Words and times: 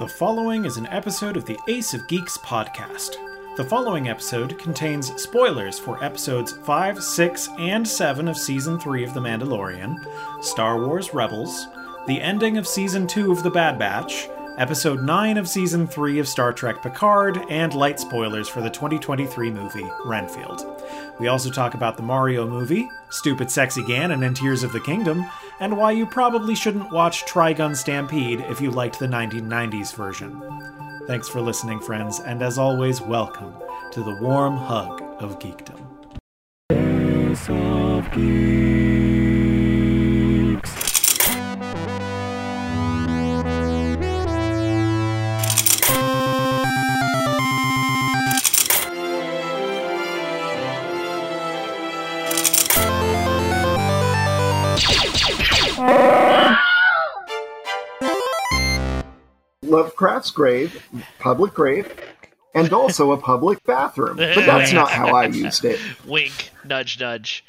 The 0.00 0.08
following 0.08 0.64
is 0.64 0.78
an 0.78 0.86
episode 0.86 1.36
of 1.36 1.44
the 1.44 1.58
Ace 1.68 1.92
of 1.92 2.08
Geeks 2.08 2.38
podcast. 2.38 3.16
The 3.58 3.64
following 3.64 4.08
episode 4.08 4.58
contains 4.58 5.12
spoilers 5.22 5.78
for 5.78 6.02
episodes 6.02 6.52
5, 6.52 7.04
6, 7.04 7.48
and 7.58 7.86
7 7.86 8.26
of 8.26 8.38
Season 8.38 8.80
3 8.80 9.04
of 9.04 9.12
The 9.12 9.20
Mandalorian, 9.20 9.94
Star 10.42 10.80
Wars 10.80 11.12
Rebels, 11.12 11.66
the 12.06 12.18
ending 12.18 12.56
of 12.56 12.66
Season 12.66 13.06
2 13.06 13.30
of 13.30 13.42
The 13.42 13.50
Bad 13.50 13.78
Batch, 13.78 14.30
Episode 14.60 15.02
9 15.02 15.38
of 15.38 15.48
Season 15.48 15.86
3 15.86 16.18
of 16.18 16.28
Star 16.28 16.52
Trek 16.52 16.82
Picard, 16.82 17.38
and 17.48 17.72
light 17.72 17.98
spoilers 17.98 18.46
for 18.46 18.60
the 18.60 18.68
2023 18.68 19.50
movie 19.50 19.88
Renfield. 20.04 20.84
We 21.18 21.28
also 21.28 21.48
talk 21.48 21.72
about 21.72 21.96
the 21.96 22.02
Mario 22.02 22.46
movie, 22.46 22.86
Stupid 23.08 23.50
Sexy 23.50 23.82
Ganon 23.82 24.26
and 24.26 24.36
Tears 24.36 24.62
of 24.62 24.72
the 24.72 24.80
Kingdom, 24.80 25.24
and 25.60 25.78
why 25.78 25.92
you 25.92 26.04
probably 26.04 26.54
shouldn't 26.54 26.92
watch 26.92 27.24
Trigun 27.24 27.74
Stampede 27.74 28.40
if 28.50 28.60
you 28.60 28.70
liked 28.70 28.98
the 28.98 29.06
1990s 29.06 29.94
version. 29.96 30.38
Thanks 31.06 31.26
for 31.26 31.40
listening, 31.40 31.80
friends, 31.80 32.20
and 32.20 32.42
as 32.42 32.58
always, 32.58 33.00
welcome 33.00 33.54
to 33.92 34.02
the 34.02 34.18
warm 34.20 34.58
hug 34.58 35.00
of 35.20 35.38
geekdom. 35.38 35.80
Lovecraft's 59.62 60.30
grave, 60.30 60.86
public 61.18 61.52
grave, 61.54 61.92
and 62.54 62.72
also 62.72 63.12
a 63.12 63.16
public 63.16 63.62
bathroom. 63.64 64.16
But 64.16 64.34
that's 64.46 64.72
not 64.72 64.90
how 64.90 65.08
I 65.14 65.26
used 65.26 65.64
it. 65.64 65.78
Wink, 66.06 66.50
nudge, 66.64 66.98
nudge. 66.98 67.44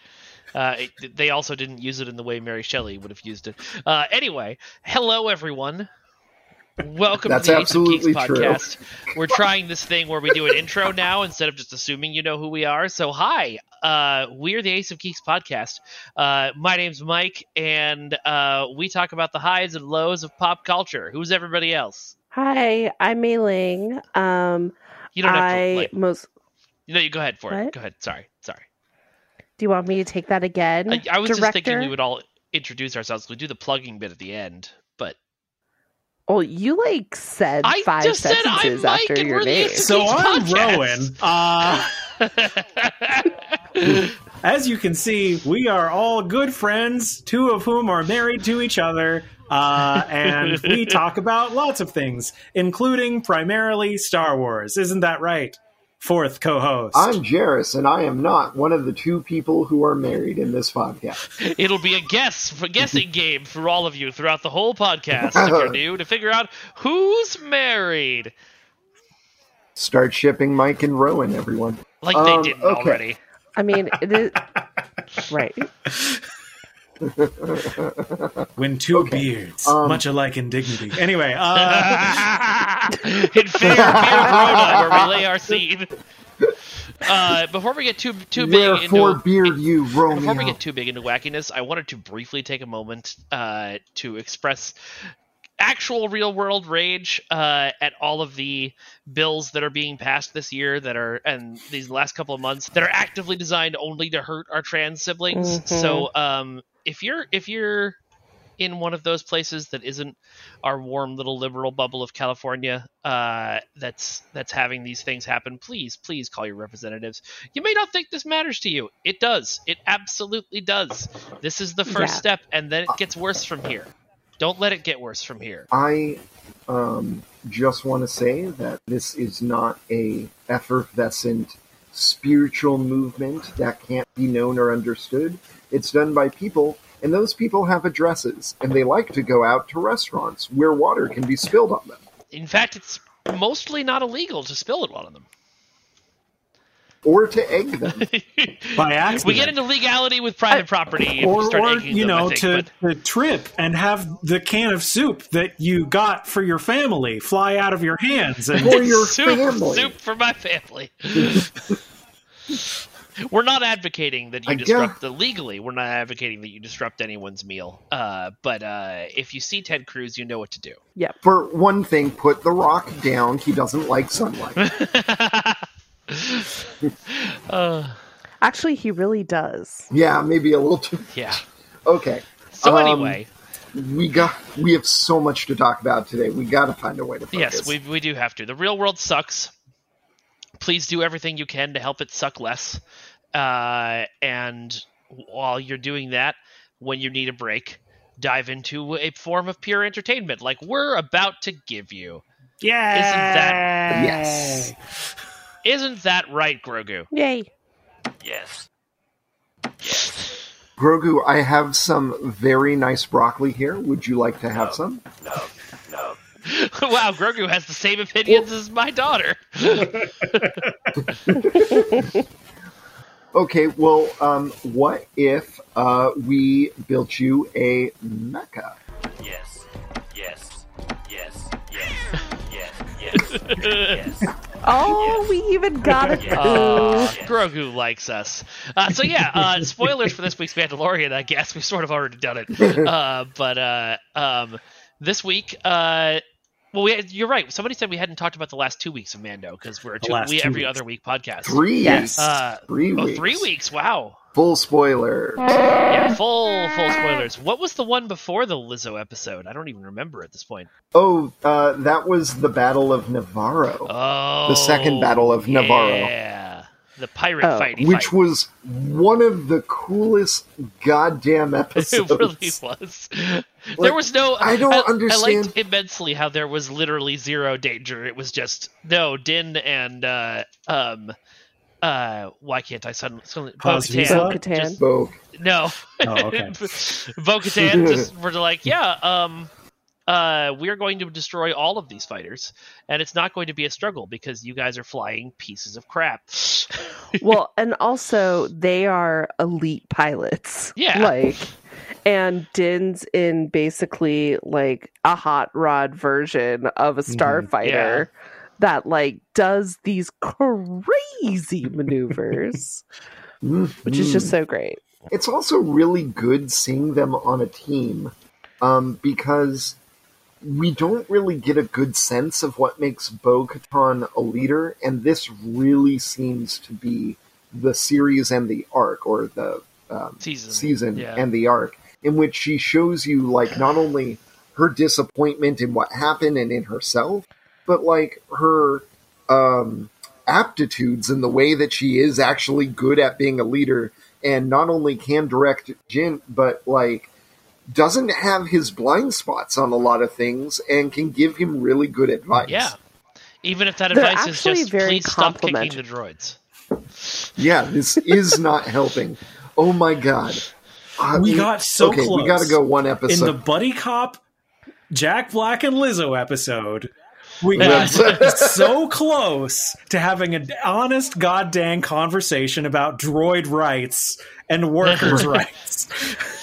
Uh, 0.54 0.76
it- 1.02 1.16
they 1.16 1.30
also 1.30 1.56
didn't 1.56 1.82
use 1.82 2.00
it 2.02 2.08
in 2.10 2.18
the 2.18 2.24
way 2.24 2.40
Mary 2.40 2.64
Shelley 2.64 2.98
would 2.98 3.10
have 3.12 3.22
used 3.22 3.48
it. 3.48 3.56
Uh, 3.86 4.06
anyway, 4.12 4.58
hello 4.84 5.30
everyone. 5.30 5.88
Welcome 6.86 7.30
That's 7.30 7.48
to 7.48 7.52
the 7.54 7.60
Ace 7.60 7.76
of 7.76 7.86
Geeks 7.86 8.06
absolutely 8.08 8.14
true. 8.14 8.46
podcast. 8.46 8.78
We're 9.16 9.28
trying 9.28 9.68
this 9.68 9.84
thing 9.84 10.08
where 10.08 10.22
we 10.22 10.30
do 10.32 10.48
an 10.48 10.56
intro 10.56 10.92
now 10.92 11.22
instead 11.24 11.50
of 11.50 11.56
just 11.56 11.74
assuming 11.74 12.14
you 12.14 12.24
know 12.24 12.38
who 12.38 12.48
we 12.48 12.66
are. 12.66 12.88
So, 12.88 13.12
hi, 13.12 13.60
uh, 13.84 14.28
we're 14.32 14.62
the 14.62 14.72
Ace 14.72 14.90
of 14.92 14.98
Geeks 14.98 15.20
podcast. 15.28 15.80
Uh, 16.16 16.52
my 16.56 16.78
name's 16.78 17.04
Mike, 17.04 17.46
and 17.56 18.18
uh, 18.26 18.68
we 18.76 18.88
talk 18.90 19.12
about 19.12 19.34
the 19.34 19.40
highs 19.40 19.76
and 19.76 19.86
lows 19.86 20.24
of 20.24 20.36
pop 20.38 20.64
culture. 20.64 21.12
Who's 21.12 21.32
everybody 21.32 21.74
else? 21.74 22.16
Hi, 22.30 22.92
I'm 23.00 23.20
Mei 23.22 23.38
Ling. 23.38 24.00
Um, 24.16 24.72
You 25.14 25.24
don't 25.24 25.34
have 25.34 25.44
I 25.44 25.58
to. 25.58 25.76
Like, 25.76 25.94
most. 25.94 26.28
no, 26.88 27.00
you 27.00 27.10
go 27.10 27.20
ahead 27.20 27.38
for 27.40 27.54
it. 27.54 27.74
Go 27.74 27.80
ahead. 27.82 27.96
Sorry, 28.00 28.28
sorry. 28.40 28.64
Do 29.58 29.66
you 29.66 29.70
want 29.70 29.88
me 29.88 29.98
to 29.98 30.06
take 30.06 30.28
that 30.28 30.44
again? 30.44 30.92
I, 30.92 31.02
I 31.12 31.20
was 31.20 31.30
just 31.30 31.54
thinking 31.54 31.80
we 31.80 31.90
would 31.90 32.00
all 32.00 32.22
introduce 32.54 32.96
ourselves. 32.96 33.28
We 33.30 33.36
do 33.36 33.48
the 33.48 33.56
plugging 33.56 34.00
bit 34.00 34.12
at 34.12 34.18
the 34.18 34.34
end, 34.34 34.70
but 36.32 36.38
Oh, 36.38 36.40
you 36.40 36.78
like 36.78 37.16
said 37.16 37.62
I 37.66 37.82
five 37.84 38.04
just 38.04 38.22
said 38.22 38.38
I'm 38.46 38.60
sentences 38.60 38.84
Mike 38.84 39.10
after 39.10 39.24
your 39.24 39.40
we're 39.40 39.46
name. 39.46 39.70
So 39.70 40.06
I'm 40.08 40.44
podcast. 40.44 41.18
Rowan. 41.18 41.18
Uh, 41.22 41.88
as 44.44 44.68
you 44.68 44.78
can 44.78 44.94
see, 44.94 45.42
we 45.46 45.68
are 45.68 45.90
all 45.90 46.22
good 46.22 46.54
friends, 46.54 47.22
two 47.22 47.50
of 47.50 47.64
whom 47.64 47.90
are 47.90 48.04
married 48.04 48.44
to 48.46 48.62
each 48.62 48.80
other, 48.80 49.24
uh, 49.50 50.04
and 50.10 50.58
we 50.64 50.86
talk 50.86 51.18
about 51.18 51.54
lots 51.54 51.82
of 51.82 51.92
things, 51.92 52.32
including 52.54 53.22
primarily 53.22 53.98
Star 53.98 54.38
Wars. 54.38 54.78
Isn't 54.78 55.02
that 55.02 55.20
right? 55.20 55.58
Fourth 56.02 56.40
co-host. 56.40 56.96
I'm 56.98 57.24
Jarys, 57.24 57.76
and 57.78 57.88
I 57.88 58.02
am 58.04 58.24
not 58.24 58.56
one 58.56 58.72
of 58.72 58.86
the 58.86 58.92
two 58.92 59.22
people 59.22 59.66
who 59.66 59.84
are 59.86 59.94
married 59.94 60.40
in 60.40 60.52
this 60.52 60.72
podcast. 60.72 61.56
It'll 61.60 61.78
be 61.78 61.94
a 61.94 62.00
guess 62.02 62.50
for 62.50 62.68
guessing 62.68 63.12
game 63.12 63.46
for 63.46 63.70
all 63.70 63.86
of 63.86 63.96
you 63.96 64.12
throughout 64.12 64.42
the 64.42 64.50
whole 64.50 64.74
podcast 64.74 65.34
if 65.36 65.50
you're 65.50 65.70
new 65.72 65.98
to 65.98 66.06
figure 66.06 66.32
out 66.32 66.50
who's 66.78 67.40
married, 67.42 68.34
Start 69.76 70.12
shipping 70.14 70.56
Mike 70.56 70.82
and 70.84 71.00
Rowan, 71.00 71.36
everyone. 71.36 71.78
like 72.02 72.16
Um, 72.16 72.26
they 72.26 72.50
didn't 72.50 72.64
okay. 72.64 72.82
already. 72.82 73.18
I 73.56 73.62
mean, 73.64 73.88
it 74.02 74.12
is 74.12 74.32
right. 75.32 75.56
when 78.56 78.78
two 78.80 78.98
Okay. 79.00 79.18
beards, 79.18 79.68
Um, 79.68 79.88
much 79.88 80.06
alike 80.08 80.36
in 80.38 80.50
dignity. 80.50 80.92
Anyway, 81.00 81.36
uh, 81.38 82.71
in 83.04 83.48
fair 83.48 83.76
beer 83.76 83.86
Rona, 83.86 84.90
where 84.90 85.08
we 85.08 85.16
lay 85.16 85.26
our 85.26 85.40
seed. 85.40 85.88
Uh, 87.02 87.48
before 87.48 87.74
we 87.74 87.84
get 87.84 87.98
too 87.98 88.14
too 88.30 88.46
big 88.48 88.60
Wherefore 88.60 89.12
into 89.12 89.24
beard 89.24 89.58
you, 89.58 89.86
Romeo? 89.86 90.16
Before 90.16 90.36
we 90.36 90.46
get 90.46 90.60
too 90.60 90.74
big 90.74 90.88
into 90.88 91.02
wackiness, 91.02 91.52
I 91.52 91.62
wanted 91.62 91.88
to 91.90 91.98
briefly 91.98 92.44
take 92.44 92.62
a 92.62 92.66
moment 92.66 93.16
uh, 93.32 93.80
to 93.96 94.18
express 94.18 94.74
actual 95.62 96.10
real 96.10 96.34
world 96.34 96.66
rage 96.66 97.22
uh, 97.30 97.72
at 97.80 97.94
all 98.02 98.22
of 98.22 98.36
the 98.36 98.74
bills 99.12 99.52
that 99.52 99.64
are 99.64 99.70
being 99.70 99.98
passed 99.98 100.34
this 100.34 100.52
year 100.52 100.80
that 100.80 100.96
are 100.96 101.22
and 101.24 101.60
these 101.70 101.90
last 101.90 102.14
couple 102.14 102.34
of 102.34 102.42
months 102.42 102.70
that 102.70 102.84
are 102.84 102.90
actively 102.92 103.36
designed 103.36 103.76
only 103.80 104.10
to 104.10 104.22
hurt 104.22 104.48
our 104.52 104.62
trans 104.62 105.02
siblings. 105.02 105.60
Mhm. 105.60 105.68
So 105.68 106.10
um, 106.16 106.62
if 106.86 107.04
you're 107.04 107.26
if 107.32 107.48
you're 107.48 107.96
in 108.62 108.80
one 108.80 108.94
of 108.94 109.02
those 109.02 109.24
places 109.24 109.70
that 109.70 109.84
isn't 109.84 110.16
our 110.64 110.80
warm 110.80 111.16
little 111.16 111.40
liberal 111.40 111.72
bubble 111.72 112.04
of 112.04 112.14
California 112.14 112.86
uh, 113.04 113.60
that's 113.76 114.22
that's 114.34 114.52
having 114.52 114.84
these 114.84 115.02
things 115.02 115.26
happen, 115.26 115.58
please, 115.58 115.98
please 115.98 116.30
call 116.30 116.46
your 116.46 116.56
representatives. 116.56 117.24
You 117.56 117.64
may 117.64 117.74
not 117.74 117.92
think 117.92 118.10
this 118.12 118.24
matters 118.24 118.60
to 118.62 118.70
you. 118.70 118.90
It 119.04 119.20
does. 119.20 119.60
It 119.66 119.80
absolutely 119.88 120.62
does. 120.62 121.10
This 121.42 121.60
is 121.60 121.74
the 121.74 121.86
first 121.86 122.14
Yeah. 122.14 122.20
step, 122.20 122.40
and 122.52 122.72
then 122.72 122.84
it 122.84 122.92
gets 122.98 123.18
worse 123.18 123.44
from 123.44 123.64
here. 123.64 123.88
Don't 124.38 124.60
let 124.60 124.74
it 124.74 124.84
get 124.84 125.02
worse 125.02 125.24
from 125.24 125.40
here. 125.42 125.68
I 125.72 126.20
um, 126.68 127.24
just 127.50 127.84
want 127.84 128.04
to 128.04 128.08
say 128.08 128.46
that 128.46 128.80
this 128.86 129.16
is 129.16 129.42
not 129.42 129.80
a 129.90 130.28
effervescent 130.50 131.58
spiritual 131.92 132.78
movement 132.78 133.56
that 133.58 133.82
can't 133.88 134.08
be 134.16 134.28
known 134.28 134.60
or 134.60 134.72
understood. 134.72 135.40
It's 135.72 135.92
done 135.92 136.14
by 136.14 136.30
people, 136.30 136.78
and 137.02 137.14
those 137.14 137.34
people 137.34 137.66
have 137.66 137.86
addresses, 137.86 138.56
and 138.62 138.72
they 138.72 138.84
like 138.84 139.12
to 139.14 139.22
go 139.22 139.44
out 139.44 139.68
to 139.70 139.80
restaurants 139.80 140.52
where 140.52 140.72
water 140.74 141.08
can 141.08 141.26
be 141.26 141.36
spilled 141.36 141.72
on 141.72 141.82
them. 141.88 141.98
In 142.32 142.48
fact, 142.48 142.76
it's 142.76 143.00
mostly 143.38 143.84
not 143.84 144.02
illegal 144.02 144.44
to 144.44 144.56
spill 144.56 144.84
it 144.86 144.92
on 144.94 145.14
them. 145.14 145.26
Or 147.04 147.26
to 147.26 147.52
egg 147.52 147.80
them. 147.80 148.00
by 148.78 148.94
accident. 148.94 149.26
we 149.26 149.34
get 149.34 149.50
into 149.50 149.64
legality 149.64 150.20
with 150.20 150.38
private 150.38 150.68
property 150.68 151.22
if 151.22 151.26
or, 151.26 151.44
start 151.46 151.64
or 151.64 151.78
egging 151.80 151.98
you 151.98 152.06
them, 152.06 152.16
know, 152.16 152.28
think, 152.30 152.40
to, 152.42 152.64
but- 152.80 152.94
to 152.94 153.02
trip 153.02 153.50
and 153.58 153.76
have 153.76 154.08
the 154.22 154.40
can 154.40 154.72
of 154.72 154.84
soup 154.84 155.24
that 155.30 155.60
you 155.60 155.88
got 155.88 156.28
for 156.28 156.44
your 156.44 156.60
family 156.60 157.20
fly 157.20 157.58
out 157.58 157.74
of 157.74 157.84
your 157.84 157.98
hands. 158.00 158.50
And 158.50 158.62
For 158.62 158.84
your 158.84 159.06
soup, 159.08 159.36
family. 159.40 159.76
soup 159.78 159.94
for 159.94 160.14
my 160.16 160.34
family. 160.34 160.92
we're 163.32 163.44
not 163.44 163.64
advocating 163.64 164.32
that 164.32 164.46
you 164.46 164.52
I 164.52 164.56
disrupt 164.56 165.02
the 165.02 165.10
legally. 165.10 165.60
We're 165.60 165.72
not 165.72 165.88
advocating 165.88 166.42
that 166.42 166.50
you 166.50 166.60
disrupt 166.60 167.02
anyone's 167.02 167.44
meal. 167.46 167.82
Uh, 167.92 168.32
but 168.42 168.64
uh, 168.64 169.06
if 169.16 169.34
you 169.34 169.40
see 169.40 169.62
Ted 169.62 169.86
Cruz, 169.88 170.18
you 170.18 170.26
know 170.26 170.40
what 170.40 170.52
to 170.52 170.62
do. 170.62 170.74
Yeah. 170.96 171.12
For 171.22 171.46
one 171.56 171.84
thing, 171.84 172.12
put 172.12 172.44
the 172.44 172.52
rock 172.52 172.90
down. 173.02 173.38
He 173.38 173.52
doesn't 173.52 173.88
like 173.88 174.12
sunlight. 174.12 174.58
uh, 177.50 177.94
Actually, 178.42 178.76
he 178.76 178.90
really 178.92 179.24
does. 179.24 179.88
Yeah, 179.92 180.22
maybe 180.22 180.54
a 180.54 180.60
little 180.60 180.78
too. 180.80 181.00
yeah. 181.16 181.36
Okay. 181.86 182.22
So 182.54 182.76
Um, 182.76 182.86
anyway, 182.86 183.28
We 183.74 184.08
got 184.08 184.36
we 184.58 184.74
have 184.74 184.86
so 184.86 185.20
much 185.20 185.46
to 185.46 185.56
talk 185.56 185.80
about 185.82 186.08
today. 186.08 186.30
We 186.30 186.46
got 186.46 186.66
to 186.66 186.74
find 186.74 187.00
a 187.00 187.06
way 187.06 187.20
to 187.20 187.26
focus. 187.28 187.40
yes, 187.40 187.68
we 187.68 187.80
we 187.80 188.00
do 188.00 188.16
have 188.16 188.34
to. 188.36 188.46
The 188.46 188.56
real 188.56 188.78
world 188.78 188.98
sucks. 189.00 189.50
Please 190.62 190.88
do 190.88 191.04
everything 191.04 191.38
you 191.38 191.46
can 191.46 191.74
to 191.74 191.80
help 191.80 192.00
it 192.02 192.12
suck 192.12 192.40
less. 192.40 192.80
Uh, 193.34 194.06
and 194.22 194.74
while 195.10 195.60
you're 195.60 195.78
doing 195.78 196.12
that, 196.12 196.36
when 196.80 197.00
you 197.00 197.10
need 197.10 197.28
a 197.30 197.34
break, 197.34 197.80
dive 198.20 198.50
into 198.50 198.96
a 198.96 199.12
form 199.12 199.50
of 199.50 199.60
pure 199.60 199.84
entertainment 199.84 200.42
like 200.42 200.62
we're 200.62 200.96
about 200.96 201.42
to 201.42 201.52
give 201.68 201.92
you. 201.92 202.22
Yeah. 202.62 202.94
Isn't 202.94 203.34
that- 203.36 204.04
Yes. 204.06 205.16
Isn't 205.66 206.04
that 206.04 206.30
right, 206.32 206.62
Grogu? 206.62 207.06
Yay. 207.12 207.44
Yes. 208.24 208.70
Grogu, 210.78 211.22
I 211.28 211.42
have 211.42 211.76
some 211.76 212.32
very 212.32 212.76
nice 212.76 213.06
broccoli 213.06 213.52
here. 213.52 213.78
Would 213.80 214.08
you 214.08 214.18
like 214.18 214.40
to 214.42 214.50
have 214.50 214.74
some? 214.74 215.02
No. 215.24 215.42
No. 215.92 216.16
wow, 216.82 217.12
Grogu 217.12 217.50
has 217.50 217.66
the 217.66 217.74
same 217.74 218.00
opinions 218.00 218.52
as 218.52 218.70
my 218.70 218.92
daughter. 218.92 219.36
Okay, 223.34 223.68
well, 223.68 224.10
um, 224.20 224.52
what 224.64 225.06
if 225.16 225.58
uh, 225.78 226.12
we 226.28 226.72
built 226.88 227.18
you 227.18 227.50
a 227.56 227.90
mecha? 228.06 228.76
Yes. 229.24 229.66
Yes. 230.14 230.66
Yes. 231.10 231.50
Yes. 231.72 231.92
Yes. 232.52 232.72
Yes. 233.00 233.42
Yes. 233.64 234.24
Oh, 234.64 235.26
we 235.28 235.38
even 235.56 235.82
got 235.82 236.12
it. 236.12 236.24
Yeah. 236.24 236.40
Uh, 236.40 237.12
Yeah. 237.18 237.26
Grogu 237.26 237.74
likes 237.74 238.10
us. 238.10 238.44
Uh, 238.78 238.92
so 238.92 239.02
yeah, 239.02 239.32
uh, 239.34 239.64
spoilers 239.64 240.14
for 240.14 240.22
this 240.22 240.38
week's 240.38 240.54
Mandalorian. 240.54 241.12
I 241.12 241.24
guess 241.24 241.56
we've 241.56 241.66
sort 241.66 241.84
of 241.84 241.92
already 241.92 242.18
done 242.18 242.38
it. 242.38 242.48
Uh, 242.88 243.26
but 243.36 243.58
uh, 243.58 243.98
um, 244.14 244.60
this 245.00 245.24
week, 245.24 245.56
uh, 245.66 246.20
well, 246.74 246.84
we, 246.84 247.02
you're 247.10 247.28
right. 247.28 247.52
Somebody 247.52 247.76
said 247.76 247.90
we 247.90 247.98
hadn't 247.98 248.16
talked 248.18 248.36
about 248.36 248.50
the 248.50 248.56
last 248.56 248.80
two 248.82 248.92
weeks 248.92 249.14
of 249.14 249.24
Mando 249.24 249.52
because 249.52 249.84
we're 249.84 249.96
a 249.96 250.00
two, 250.00 250.14
we 250.30 250.40
two 250.40 250.46
every 250.48 250.62
weeks. 250.62 250.70
other 250.70 250.84
week 250.84 251.04
podcast. 251.04 251.46
Three 251.46 251.82
Yes. 251.82 252.02
weeks. 252.02 252.20
Uh, 252.20 252.58
three 252.68 252.92
oh, 252.98 253.06
weeks. 253.06 253.18
three 253.18 253.38
weeks. 253.42 253.72
Wow. 253.72 254.18
Full 254.34 254.56
spoiler. 254.56 255.34
Yeah, 255.38 256.16
full 256.16 256.70
full 256.70 256.90
spoilers. 256.92 257.38
What 257.38 257.60
was 257.60 257.74
the 257.74 257.84
one 257.84 258.08
before 258.08 258.46
the 258.46 258.56
Lizzo 258.56 259.00
episode? 259.00 259.46
I 259.46 259.52
don't 259.52 259.68
even 259.68 259.84
remember 259.84 260.24
at 260.24 260.32
this 260.32 260.46
point. 260.46 260.70
Oh, 260.96 261.34
uh, 261.44 261.74
that 261.74 262.08
was 262.08 262.40
the 262.40 262.48
Battle 262.48 262.94
of 262.94 263.06
Nevarro, 263.08 263.76
Oh, 263.90 264.48
The 264.50 264.56
second 264.56 265.02
Battle 265.02 265.34
of 265.34 265.46
Nevarro. 265.48 266.00
Yeah, 266.00 266.64
the 266.98 267.10
pirate 267.10 267.44
Oh. 267.44 267.60
fighty 267.60 267.86
which 267.86 268.06
fight. 268.06 268.14
was 268.14 268.44
one 268.64 269.22
of 269.22 269.50
the 269.50 269.64
coolest 269.64 270.46
goddamn 270.86 271.54
episodes. 271.54 272.10
It 272.12 272.18
really 272.18 272.52
was. 272.62 273.10
There 273.80 273.94
was 273.94 274.14
no. 274.14 274.36
I 274.40 274.56
don't 274.58 274.74
I 274.74 274.80
understand- 274.80 275.46
liked 275.46 275.58
immensely 275.58 276.14
how 276.14 276.30
there 276.30 276.48
was 276.48 276.70
literally 276.70 277.18
zero 277.18 277.58
danger. 277.58 278.06
It 278.06 278.16
was 278.16 278.32
just 278.32 278.70
no 278.84 279.18
Din 279.18 279.58
and 279.58 280.04
uh, 280.06 280.44
um, 280.68 281.12
uh, 281.82 282.30
why 282.40 282.62
can't 282.62 282.86
I 282.86 282.92
suddenly? 282.92 283.24
suddenly 283.26 283.54
Pause 283.58 283.88
Bo-Katan 283.90 283.96
visa? 283.96 284.16
Bo-Katan. 284.18 284.56
just- 284.58 284.76
Spoke. 284.76 285.12
no. 285.40 285.70
Oh, 286.08 286.28
okay. 286.28 286.50
Bo-Katan 287.18 287.88
just 287.96 288.16
were 288.18 288.32
like, 288.32 288.66
yeah, 288.66 288.98
um, 289.02 289.50
uh, 290.08 290.54
we're 290.60 290.76
going 290.76 291.00
to 291.00 291.10
destroy 291.10 291.54
all 291.54 291.78
of 291.78 291.88
these 291.88 292.06
fighters, 292.06 292.54
and 292.90 293.02
it's 293.02 293.16
not 293.16 293.34
going 293.34 293.48
to 293.48 293.54
be 293.54 293.66
a 293.66 293.70
struggle 293.70 294.08
because 294.08 294.44
you 294.44 294.54
guys 294.54 294.78
are 294.78 294.84
flying 294.84 295.32
pieces 295.38 295.78
of 295.78 295.88
crap. 295.88 296.22
well, 297.22 297.52
and 297.58 297.76
also 297.80 298.48
they 298.48 298.86
are 298.88 299.30
elite 299.40 299.88
pilots. 299.90 300.74
Yeah. 300.76 301.02
Like 301.04 301.38
and 302.06 302.48
Din's 302.54 303.06
in 303.14 303.48
basically 303.48 304.38
like 304.44 304.92
a 305.04 305.16
hot 305.16 305.50
rod 305.54 305.96
version 305.96 306.68
of 306.78 306.98
a 306.98 307.04
starfighter 307.04 308.08
that 308.60 308.86
like 308.86 309.20
does 309.34 309.78
these 309.84 310.10
crazy 310.22 311.66
maneuvers, 311.72 312.84
which 313.42 314.00
is 314.00 314.12
just 314.12 314.30
so 314.30 314.46
great. 314.46 314.80
It's 315.12 315.28
also 315.28 315.58
really 315.58 316.04
good 316.04 316.52
seeing 316.52 316.94
them 316.94 317.16
on 317.16 317.42
a 317.42 317.48
team 317.48 318.12
um, 318.62 319.00
because 319.02 319.76
we 320.44 320.72
don't 320.72 321.10
really 321.10 321.38
get 321.38 321.58
a 321.58 321.64
good 321.64 321.96
sense 321.96 322.44
of 322.44 322.58
what 322.58 322.80
makes 322.80 323.10
Bo 323.10 323.48
Katan 323.48 324.08
a 324.16 324.22
leader, 324.22 324.76
and 324.84 325.04
this 325.04 325.30
really 325.30 326.00
seems 326.00 326.58
to 326.60 326.74
be 326.74 327.18
the 327.54 327.74
series 327.74 328.32
and 328.32 328.50
the 328.50 328.66
arc, 328.74 329.06
or 329.06 329.28
the 329.28 329.62
um, 329.90 330.18
Season. 330.20 330.52
season 330.52 330.98
Yeah. 330.98 331.16
and 331.18 331.32
the 331.32 331.48
arc, 331.48 331.78
in 332.04 332.16
which 332.16 332.36
she 332.36 332.58
shows 332.58 333.06
you 333.06 333.30
like 333.30 333.58
not 333.58 333.76
only 333.76 334.18
her 334.54 334.70
disappointment 334.70 335.62
in 335.62 335.74
what 335.74 335.92
happened 335.92 336.38
and 336.38 336.52
in 336.52 336.64
herself, 336.64 337.28
but 337.66 337.84
like 337.84 338.22
her 338.38 338.84
um, 339.30 339.90
aptitudes 340.28 341.10
and 341.10 341.24
the 341.24 341.30
way 341.30 341.54
that 341.56 341.74
she 341.74 342.00
is 342.00 342.20
actually 342.20 342.66
good 342.66 343.00
at 343.00 343.18
being 343.18 343.40
a 343.40 343.44
leader, 343.44 343.92
and 344.24 344.50
not 344.50 344.70
only 344.70 344.96
can 344.96 345.28
direct 345.28 345.72
Din, 345.88 346.22
but 346.28 346.68
like 346.68 347.10
doesn't 347.72 348.10
have 348.10 348.48
his 348.48 348.72
blind 348.72 349.14
spots 349.14 349.58
on 349.58 349.72
a 349.72 349.78
lot 349.78 350.02
of 350.02 350.12
things 350.14 350.60
and 350.70 350.92
can 350.92 351.12
give 351.12 351.38
him 351.38 351.62
really 351.62 351.88
good 351.88 352.10
advice. 352.10 352.50
Yeah. 352.50 352.72
Even 353.44 353.68
if 353.68 353.78
that 353.78 353.94
They're 353.94 354.06
advice 354.06 354.28
is 354.28 354.44
just 354.44 354.72
very 354.72 354.90
please 354.90 355.12
stop 355.12 355.40
kicking 355.40 355.70
the 355.70 355.84
droids. 355.84 356.36
Yeah, 357.36 357.64
this 357.64 357.98
is 357.98 358.40
not 358.40 358.66
helping. 358.66 359.18
Oh 359.58 359.74
my 359.74 359.94
god. 359.94 360.36
Uh, 361.02 361.20
We 361.22 361.36
got 361.36 361.62
so 361.62 361.90
okay, 361.90 362.06
close. 362.06 362.22
we 362.22 362.28
got 362.28 362.42
to 362.42 362.48
go 362.48 362.62
one 362.62 362.86
episode 362.88 363.20
In 363.20 363.26
the 363.26 363.34
Buddy 363.34 363.72
Cop, 363.74 364.18
Jack 364.92 365.32
Black 365.32 365.64
and 365.64 365.76
Lizzo 365.76 366.20
episode, 366.20 366.90
we 367.44 367.58
got 367.58 367.88
so 368.38 368.88
close 368.88 369.76
to 369.90 370.00
having 370.00 370.36
an 370.36 370.48
honest 370.64 371.18
goddamn 371.18 371.82
conversation 371.82 372.66
about 372.66 373.00
droid 373.00 373.50
rights 373.50 374.22
and 374.50 374.72
workers' 374.72 375.26
rights. 375.26 375.88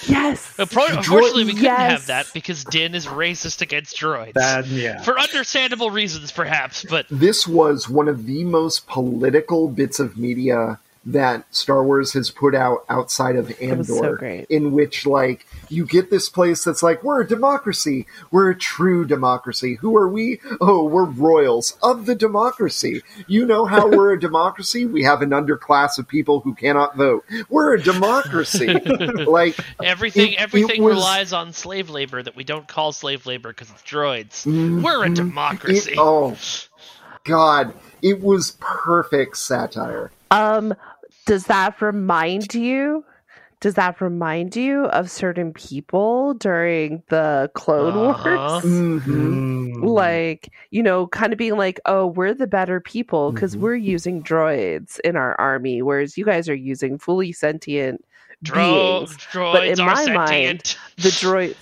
Yes. 0.09 0.53
But 0.57 0.71
pro- 0.71 0.87
unfortunately, 0.87 1.45
we 1.45 1.53
couldn't 1.53 1.69
have 1.75 2.07
that 2.07 2.27
because 2.33 2.63
Din 2.65 2.95
is 2.95 3.05
racist 3.05 3.61
against 3.61 3.95
droids. 3.97 4.33
That, 4.33 4.65
yeah. 4.67 5.01
For 5.01 5.17
understandable 5.19 5.91
reasons, 5.91 6.31
perhaps, 6.31 6.83
but 6.89 7.05
this 7.09 7.47
was 7.47 7.87
one 7.87 8.07
of 8.07 8.25
the 8.25 8.43
most 8.43 8.87
political 8.87 9.69
bits 9.69 9.99
of 9.99 10.17
media 10.17 10.79
that 11.11 11.43
Star 11.53 11.83
Wars 11.83 12.13
has 12.13 12.29
put 12.29 12.53
out 12.53 12.85
outside 12.89 13.35
of 13.35 13.51
Andor. 13.61 13.83
so 13.83 14.15
great. 14.15 14.45
In 14.49 14.71
which, 14.71 15.05
like, 15.05 15.47
you 15.69 15.85
get 15.85 16.09
this 16.11 16.29
place 16.29 16.63
that's 16.63 16.83
like, 16.83 17.03
we're 17.03 17.21
a 17.21 17.27
democracy. 17.27 18.05
We're 18.31 18.51
a 18.51 18.55
true 18.55 19.05
democracy. 19.05 19.75
Who 19.81 19.95
are 19.97 20.07
we? 20.07 20.39
Oh, 20.61 20.83
we're 20.83 21.05
royals 21.05 21.77
of 21.81 22.05
the 22.05 22.15
democracy. 22.15 23.01
You 23.27 23.45
know 23.45 23.65
how 23.65 23.87
we're 23.95 24.13
a 24.13 24.19
democracy? 24.19 24.85
We 24.85 25.03
have 25.03 25.21
an 25.21 25.31
underclass 25.31 25.97
of 25.97 26.07
people 26.07 26.41
who 26.41 26.53
cannot 26.53 26.95
vote. 26.95 27.25
We're 27.49 27.73
a 27.75 27.81
democracy. 27.81 28.67
like, 28.73 29.57
everything 29.83 30.33
It- 30.33 30.39
it 30.39 30.39
everything 30.39 30.83
was- 30.83 30.95
relies 30.95 31.33
on 31.33 31.53
slave 31.53 31.89
labor 31.89 32.21
that 32.21 32.35
we 32.35 32.43
don't 32.43 32.67
call 32.67 32.91
slave 32.91 33.25
labor 33.25 33.49
because 33.49 33.69
it's 33.71 33.81
droids. 33.81 34.45
We're 34.83 35.05
a 35.05 35.09
democracy. 35.09 35.93
it, 35.93 35.97
oh, 35.99 36.37
God. 37.23 37.73
It 38.01 38.21
was 38.21 38.55
perfect 38.61 39.37
satire. 39.37 40.11
Um, 40.31 40.73
does 41.29 41.45
that 41.45 41.81
remind 41.81 42.53
you? 42.55 43.05
Does 43.61 43.73
that 43.75 43.99
remind 44.01 44.55
you 44.55 44.85
of 44.85 45.11
certain 45.11 45.51
people 45.53 46.33
during 46.35 47.03
the 47.09 47.51
Clone 47.53 48.09
Uh-huh. 48.09 48.29
Wars? 48.61 48.63
Mhm. 48.63 49.03
Mm. 49.75 49.83
Like, 49.83 50.49
you 50.71 50.81
know, 50.81 51.07
kind 51.07 51.33
of 51.33 51.37
being 51.37 51.57
like, 51.57 51.79
oh, 51.85 52.07
we're 52.07 52.33
the 52.33 52.47
better 52.47 52.79
people 52.79 53.31
because 53.31 53.55
Mhm. 53.55 53.59
we're 53.59 53.75
using 53.75 54.23
droids 54.23 54.99
in 55.01 55.15
our 55.17 55.35
army, 55.39 55.81
whereas 55.81 56.17
you 56.17 56.23
guys 56.25 56.47
are 56.49 56.55
using 56.55 56.97
fully 56.97 57.31
sentient 57.33 58.03
Dro- 58.41 59.01
beings. 59.01 59.17
droids 59.31 59.51
But 59.53 59.67
in 59.67 59.79
are 59.81 59.93
my 59.93 60.05
mind. 60.13 60.75
The 60.97 61.09
droid 61.09 61.55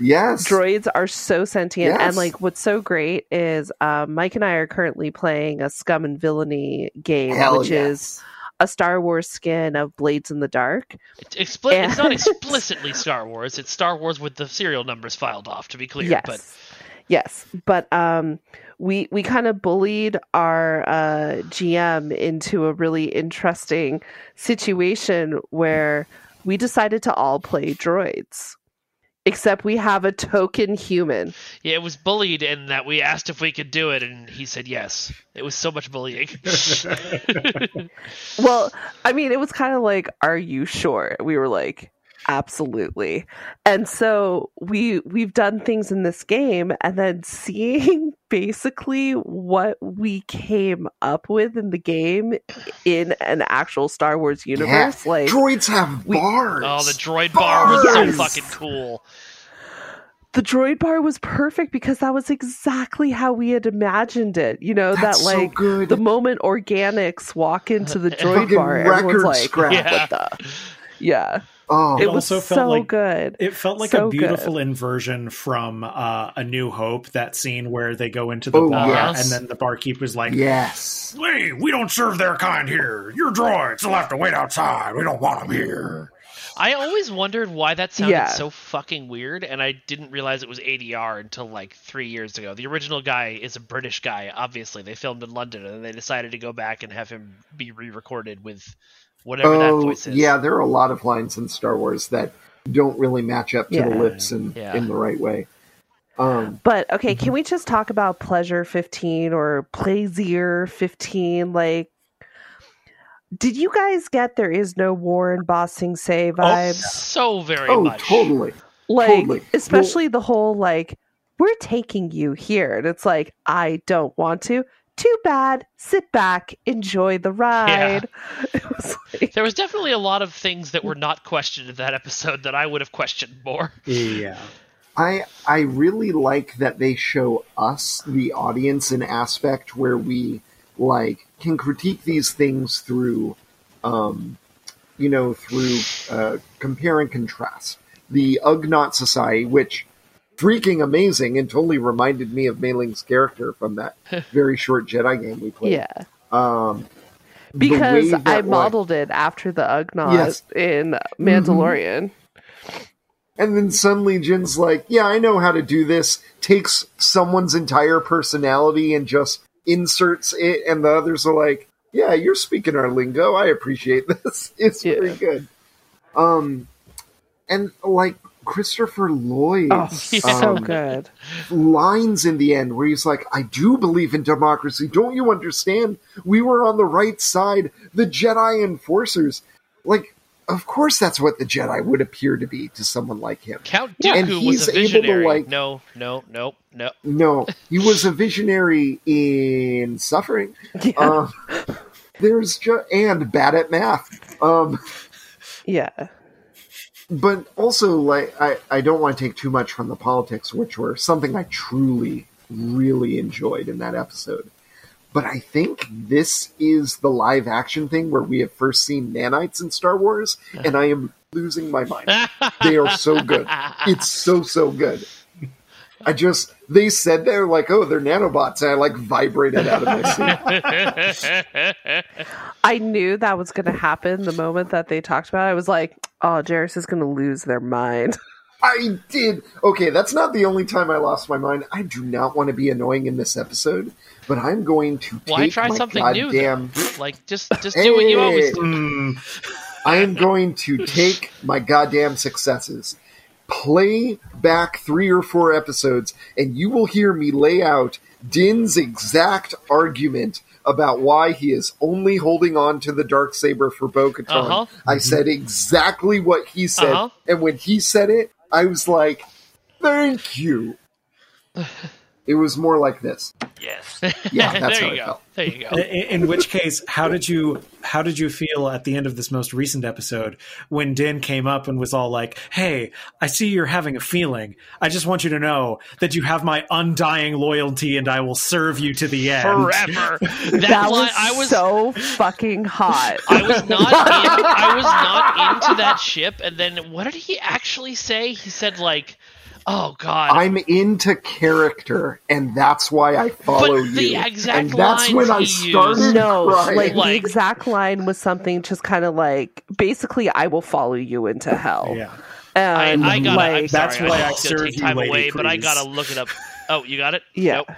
Yes. 0.00 0.48
droids 0.48 0.88
are 0.94 1.06
so 1.06 1.44
sentient 1.44 1.94
Yes. 1.94 2.00
and 2.08 2.16
like 2.16 2.40
what's 2.40 2.60
so 2.60 2.80
great 2.80 3.26
is 3.30 3.70
um, 3.82 4.14
mike 4.14 4.34
and 4.34 4.44
i 4.44 4.52
are 4.54 4.66
currently 4.66 5.10
playing 5.12 5.60
a 5.60 5.68
scum 5.70 6.04
and 6.06 6.18
villainy 6.18 6.90
game 7.02 7.36
Hell 7.36 7.58
which 7.60 7.70
yes. 7.70 7.90
is 7.90 8.22
a 8.62 8.66
star 8.66 9.00
wars 9.00 9.28
skin 9.28 9.74
of 9.76 9.94
blades 9.96 10.30
in 10.30 10.38
the 10.40 10.48
dark 10.48 10.96
It's, 11.18 11.34
expli- 11.36 11.84
it's 11.84 11.98
not 11.98 12.12
explicitly 12.18 12.92
Star 12.92 13.26
Wars. 13.26 13.58
It's 13.58 13.70
Star 13.72 13.96
Wars 13.96 14.20
with 14.20 14.36
the 14.36 14.46
serial 14.48 14.84
numbers 14.84 15.14
filed 15.16 15.48
off, 15.48 15.66
to 15.68 15.78
be 15.78 15.86
clear. 15.86 16.08
yes 16.08 16.22
But 16.26 16.40
yes 17.08 17.44
but 17.66 17.92
um 17.92 18.38
we 18.78 19.08
we 19.10 19.22
kind 19.22 19.46
of 19.48 19.60
bullied 19.60 20.16
our 20.34 20.88
uh 20.88 21.42
gm 21.50 22.16
into 22.16 22.66
a 22.66 22.72
really 22.72 23.06
interesting 23.06 24.00
situation 24.36 25.40
where 25.50 26.06
we 26.44 26.56
decided 26.56 27.02
to 27.02 27.12
all 27.14 27.40
play 27.40 27.74
droids 27.74 28.54
except 29.24 29.64
we 29.64 29.76
have 29.76 30.04
a 30.04 30.12
token 30.12 30.74
human 30.74 31.32
yeah, 31.62 31.74
it 31.74 31.82
was 31.82 31.96
bullied 31.96 32.42
in 32.42 32.66
that 32.66 32.86
we 32.86 33.02
asked 33.02 33.30
if 33.30 33.40
we 33.40 33.52
could 33.52 33.70
do 33.70 33.90
it, 33.90 34.02
and 34.02 34.28
he 34.28 34.46
said 34.46 34.66
yes. 34.66 35.12
It 35.34 35.44
was 35.44 35.54
so 35.54 35.70
much 35.70 35.90
bullying. 35.90 36.28
Well, 38.38 38.72
I 39.04 39.12
mean, 39.12 39.32
it 39.32 39.38
was 39.38 39.52
kind 39.52 39.74
of 39.74 39.82
like, 39.82 40.08
"Are 40.22 40.36
you 40.36 40.64
sure?" 40.64 41.16
We 41.20 41.36
were 41.36 41.48
like, 41.48 41.92
"Absolutely." 42.28 43.26
And 43.64 43.88
so 43.88 44.50
we 44.60 45.00
we've 45.00 45.34
done 45.34 45.60
things 45.60 45.92
in 45.92 46.02
this 46.02 46.24
game, 46.24 46.72
and 46.80 46.98
then 46.98 47.22
seeing 47.24 48.12
basically 48.32 49.12
what 49.12 49.76
we 49.82 50.22
came 50.22 50.88
up 51.02 51.28
with 51.28 51.54
in 51.54 51.68
the 51.68 51.76
game 51.76 52.32
in 52.86 53.12
an 53.20 53.42
actual 53.48 53.90
Star 53.90 54.18
Wars 54.18 54.46
universe, 54.46 55.04
like 55.04 55.28
Droids 55.28 55.68
have 55.68 56.06
we- 56.06 56.16
bars. 56.16 56.64
oh, 56.66 56.82
the 56.82 56.92
droid 56.92 57.34
bar 57.34 57.70
was 57.72 57.82
so 57.92 58.12
fucking 58.12 58.50
cool. 58.50 59.04
the 60.32 60.40
droid 60.40 60.78
bar 60.78 61.02
was 61.02 61.18
perfect 61.18 61.72
because 61.72 61.98
that 61.98 62.14
was 62.14 62.30
exactly 62.30 63.10
how 63.10 63.34
we 63.34 63.50
had 63.50 63.66
imagined 63.66 64.38
it. 64.38 64.56
You 64.62 64.72
know, 64.72 64.94
That's 64.94 65.22
that 65.22 65.30
so 65.30 65.38
like 65.38 65.54
good. 65.54 65.90
the 65.90 65.98
moment 65.98 66.40
organics 66.40 67.34
walk 67.34 67.70
into 67.70 67.98
the 67.98 68.10
droid 68.12 68.56
bar, 68.56 68.78
everyone's 68.78 69.04
record 69.04 69.22
like, 69.24 69.36
scratch. 69.36 69.72
Yeah. 69.74 69.92
what 70.00 70.08
the? 70.38 70.46
Yeah, 71.00 71.40
oh, 71.68 72.00
it 72.00 72.06
was 72.06 72.30
also 72.30 72.40
felt 72.40 72.58
so 72.58 72.68
like- 72.68 72.86
good. 72.86 73.36
It 73.40 73.54
felt 73.54 73.78
like 73.78 73.90
So 73.90 74.08
a 74.08 74.10
good. 74.10 74.18
beautiful 74.18 74.58
inversion 74.58 75.30
from 75.30 75.82
uh, 75.84 76.30
A 76.36 76.44
New 76.44 76.70
Hope, 76.70 77.08
that 77.10 77.34
scene 77.34 77.70
where 77.70 77.96
they 77.96 78.10
go 78.10 78.30
into 78.30 78.50
the 78.50 78.58
Oh, 78.58 78.70
bar 78.70 78.88
yes. 78.88 79.22
and 79.24 79.32
then 79.42 79.48
the 79.48 79.54
barkeeper's 79.56 80.14
like, 80.14 80.32
yes. 80.34 81.16
Hey, 81.18 81.52
we 81.52 81.70
don't 81.70 81.90
serve 81.90 82.18
their 82.18 82.36
kind 82.36 82.68
here. 82.68 83.12
Your 83.16 83.32
droids 83.32 83.84
will 83.84 83.94
have 83.94 84.08
to 84.10 84.16
wait 84.16 84.34
outside. 84.34 84.94
We 84.94 85.02
don't 85.02 85.20
want 85.20 85.40
them 85.40 85.50
here. 85.50 86.11
I 86.62 86.74
always 86.74 87.10
wondered 87.10 87.50
why 87.50 87.74
that 87.74 87.92
sounded 87.92 88.12
Yeah. 88.12 88.26
so 88.28 88.48
fucking 88.50 89.08
weird, 89.08 89.42
and 89.42 89.60
I 89.60 89.72
didn't 89.72 90.12
realize 90.12 90.44
it 90.44 90.48
was 90.48 90.60
ADR 90.60 91.18
until 91.18 91.48
like 91.50 91.74
three 91.74 92.06
years 92.08 92.38
ago. 92.38 92.54
The 92.54 92.66
original 92.68 93.02
guy 93.02 93.38
is 93.42 93.56
a 93.56 93.60
British 93.60 93.98
guy, 94.00 94.30
obviously. 94.32 94.82
They 94.82 94.94
filmed 94.94 95.24
in 95.24 95.30
London, 95.34 95.66
and 95.66 95.84
they 95.84 95.90
decided 95.90 96.30
to 96.32 96.38
go 96.38 96.52
back 96.52 96.84
and 96.84 96.92
have 96.92 97.08
him 97.10 97.34
be 97.56 97.72
re-recorded 97.72 98.44
with 98.44 98.62
whatever 99.24 99.58
that 99.58 99.70
Oh, 99.70 99.80
voice 99.82 100.06
is. 100.06 100.14
yeah. 100.14 100.36
There 100.36 100.54
are 100.54 100.60
a 100.60 100.66
lot 100.66 100.92
of 100.92 101.04
lines 101.04 101.36
in 101.36 101.48
Star 101.48 101.76
Wars 101.76 102.06
that 102.08 102.30
don't 102.70 102.96
really 102.96 103.22
match 103.22 103.56
up 103.56 103.68
to 103.70 103.82
the 103.82 103.90
lips 103.90 104.30
in, 104.30 104.52
Yeah. 104.54 104.76
in 104.76 104.86
the 104.86 104.94
right 104.94 105.18
way. 105.18 105.48
Um, 106.16 106.60
But 106.62 106.88
okay, 106.92 107.16
can 107.16 107.32
we 107.32 107.42
just 107.42 107.66
talk 107.66 107.90
about 107.90 108.20
Pleasure 108.20 108.64
15 108.64 109.32
or 109.32 109.66
Plaisir 109.72 110.68
15? 110.68 111.52
Like, 111.52 111.90
did 113.38 113.56
you 113.56 113.70
guys 113.72 114.08
get 114.08 114.36
There 114.36 114.50
Is 114.50 114.76
No 114.76 114.92
War 114.92 115.34
in 115.34 115.44
Ba 115.44 115.68
Sing 115.68 115.96
Se 115.96 116.30
oh, 116.32 116.34
vibes? 116.34 116.74
so 116.74 117.40
very 117.42 117.68
oh, 117.68 117.82
much. 117.82 118.02
totally. 118.02 118.52
like, 118.88 119.08
totally. 119.08 119.42
especially 119.54 120.08
the 120.08 120.20
whole, 120.20 120.54
like, 120.54 120.98
we're 121.38 121.54
taking 121.60 122.10
you 122.10 122.32
here. 122.32 122.76
And 122.76 122.86
it's 122.86 123.06
like, 123.06 123.34
I 123.46 123.82
don't 123.86 124.16
want 124.16 124.42
to. 124.42 124.64
Too 124.96 125.18
bad. 125.24 125.66
Sit 125.76 126.12
back, 126.12 126.54
enjoy 126.66 127.18
the 127.18 127.32
ride. 127.32 128.08
It 128.54 128.70
was 128.70 128.96
like, 129.20 129.32
There 129.32 129.42
was 129.42 129.54
definitely 129.54 129.92
a 129.92 129.98
lot 129.98 130.22
of 130.22 130.32
things 130.32 130.72
that 130.72 130.84
were 130.84 130.94
not 130.94 131.24
questioned 131.24 131.70
in 131.70 131.76
that 131.76 131.94
episode 131.94 132.42
that 132.42 132.54
I 132.54 132.66
would 132.66 132.80
have 132.80 132.92
questioned 132.92 133.36
more. 133.44 133.72
yeah. 133.86 134.38
I 134.94 135.24
I 135.46 135.60
really 135.60 136.12
like 136.12 136.56
that 136.58 136.78
they 136.78 136.94
show 136.96 137.46
us 137.56 138.02
the 138.06 138.32
audience 138.34 138.90
an 138.90 139.02
aspect 139.02 139.74
where 139.74 139.96
we 139.96 140.42
like 140.76 141.26
can 141.42 141.56
critique 141.58 142.04
these 142.04 142.32
things 142.32 142.80
through 142.80 143.36
um 143.84 144.38
you 144.98 145.08
know 145.08 145.34
through 145.34 145.78
uh, 146.10 146.38
compare 146.58 147.00
and 147.00 147.10
contrast 147.12 147.78
the 148.08 148.40
Ugnaught 148.44 148.94
Society 148.94 149.44
which 149.44 149.86
freaking 150.36 150.82
amazing 150.82 151.38
and 151.38 151.50
totally 151.50 151.78
reminded 151.78 152.32
me 152.32 152.46
of 152.46 152.60
Mei 152.60 152.72
Ling's 152.72 153.02
character 153.02 153.52
from 153.52 153.74
that 153.76 153.96
very 154.32 154.56
short 154.56 154.86
Jedi 154.86 155.20
game 155.20 155.40
we 155.40 155.50
played 155.50 155.72
yeah. 155.72 156.04
um 156.30 156.86
Because 157.56 158.12
I 158.12 158.18
that, 158.18 158.24
like- 158.36 158.44
modeled 158.46 158.90
it 158.90 159.10
after 159.10 159.52
the 159.52 159.62
Ugnaught 159.62 160.14
Yes. 160.14 160.42
in 160.56 160.98
Mandalorian. 161.18 162.10
And 163.38 163.56
then 163.56 163.70
suddenly 163.70 164.18
Din's 164.18 164.58
like, 164.58 164.84
yeah, 164.88 165.06
I 165.06 165.18
know 165.18 165.38
how 165.38 165.52
to 165.52 165.62
do 165.62 165.84
this. 165.86 166.22
Takes 166.40 166.86
someone's 166.98 167.54
entire 167.54 167.98
personality 167.98 168.94
and 168.94 169.06
just 169.06 169.40
inserts 169.66 170.34
it. 170.38 170.60
And 170.68 170.84
the 170.84 170.90
others 170.90 171.26
are 171.26 171.34
like, 171.34 171.68
yeah, 171.92 172.14
you're 172.14 172.34
speaking 172.34 172.76
our 172.76 172.90
lingo. 172.90 173.34
I 173.34 173.46
appreciate 173.46 174.04
this. 174.24 174.52
It's 174.58 174.84
Yeah. 174.84 174.94
very 174.94 175.16
good. 175.16 175.48
Um, 176.14 176.68
and 177.48 177.70
like 177.84 178.16
Christopher 178.44 179.10
Lloyd, 179.10 179.68
Oh, 179.70 179.88
so 179.88 180.56
um, 180.56 180.64
good. 180.64 181.10
lines 181.50 182.24
in 182.24 182.38
the 182.38 182.54
end 182.54 182.74
where 182.76 182.86
he's 182.86 183.06
like, 183.06 183.24
I 183.32 183.42
do 183.42 183.76
believe 183.78 184.14
in 184.14 184.22
democracy. 184.22 184.88
Don't 184.88 185.14
you 185.14 185.30
understand? 185.30 185.98
We 186.24 186.40
were 186.42 186.64
on 186.66 186.76
the 186.76 186.84
right 186.84 187.20
side. 187.20 187.70
The 187.94 188.06
Jedi 188.06 188.64
enforcers. 188.64 189.42
Like, 189.84 190.11
of 190.52 190.66
course 190.66 190.98
that's 190.98 191.18
what 191.20 191.38
the 191.38 191.44
Jedi 191.44 191.84
would 191.84 192.00
appear 192.00 192.36
to 192.36 192.46
be 192.46 192.68
to 192.68 192.84
someone 192.84 193.20
like 193.20 193.42
him. 193.42 193.60
Count 193.64 193.94
Yeah. 193.98 194.14
And 194.16 194.28
Dooku 194.28 194.46
was 194.46 194.66
he's 194.66 194.68
a 194.68 194.70
able 194.78 194.88
to, 194.88 194.92
visionary. 195.00 195.26
like- 195.26 195.48
No, 195.48 195.80
no, 195.94 196.22
no, 196.30 196.54
no. 196.72 196.90
No, 197.04 197.46
he 197.68 197.78
was 197.78 198.04
a 198.04 198.10
visionary 198.12 199.00
in 199.06 199.98
suffering. 199.98 200.54
Yeah. 200.82 200.92
Um, 200.98 201.32
there's 202.20 202.58
just 202.58 202.92
and 202.92 203.32
bad 203.32 203.54
at 203.54 203.70
math. 203.70 204.40
Um, 204.42 204.78
yeah. 205.66 205.90
but 207.10 207.46
also, 207.56 207.96
like, 207.96 208.34
I, 208.40 208.58
I 208.70 208.80
don't 208.80 209.00
want 209.00 209.18
to 209.18 209.24
take 209.24 209.36
too 209.36 209.50
much 209.50 209.72
from 209.72 209.88
the 209.88 209.96
politics, 209.96 210.54
which 210.54 210.78
were 210.78 210.94
something 210.96 211.34
I 211.34 211.44
truly, 211.44 212.26
really 212.48 213.18
enjoyed 213.18 213.68
in 213.68 213.78
that 213.78 213.94
episode. 213.96 214.50
But 215.12 215.24
I 215.24 215.38
think 215.38 215.86
this 215.90 216.52
is 216.58 216.98
the 216.98 217.10
live 217.10 217.46
action 217.46 217.88
thing 217.88 218.10
where 218.10 218.22
we 218.22 218.40
have 218.40 218.52
first 218.52 218.84
seen 218.84 219.12
nanites 219.12 219.62
in 219.62 219.70
Star 219.70 219.96
Wars, 219.96 220.36
and 220.54 220.76
I 220.76 220.86
am 220.86 221.12
losing 221.32 221.70
my 221.70 221.84
mind. 221.84 222.10
They 222.62 222.76
are 222.76 222.90
so 222.96 223.20
good. 223.20 223.46
It's 223.86 224.08
so, 224.08 224.42
so 224.42 224.70
good. 224.70 225.06
I 226.04 226.12
just, 226.12 226.52
they 226.68 226.88
said 226.90 227.24
they're 227.24 227.46
like, 227.46 227.70
oh, 227.70 227.84
they're 227.84 228.00
nanobots, 228.00 228.62
and 228.62 228.70
I 228.70 228.74
like 228.74 228.96
vibrated 228.96 229.68
out 229.68 229.82
of 229.82 229.88
my 229.88 231.02
seat. 231.02 232.04
I 232.64 232.78
knew 232.78 233.16
that 233.18 233.38
was 233.38 233.52
going 233.52 233.66
to 233.66 233.72
happen 233.72 234.22
the 234.22 234.32
moment 234.32 234.70
that 234.70 234.88
they 234.88 235.00
talked 235.00 235.28
about 235.28 235.46
it. 235.46 235.50
I 235.50 235.54
was 235.54 235.68
like, 235.68 235.96
oh, 236.22 236.42
Jarys 236.42 236.76
is 236.76 236.86
going 236.86 237.00
to 237.00 237.06
lose 237.06 237.44
their 237.44 237.60
mind. 237.60 238.16
I 238.62 238.98
did. 239.08 239.42
Okay, 239.64 239.90
that's 239.90 240.14
not 240.14 240.32
the 240.32 240.44
only 240.44 240.64
time 240.64 240.90
I 240.90 240.96
lost 240.96 241.28
my 241.28 241.36
mind. 241.36 241.64
I 241.72 241.82
do 241.82 242.04
not 242.04 242.36
want 242.36 242.46
to 242.46 242.52
be 242.52 242.70
annoying 242.70 243.06
in 243.06 243.16
this 243.16 243.36
episode, 243.36 243.92
but 244.28 244.38
I'm 244.38 244.64
going 244.64 244.98
to 244.98 245.18
take 245.20 245.28
Why 245.28 245.48
try 245.48 245.68
my 245.68 245.76
something 245.76 246.02
new? 246.12 246.24
goddamn. 246.32 246.70
Then? 246.74 246.84
Like 246.98 247.24
just 247.26 247.50
just 247.62 247.76
do 247.76 247.94
what 247.94 248.06
you 248.06 248.20
always 248.20 248.54
do. 248.54 249.16
I 249.84 249.96
am 249.96 250.14
going 250.14 250.54
to 250.54 250.86
take 250.86 251.32
my 251.42 251.58
goddamn 251.58 252.16
successes, 252.16 252.96
play 253.48 254.18
back 254.34 254.78
three 254.78 255.10
or 255.10 255.22
four 255.22 255.52
episodes, 255.52 256.14
and 256.38 256.56
you 256.56 256.70
will 256.70 256.86
hear 256.86 257.12
me 257.12 257.32
lay 257.32 257.62
out 257.62 257.98
Din's 258.28 258.76
exact 258.76 259.54
argument 259.68 260.40
about 260.64 261.00
why 261.00 261.32
he 261.32 261.50
is 261.50 261.72
only 261.80 262.18
holding 262.18 262.56
on 262.56 262.78
to 262.78 262.92
the 262.92 263.02
dark 263.02 263.34
saber 263.34 263.68
for 263.70 263.88
Bo-Katan. 263.88 264.28
Uh-huh. 264.30 264.66
I 264.86 264.98
said 264.98 265.26
exactly 265.26 266.20
what 266.20 266.46
he 266.46 266.68
said, 266.68 266.92
Uh-huh. 266.92 267.08
and 267.26 267.40
when 267.40 267.56
he 267.56 267.80
said 267.80 268.08
it, 268.10 268.30
I 268.52 268.66
was 268.66 268.86
like, 268.86 269.24
"Thank 269.80 270.38
you." 270.38 270.78
It 272.26 272.34
was 272.34 272.56
more 272.56 272.78
like 272.78 273.00
this. 273.00 273.34
Yes. 273.60 274.00
Yeah, 274.32 274.58
that's 274.58 274.78
there 274.78 274.88
how 274.88 274.94
you 274.94 275.02
I 275.02 275.04
go. 275.04 275.04
felt. 275.04 275.22
There 275.34 275.46
you 275.46 275.68
go. 275.68 275.76
in, 275.76 276.22
in 276.22 276.26
which 276.26 276.48
case, 276.48 276.82
how 276.86 277.08
did 277.08 277.28
you 277.28 277.60
how 277.82 278.02
did 278.02 278.18
you 278.18 278.30
feel 278.30 278.68
at 278.68 278.84
the 278.84 278.96
end 278.96 279.06
of 279.06 279.16
this 279.16 279.30
most 279.30 279.52
recent 279.52 279.84
episode 279.84 280.36
when 280.68 280.94
Din 280.94 281.20
came 281.20 281.46
up 281.46 281.68
and 281.68 281.78
was 281.78 281.92
all 281.92 282.10
like, 282.10 282.38
"Hey, 282.50 282.92
I 283.20 283.26
see 283.26 283.48
you're 283.48 283.66
having 283.66 283.96
a 283.96 284.00
feeling. 284.00 284.56
I 284.80 284.88
just 284.88 285.06
want 285.06 285.24
you 285.24 285.30
to 285.30 285.38
know 285.38 285.80
that 286.00 286.14
you 286.14 286.22
have 286.22 286.44
my 286.44 286.64
undying 286.70 287.34
loyalty, 287.34 287.96
and 287.96 288.08
I 288.08 288.20
will 288.20 288.34
serve 288.34 288.78
you 288.78 288.94
to 288.94 289.08
the 289.08 289.30
end." 289.30 289.42
Forever. 289.42 290.18
That, 290.52 290.60
that 290.68 290.90
was, 290.90 291.10
I 291.16 291.32
was 291.32 291.48
so 291.48 291.92
fucking 291.92 292.64
hot. 292.64 293.18
I 293.28 293.42
was 293.42 293.68
not 293.68 293.80
in, 293.92 294.44
I 294.44 294.74
was 294.76 294.84
not 294.84 295.54
into 295.54 295.74
that 295.76 295.98
ship 295.98 296.40
and 296.42 296.56
then 296.56 296.90
what 296.92 297.04
did 297.04 297.14
he 297.14 297.38
actually 297.38 297.94
say? 297.94 298.34
He 298.34 298.50
said 298.50 298.78
like 298.78 299.18
oh 299.66 299.94
god. 299.98 300.36
I'm 300.36 300.56
into 300.56 301.14
character, 301.16 302.20
and 302.28 302.54
that's 302.56 302.90
why 302.92 303.16
I 303.16 303.30
follow 303.30 303.82
But 303.82 303.94
the 303.94 304.04
you. 304.04 304.20
exact 304.22 304.58
and 304.58 304.70
that's 304.70 305.02
lines 305.10 305.14
when 305.14 305.30
I 305.30 305.40
he 305.40 305.46
started 305.46 306.00
used- 306.00 306.14
no, 306.14 306.50
crying. 306.50 306.76
like 306.76 306.94
the 306.94 307.14
exact 307.14 307.66
line 307.66 308.04
was 308.04 308.18
something 308.18 308.62
just 308.62 308.82
kind 308.82 309.04
of 309.04 309.14
like 309.14 309.64
basically, 309.76 310.28
I 310.30 310.46
will 310.46 310.62
follow 310.62 310.94
you 310.94 311.26
into 311.26 311.56
hell. 311.56 311.94
Yeah. 311.96 312.10
And 312.54 313.04
I 313.04 313.18
gotta 313.18 313.30
I'm 313.30 313.36
like, 313.62 313.70
That's 313.70 313.98
why 313.98 314.06
I 314.06 314.30
was 314.30 314.42
gonna 314.44 314.58
serve 314.58 314.66
you, 314.66 314.72
time 314.80 314.96
Lady 314.98 315.08
away, 315.10 315.30
but 315.30 315.46
I 315.46 315.56
gotta 315.56 315.88
look 315.88 316.10
it 316.10 316.18
up. 316.18 316.28
Oh, 316.68 316.84
you 316.84 316.96
got 316.96 317.14
it? 317.14 317.22
Yeah. 317.34 317.56
Nope. 317.56 317.70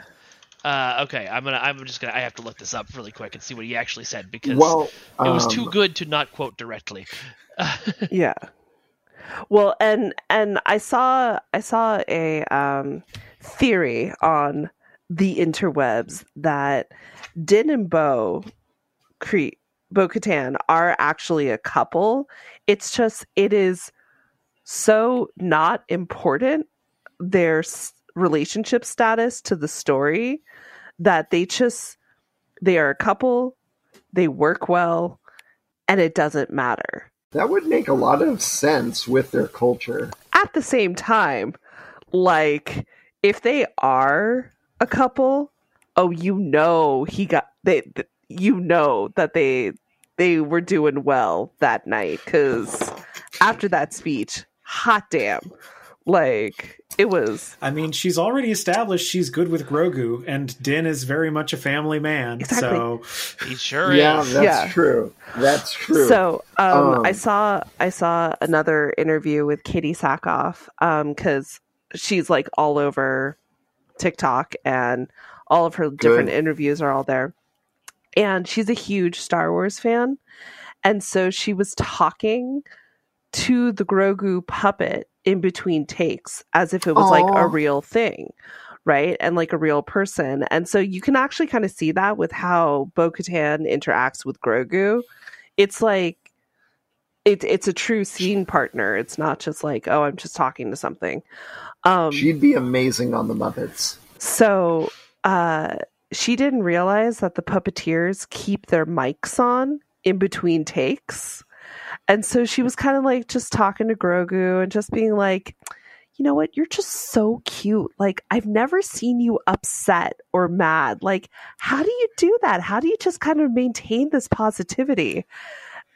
Uh, 0.62 1.00
okay, 1.05 1.26
I'm 1.26 1.43
gonna. 1.43 1.57
I'm 1.61 1.85
just 1.85 2.00
gonna. 2.00 2.12
I 2.12 2.21
have 2.21 2.35
to 2.35 2.43
look 2.43 2.59
this 2.59 2.75
up 2.75 2.87
really 2.95 3.11
quick 3.11 3.35
and 3.35 3.43
see 3.43 3.55
what 3.55 3.64
he 3.64 3.76
actually 3.76 4.05
said 4.05 4.31
because 4.31 4.57
well, 4.57 4.88
it 5.19 5.31
was 5.31 5.45
um, 5.47 5.50
too 5.50 5.71
good 5.71 5.97
to 5.97 6.05
not 6.05 6.31
quote 6.33 6.57
directly. 6.57 7.07
yeah 8.11 8.35
well 9.49 9.75
and 9.81 10.14
and 10.31 10.59
i 10.66 10.78
saw 10.78 11.38
i 11.52 11.61
saw 11.61 12.02
a 12.09 12.45
um 12.45 13.02
theory 13.40 14.12
on 14.23 14.71
the 15.11 15.37
interwebs 15.37 16.25
that 16.37 16.90
din 17.45 17.71
and 17.71 17.90
bo 17.90 18.43
bo 19.93 20.09
katan 20.09 20.57
are 20.69 20.97
actually 20.99 21.49
a 21.49 21.59
couple. 21.59 22.28
It's 22.66 22.90
just 22.90 23.26
it 23.37 23.52
is 23.52 23.90
so 24.64 25.28
not 25.37 25.85
important 25.88 26.66
their 27.21 27.61
s- 27.61 27.93
relationship 28.14 28.85
status 28.85 29.40
to 29.43 29.57
the 29.57 29.69
story 29.69 30.43
that 30.99 31.31
they 31.31 31.47
just 31.47 31.97
they 32.62 32.78
are 32.78 32.90
a 32.90 32.95
couple 32.95 33.57
they 34.12 34.28
work 34.28 34.69
well 34.69 35.21
and 35.88 36.00
it 36.00 36.14
doesn't 36.14 36.50
matter 36.50 37.11
That 37.35 37.50
would 37.50 37.67
make 37.67 37.88
a 37.88 37.95
lot 37.95 38.23
of 38.23 38.41
sense 38.41 39.07
with 39.09 39.31
their 39.33 39.49
culture. 39.49 40.11
at 40.35 40.53
the 40.55 40.62
same 40.62 40.95
time, 40.95 41.55
like 42.12 42.87
if 43.23 43.43
they 43.43 43.67
are 43.79 44.53
a 44.81 44.87
couple, 44.87 45.50
oh, 45.97 46.11
you 46.11 46.38
know 46.38 47.05
he 47.05 47.26
got 47.26 47.49
they, 47.64 47.81
th- 47.83 48.09
you 48.29 48.61
know 48.61 49.09
that 49.17 49.35
they 49.35 49.73
they 50.17 50.41
were 50.41 50.61
doing 50.61 51.03
well 51.03 51.53
that 51.59 51.87
night 51.87 52.21
because 52.25 52.93
after 53.41 53.69
that 53.69 53.93
speech, 53.93 54.45
hot 54.62 55.11
damn, 55.11 55.41
like 56.06 56.80
it 56.99 57.08
was 57.08 57.56
I 57.62 57.70
mean, 57.70 57.92
she's 57.92 58.18
already 58.18 58.50
established 58.50 59.08
she's 59.11 59.30
good 59.30 59.49
with 59.49 59.66
Grogu, 59.66 60.23
and 60.26 60.61
Din 60.62 60.87
is 60.87 61.04
very 61.04 61.30
much 61.30 61.52
a 61.52 61.56
family 61.56 61.99
man. 61.99 62.40
Exactly. 62.40 62.68
So 62.78 63.46
He 63.46 63.54
sure 63.56 63.94
yeah, 63.94 64.20
is. 64.20 64.32
that's 64.32 64.44
Yeah. 64.44 64.73
true. 64.73 65.12
That's 65.37 65.73
true. 65.73 66.06
So 66.08 66.44
um, 66.58 67.02
I 67.04 67.08
Um, 67.08 67.14
saw 67.14 67.62
I 67.80 67.88
saw 67.88 68.34
another 68.40 68.92
interview 68.99 69.44
with 69.46 69.62
Katee 69.64 69.96
Sackhoff 69.96 70.68
because 71.08 71.61
she's 71.94 72.28
like 72.30 72.49
all 72.54 72.78
over 72.78 73.38
TikTok 73.99 74.54
and 74.64 75.08
all 75.49 75.66
of 75.66 75.75
her 75.76 75.90
different 75.90 76.28
Good. 76.28 76.38
interviews 76.38 76.80
are 76.82 76.90
all 76.92 77.04
there. 77.04 77.34
And 78.16 78.46
she's 78.46 78.68
a 78.70 78.75
huge 78.75 79.18
Star 79.20 79.50
Wars 79.50 79.78
fan. 79.78 80.18
And 80.84 81.02
so 81.02 81.30
she 81.30 81.52
was 81.52 81.75
talking 81.76 82.62
to 83.32 83.73
the 83.73 83.84
Grogu 83.84 84.46
puppet 84.46 85.08
in 85.25 85.40
between 85.40 85.87
takes 85.87 86.45
as 86.52 86.75
if 86.75 86.87
it 86.87 86.95
was 86.95 87.11
like 87.11 87.25
a 87.35 87.47
real 87.47 87.81
thing, 87.81 88.33
right? 88.85 89.16
And 89.21 89.37
like 89.37 89.52
a 89.52 89.57
real 89.59 89.83
person. 89.83 90.45
And 90.50 90.69
so 90.69 90.78
you 90.78 91.00
can 91.00 91.16
actually 91.16 91.47
kind 91.47 91.64
of 91.64 91.71
see 91.71 91.93
that 91.93 92.16
with 92.19 92.31
how 92.33 92.90
Bo 92.95 93.11
Katan 93.11 93.71
interacts 93.71 94.25
with 94.25 94.40
Grogu. 94.40 95.02
It's 95.57 95.81
like 95.81 96.19
it, 97.25 97.43
it's 97.43 97.66
a 97.66 97.73
true 97.73 98.04
scene 98.04 98.45
partner. 98.45 98.97
It's 98.97 99.16
not 99.16 99.38
just 99.40 99.64
like, 99.64 99.88
oh, 99.88 100.02
I'm 100.02 100.16
just 100.16 100.37
talking 100.37 100.71
to 100.71 100.76
something. 100.76 101.23
Um, 101.85 102.12
She'd 102.12 102.40
be 102.40 102.54
amazing 102.54 103.14
on 103.14 103.28
the 103.28 103.35
Muppets. 103.35 103.97
so 104.19 104.90
uh, 105.25 105.76
she 106.12 106.37
didn't 106.37 106.62
realize 106.62 107.21
that 107.21 107.35
the 107.35 107.43
puppeteers 107.43 108.28
keep 108.28 108.66
their 108.66 108.85
mics 108.87 109.38
on 109.38 109.81
in 110.04 110.19
between 110.19 110.64
takes. 110.64 111.43
And 112.08 112.25
so 112.25 112.44
she 112.44 112.62
was 112.62 112.76
kind 112.76 112.96
of 112.96 113.04
like 113.04 113.28
just 113.28 113.52
talking 113.52 113.88
to 113.88 113.94
Grogu 113.94 114.62
and 114.62 114.70
just 114.70 114.90
being 114.90 115.16
like, 115.16 115.56
you 116.16 116.25
know 116.25 116.34
what? 116.34 116.56
You're 116.56 116.66
just 116.66 116.90
so 116.90 117.42
cute. 117.44 117.90
Like, 117.99 118.23
I've 118.30 118.46
never 118.46 118.82
seen 118.82 119.20
you 119.20 119.40
upset 119.46 120.20
or 120.32 120.49
mad. 120.49 121.02
Like, 121.02 121.28
how 121.58 121.82
do 121.82 121.90
you 121.90 122.08
do 122.16 122.38
that? 122.42 122.61
How 122.61 122.78
do 122.78 122.88
you 122.88 122.96
just 123.00 123.20
kind 123.20 123.40
of 123.40 123.52
maintain 123.52 124.11
this 124.11 124.28
positivity? 124.28 125.25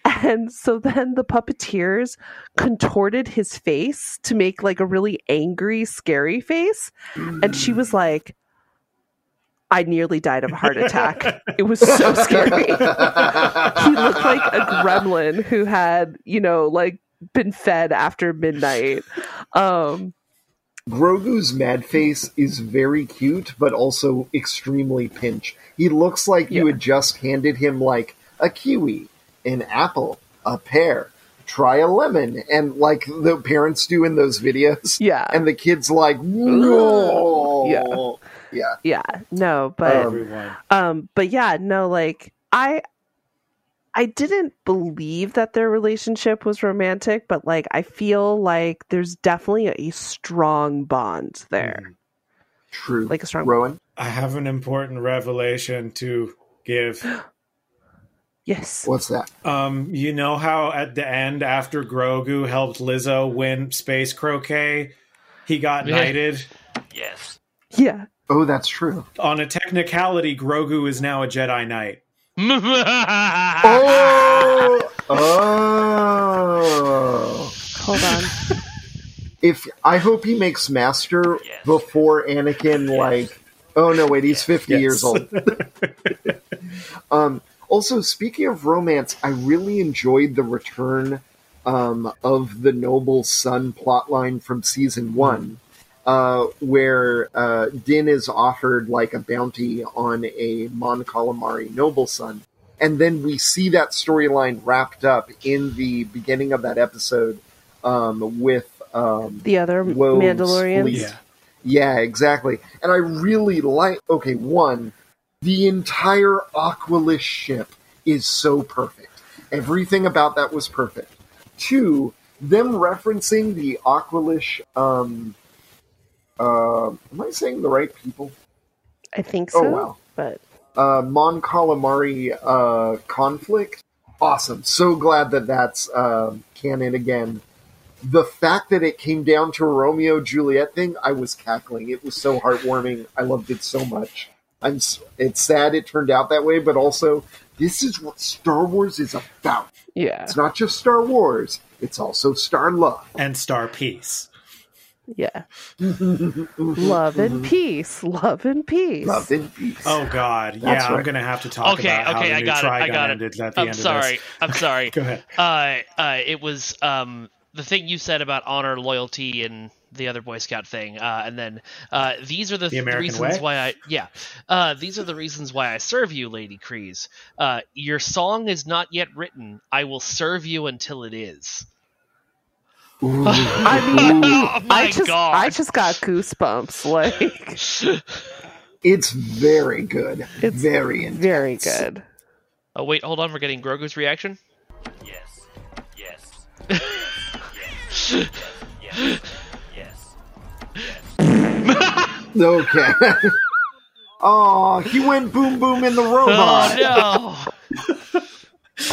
And 0.04 0.50
so 0.50 0.78
then 0.78 1.14
the 1.14 1.24
puppeteers 1.24 2.16
contorted 2.56 3.28
his 3.28 3.58
face 3.58 4.18
to 4.22 4.34
make 4.34 4.62
like 4.62 4.80
a 4.80 4.86
really 4.86 5.20
angry, 5.28 5.84
scary 5.84 6.40
face. 6.40 6.90
And 7.14 7.54
she 7.54 7.72
was 7.72 7.92
like, 7.92 8.34
I 9.70 9.82
nearly 9.82 10.20
died 10.20 10.44
of 10.44 10.52
a 10.52 10.56
heart 10.56 10.76
attack. 10.76 11.42
It 11.58 11.64
was 11.64 11.80
so 11.80 12.14
scary. 12.24 12.64
he 12.66 12.72
looked 12.72 14.24
like 14.24 14.42
a 14.52 14.82
gremlin 14.82 15.42
who 15.42 15.64
had, 15.64 16.16
you 16.24 16.40
know, 16.40 16.68
like 16.68 16.98
been 17.34 17.52
fed 17.52 17.92
after 17.92 18.32
midnight. 18.32 19.04
Um, 19.52 20.14
Grogu's 20.88 21.52
mad 21.52 21.84
face 21.84 22.30
is 22.36 22.60
very 22.60 23.04
cute, 23.04 23.54
but 23.58 23.72
also 23.72 24.28
extremely 24.32 25.08
pinch. 25.08 25.54
He 25.76 25.88
looks 25.88 26.26
like 26.26 26.50
you 26.50 26.66
had 26.66 26.80
just 26.80 27.18
handed 27.18 27.58
him 27.58 27.80
like 27.80 28.16
a 28.40 28.48
kiwi, 28.48 29.08
an 29.44 29.62
apple, 29.62 30.18
a 30.46 30.56
pear, 30.56 31.10
try 31.44 31.76
a 31.76 31.88
lemon, 31.88 32.42
and 32.50 32.76
like 32.76 33.04
the 33.06 33.36
parents 33.36 33.86
do 33.86 34.04
in 34.04 34.16
those 34.16 34.40
videos. 34.40 34.98
Yeah. 34.98 35.26
And 35.30 35.46
the 35.46 35.52
kid's 35.54 35.90
like, 35.90 36.22
no. 36.22 37.66
Yeah. 37.68 38.28
Yeah. 38.52 38.76
yeah, 38.82 39.02
no, 39.30 39.74
but 39.76 39.94
Um, 39.96 40.06
everyone. 40.06 40.56
um 40.70 41.08
but 41.14 41.28
yeah 41.30 41.56
no 41.60 41.88
like 41.88 42.32
i 42.52 42.80
i 43.94 44.06
didn't 44.06 44.54
believe 44.64 45.34
that 45.34 45.52
their 45.52 45.68
relationship 45.68 46.44
was 46.44 46.62
romantic 46.62 47.26
but 47.28 47.44
like 47.46 47.66
i 47.72 47.82
feel 47.82 48.40
like 48.40 48.84
there's 48.88 49.16
definitely 49.16 49.68
a 49.68 49.90
strong 49.90 50.84
bond 50.84 51.44
there 51.50 51.94
True. 52.70 53.06
like 53.08 53.22
a 53.22 53.26
strong 53.26 53.46
Rowan? 53.46 53.78
I 53.96 54.08
have 54.08 54.36
an 54.36 54.46
important 54.46 55.00
revelation 55.00 55.90
to 55.92 56.34
give. 56.64 57.04
yes 58.44 58.86
What's 58.86 59.08
that? 59.08 59.30
Um, 59.44 59.94
you 59.94 60.12
know 60.12 60.36
how 60.36 60.70
at 60.72 60.94
the 60.94 61.06
end, 61.06 61.42
after 61.42 61.82
Grogu 61.84 62.46
helped 62.46 62.78
Lizzo 62.78 63.32
win 63.32 63.70
space 63.72 64.12
croquet, 64.12 64.92
he 65.46 65.58
got 65.58 65.86
Yeah. 65.86 65.96
knighted. 65.96 66.44
Yes. 66.94 67.38
yeah 67.76 68.06
Oh, 68.30 68.44
that's 68.44 68.68
true. 68.68 69.06
On 69.18 69.40
a 69.40 69.46
technicality, 69.46 70.36
Grogu 70.36 70.88
is 70.88 71.00
now 71.00 71.22
a 71.22 71.26
Jedi 71.26 71.66
Knight. 71.66 72.02
Oh! 73.64 74.92
oh! 75.10 76.34
hold 77.84 78.04
on 78.04 78.22
if 79.42 79.66
I 79.84 79.98
hope 79.98 80.24
he 80.24 80.34
makes 80.38 80.68
Master 80.68 81.38
Yes. 81.44 81.64
before 81.64 82.26
Anakin, 82.26 82.88
like, 82.96 83.40
oh 83.76 83.92
no, 83.92 84.06
wait, 84.06 84.24
he's 84.24 84.42
fifty 84.42 84.72
Yes. 84.72 84.80
years 84.80 85.04
old. 85.04 85.28
um, 87.10 87.40
also, 87.68 88.00
speaking 88.00 88.46
of 88.46 88.64
romance, 88.64 89.16
I 89.22 89.28
really 89.28 89.80
enjoyed 89.80 90.34
the 90.34 90.42
return 90.42 91.20
um, 91.66 92.12
of 92.24 92.62
the 92.62 92.72
noble 92.72 93.22
son 93.24 93.72
plotline 93.72 94.42
from 94.42 94.62
season 94.62 95.14
one, 95.14 95.60
uh, 96.08 96.46
where 96.60 97.28
uh, 97.34 97.66
Din 97.66 98.08
is 98.08 98.30
offered 98.30 98.88
like 98.88 99.12
a 99.12 99.18
bounty 99.18 99.84
on 99.84 100.24
a 100.24 100.70
Mon 100.72 101.04
Calamari 101.04 101.70
noble 101.74 102.06
son. 102.06 102.40
And 102.80 102.98
then 102.98 103.22
we 103.22 103.36
see 103.36 103.68
that 103.70 103.90
storyline 103.90 104.62
wrapped 104.64 105.04
up 105.04 105.28
in 105.44 105.74
the 105.74 106.04
beginning 106.04 106.54
of 106.54 106.62
that 106.62 106.78
episode 106.78 107.40
um, 107.84 108.40
with 108.40 108.80
um, 108.94 109.42
the 109.44 109.58
other 109.58 109.84
Woe's 109.84 110.22
mandalorians 110.22 110.82
fleet. 110.82 110.98
Yeah. 111.00 111.16
Yeah, 111.62 111.98
exactly. 111.98 112.58
And 112.82 112.90
I 112.90 112.96
really 112.96 113.60
like. 113.60 113.98
Okay, 114.08 114.34
one, 114.34 114.94
the 115.42 115.68
entire 115.68 116.38
Aqualish 116.54 117.20
ship 117.20 117.72
is 118.06 118.24
so 118.24 118.62
perfect. 118.62 119.20
Everything 119.52 120.06
about 120.06 120.36
that 120.36 120.54
was 120.54 120.68
perfect. 120.68 121.12
Two, 121.58 122.14
them 122.40 122.72
referencing 122.72 123.54
the 123.54 123.78
Aqualish. 123.84 124.62
Um, 124.74 125.34
uh, 126.38 126.88
am 126.88 127.20
I 127.20 127.30
saying 127.30 127.62
the 127.62 127.68
right 127.68 127.94
people? 127.94 128.30
i 129.16 129.22
think 129.22 129.50
so. 129.50 129.60
Oh, 129.60 129.62
so 129.62 129.70
wow. 129.70 129.96
but 130.16 130.40
uh, 130.76 131.02
Mon 131.02 131.40
Calamari 131.40 132.36
uh, 132.42 132.98
conflict. 133.08 133.82
Awesome. 134.20 134.62
So 134.64 134.96
glad 134.96 135.30
that 135.30 135.46
that's 135.46 135.88
um 135.94 136.44
canon 136.54 136.94
again. 136.94 137.40
The 138.02 138.24
fact 138.24 138.70
that 138.70 138.82
it 138.82 138.98
came 138.98 139.24
down 139.24 139.50
to 139.52 139.64
a 139.64 139.68
Romeo 139.68 140.20
Juliet 140.20 140.74
thing, 140.74 140.94
I 141.02 141.12
was 141.12 141.34
cackling. 141.34 141.90
It 141.90 142.04
was 142.04 142.14
so 142.14 142.38
heartwarming. 142.38 143.06
I 143.16 143.22
loved 143.22 143.50
it 143.50 143.62
so 143.62 143.84
much. 143.84 144.30
I'm. 144.62 144.76
It's 145.18 145.40
sad 145.40 145.74
it 145.74 145.86
turned 145.86 146.10
out 146.10 146.28
that 146.30 146.44
way, 146.44 146.58
but 146.58 146.76
also 146.76 147.24
this 147.58 147.82
is 147.82 148.00
what 148.00 148.20
Star 148.20 148.64
Wars 148.64 148.98
is 148.98 149.14
about. 149.14 149.68
yeah 149.94 150.22
It's 150.22 150.36
not 150.36 150.54
just 150.54 150.76
Star 150.76 151.04
Wars. 151.04 151.60
It's 151.80 151.98
also 151.98 152.34
Star 152.34 152.70
Love. 152.70 153.08
And 153.16 153.36
Star 153.36 153.68
Peace. 153.68 154.27
Yeah 155.16 155.44
love 156.76 157.18
and 157.18 157.42
peace 157.44 158.02
love 158.02 158.44
and 158.44 158.66
peace 158.66 159.06
Love 159.06 159.30
and 159.30 159.54
peace. 159.54 159.82
Oh 159.86 160.06
God, 160.06 160.56
yeah, 160.56 160.62
That's 160.74 160.88
I'm 160.88 161.02
gonna 161.02 161.22
have 161.22 161.42
to 161.42 161.48
talk 161.50 161.74
okay, 161.74 161.88
about 161.88 162.06
how 162.06 162.18
okay, 162.18 162.28
the 162.28 162.34
I 162.34 162.40
new 162.40 162.46
got 162.46 162.64
it. 162.64 162.74
I 162.80 162.88
Trigun 162.88 162.92
got 162.92 163.10
it. 163.10 163.12
ended 163.12 163.40
at 163.40 163.54
the 163.54 163.60
I'm 163.62 163.68
end 163.68 163.74
sorry. 163.74 164.16
of 164.16 164.20
I'm 164.40 164.52
sorry. 164.52 164.84
this. 164.86 164.94
Go 164.94 165.02
ahead. 165.02 165.24
uh, 165.38 165.78
uh, 165.98 166.18
it 166.26 166.40
was 166.40 166.76
um, 166.82 167.28
the 167.54 167.62
thing 167.64 167.88
you 167.88 167.98
said 167.98 168.22
about 168.22 168.44
honor, 168.46 168.78
loyalty, 168.78 169.44
and 169.44 169.70
the 169.92 170.08
other 170.08 170.22
Boy 170.22 170.38
Scout 170.38 170.66
thing, 170.66 170.98
uh, 170.98 171.22
and 171.26 171.38
then 171.38 171.62
uh, 171.92 172.14
these 172.24 172.52
are 172.52 172.58
the, 172.58 172.70
th- 172.70 172.84
reasons 173.00 173.20
way? 173.20 173.38
why 173.38 173.56
I 173.58 173.74
yeah, 173.88 174.08
uh, 174.48 174.74
these 174.74 174.98
are 174.98 175.04
the 175.04 175.14
reasons 175.14 175.52
why 175.52 175.74
I 175.74 175.78
serve 175.78 176.12
you, 176.12 176.28
Lady 176.28 176.58
Kryze. 176.58 177.08
Uh, 177.38 177.60
your 177.74 177.98
song 177.98 178.48
is 178.48 178.66
not 178.66 178.88
yet 178.92 179.08
written. 179.16 179.60
I 179.72 179.84
will 179.84 180.00
serve 180.00 180.46
you 180.46 180.66
until 180.66 181.04
it 181.04 181.14
is. 181.14 181.66
Ooh. 183.02 183.24
i 183.26 183.94
mean 183.94 184.24
Oh 184.24 184.60
my 184.66 184.74
i 184.74 184.90
just 184.90 185.06
God. 185.06 185.34
i 185.34 185.50
just 185.50 185.72
got 185.72 185.94
goosebumps 185.96 186.84
like 186.84 188.02
it's 188.82 189.10
very 189.10 189.82
good. 189.82 190.26
It's 190.42 190.56
very 190.56 191.04
intense. 191.04 191.22
very 191.22 191.56
good 191.56 192.02
Oh 192.78 192.84
wait, 192.84 193.02
hold 193.02 193.18
on. 193.18 193.32
We're 193.32 193.40
getting 193.40 193.60
Grogu's 193.60 193.96
reaction. 193.96 194.38
Yes. 195.04 195.40
Yes. 195.96 196.46
yes. 196.70 198.28
Yes. 198.80 199.34
Yes. 199.76 200.14
Okay. 202.40 202.92
oh, 204.20 204.78
he 204.78 205.00
went 205.00 205.32
boom 205.32 205.58
boom 205.58 205.82
in 205.82 205.96
the 205.96 206.02
robot. 206.02 206.78
Oh 206.78 207.46
no! 207.80 208.22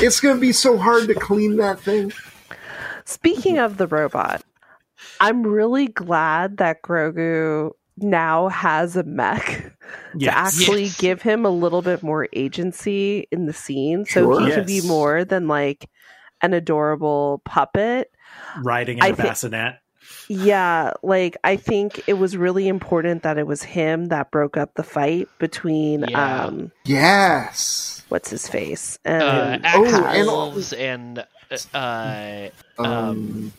It's 0.03 0.19
going 0.19 0.33
to 0.35 0.41
be 0.41 0.51
so 0.51 0.77
hard 0.77 1.07
to 1.09 1.13
clean 1.13 1.57
that 1.57 1.79
thing. 1.79 2.11
Speaking 3.05 3.57
of 3.59 3.77
the 3.77 3.87
robot, 3.87 4.43
I'm 5.19 5.43
really 5.43 5.87
glad 5.87 6.57
that 6.57 6.81
Grogu 6.81 7.71
now 7.97 8.49
has 8.49 8.95
a 8.97 9.03
mech 9.03 9.71
Yes. 10.17 10.31
to 10.33 10.37
actually 10.37 10.83
Yes. 10.85 10.97
give 10.99 11.21
him 11.21 11.45
a 11.45 11.49
little 11.49 11.81
bit 11.81 12.03
more 12.03 12.27
agency 12.33 13.27
in 13.31 13.45
the 13.45 13.53
scene 13.53 14.05
so 14.05 14.21
Sure. 14.33 14.41
he 14.41 14.51
can 14.51 14.65
be 14.65 14.81
more 14.81 15.23
than 15.23 15.47
like 15.47 15.89
an 16.41 16.53
adorable 16.53 17.41
puppet. 17.45 18.11
riding 18.63 18.97
in 18.97 19.03
I 19.03 19.07
a 19.09 19.15
thi- 19.15 19.23
bassinet. 19.23 19.75
Yeah, 20.27 20.91
like 21.03 21.37
I 21.43 21.55
think 21.55 22.01
it 22.07 22.13
was 22.15 22.35
really 22.35 22.67
important 22.67 23.23
that 23.23 23.37
it 23.37 23.47
was 23.47 23.63
him 23.63 24.07
that 24.07 24.29
broke 24.31 24.57
up 24.57 24.73
the 24.75 24.83
fight 24.83 25.29
between 25.39 26.05
Yeah. 26.09 26.43
um 26.45 26.71
Yes. 26.83 28.03
what's 28.09 28.29
his 28.29 28.47
face 28.47 28.99
uh, 29.05 29.09
and 29.09 29.65
Oh, 29.73 29.85
and- 30.07 30.73
and 30.73 31.25
uh, 31.73 32.49
Um, 32.77 32.85
Um, 32.85 33.53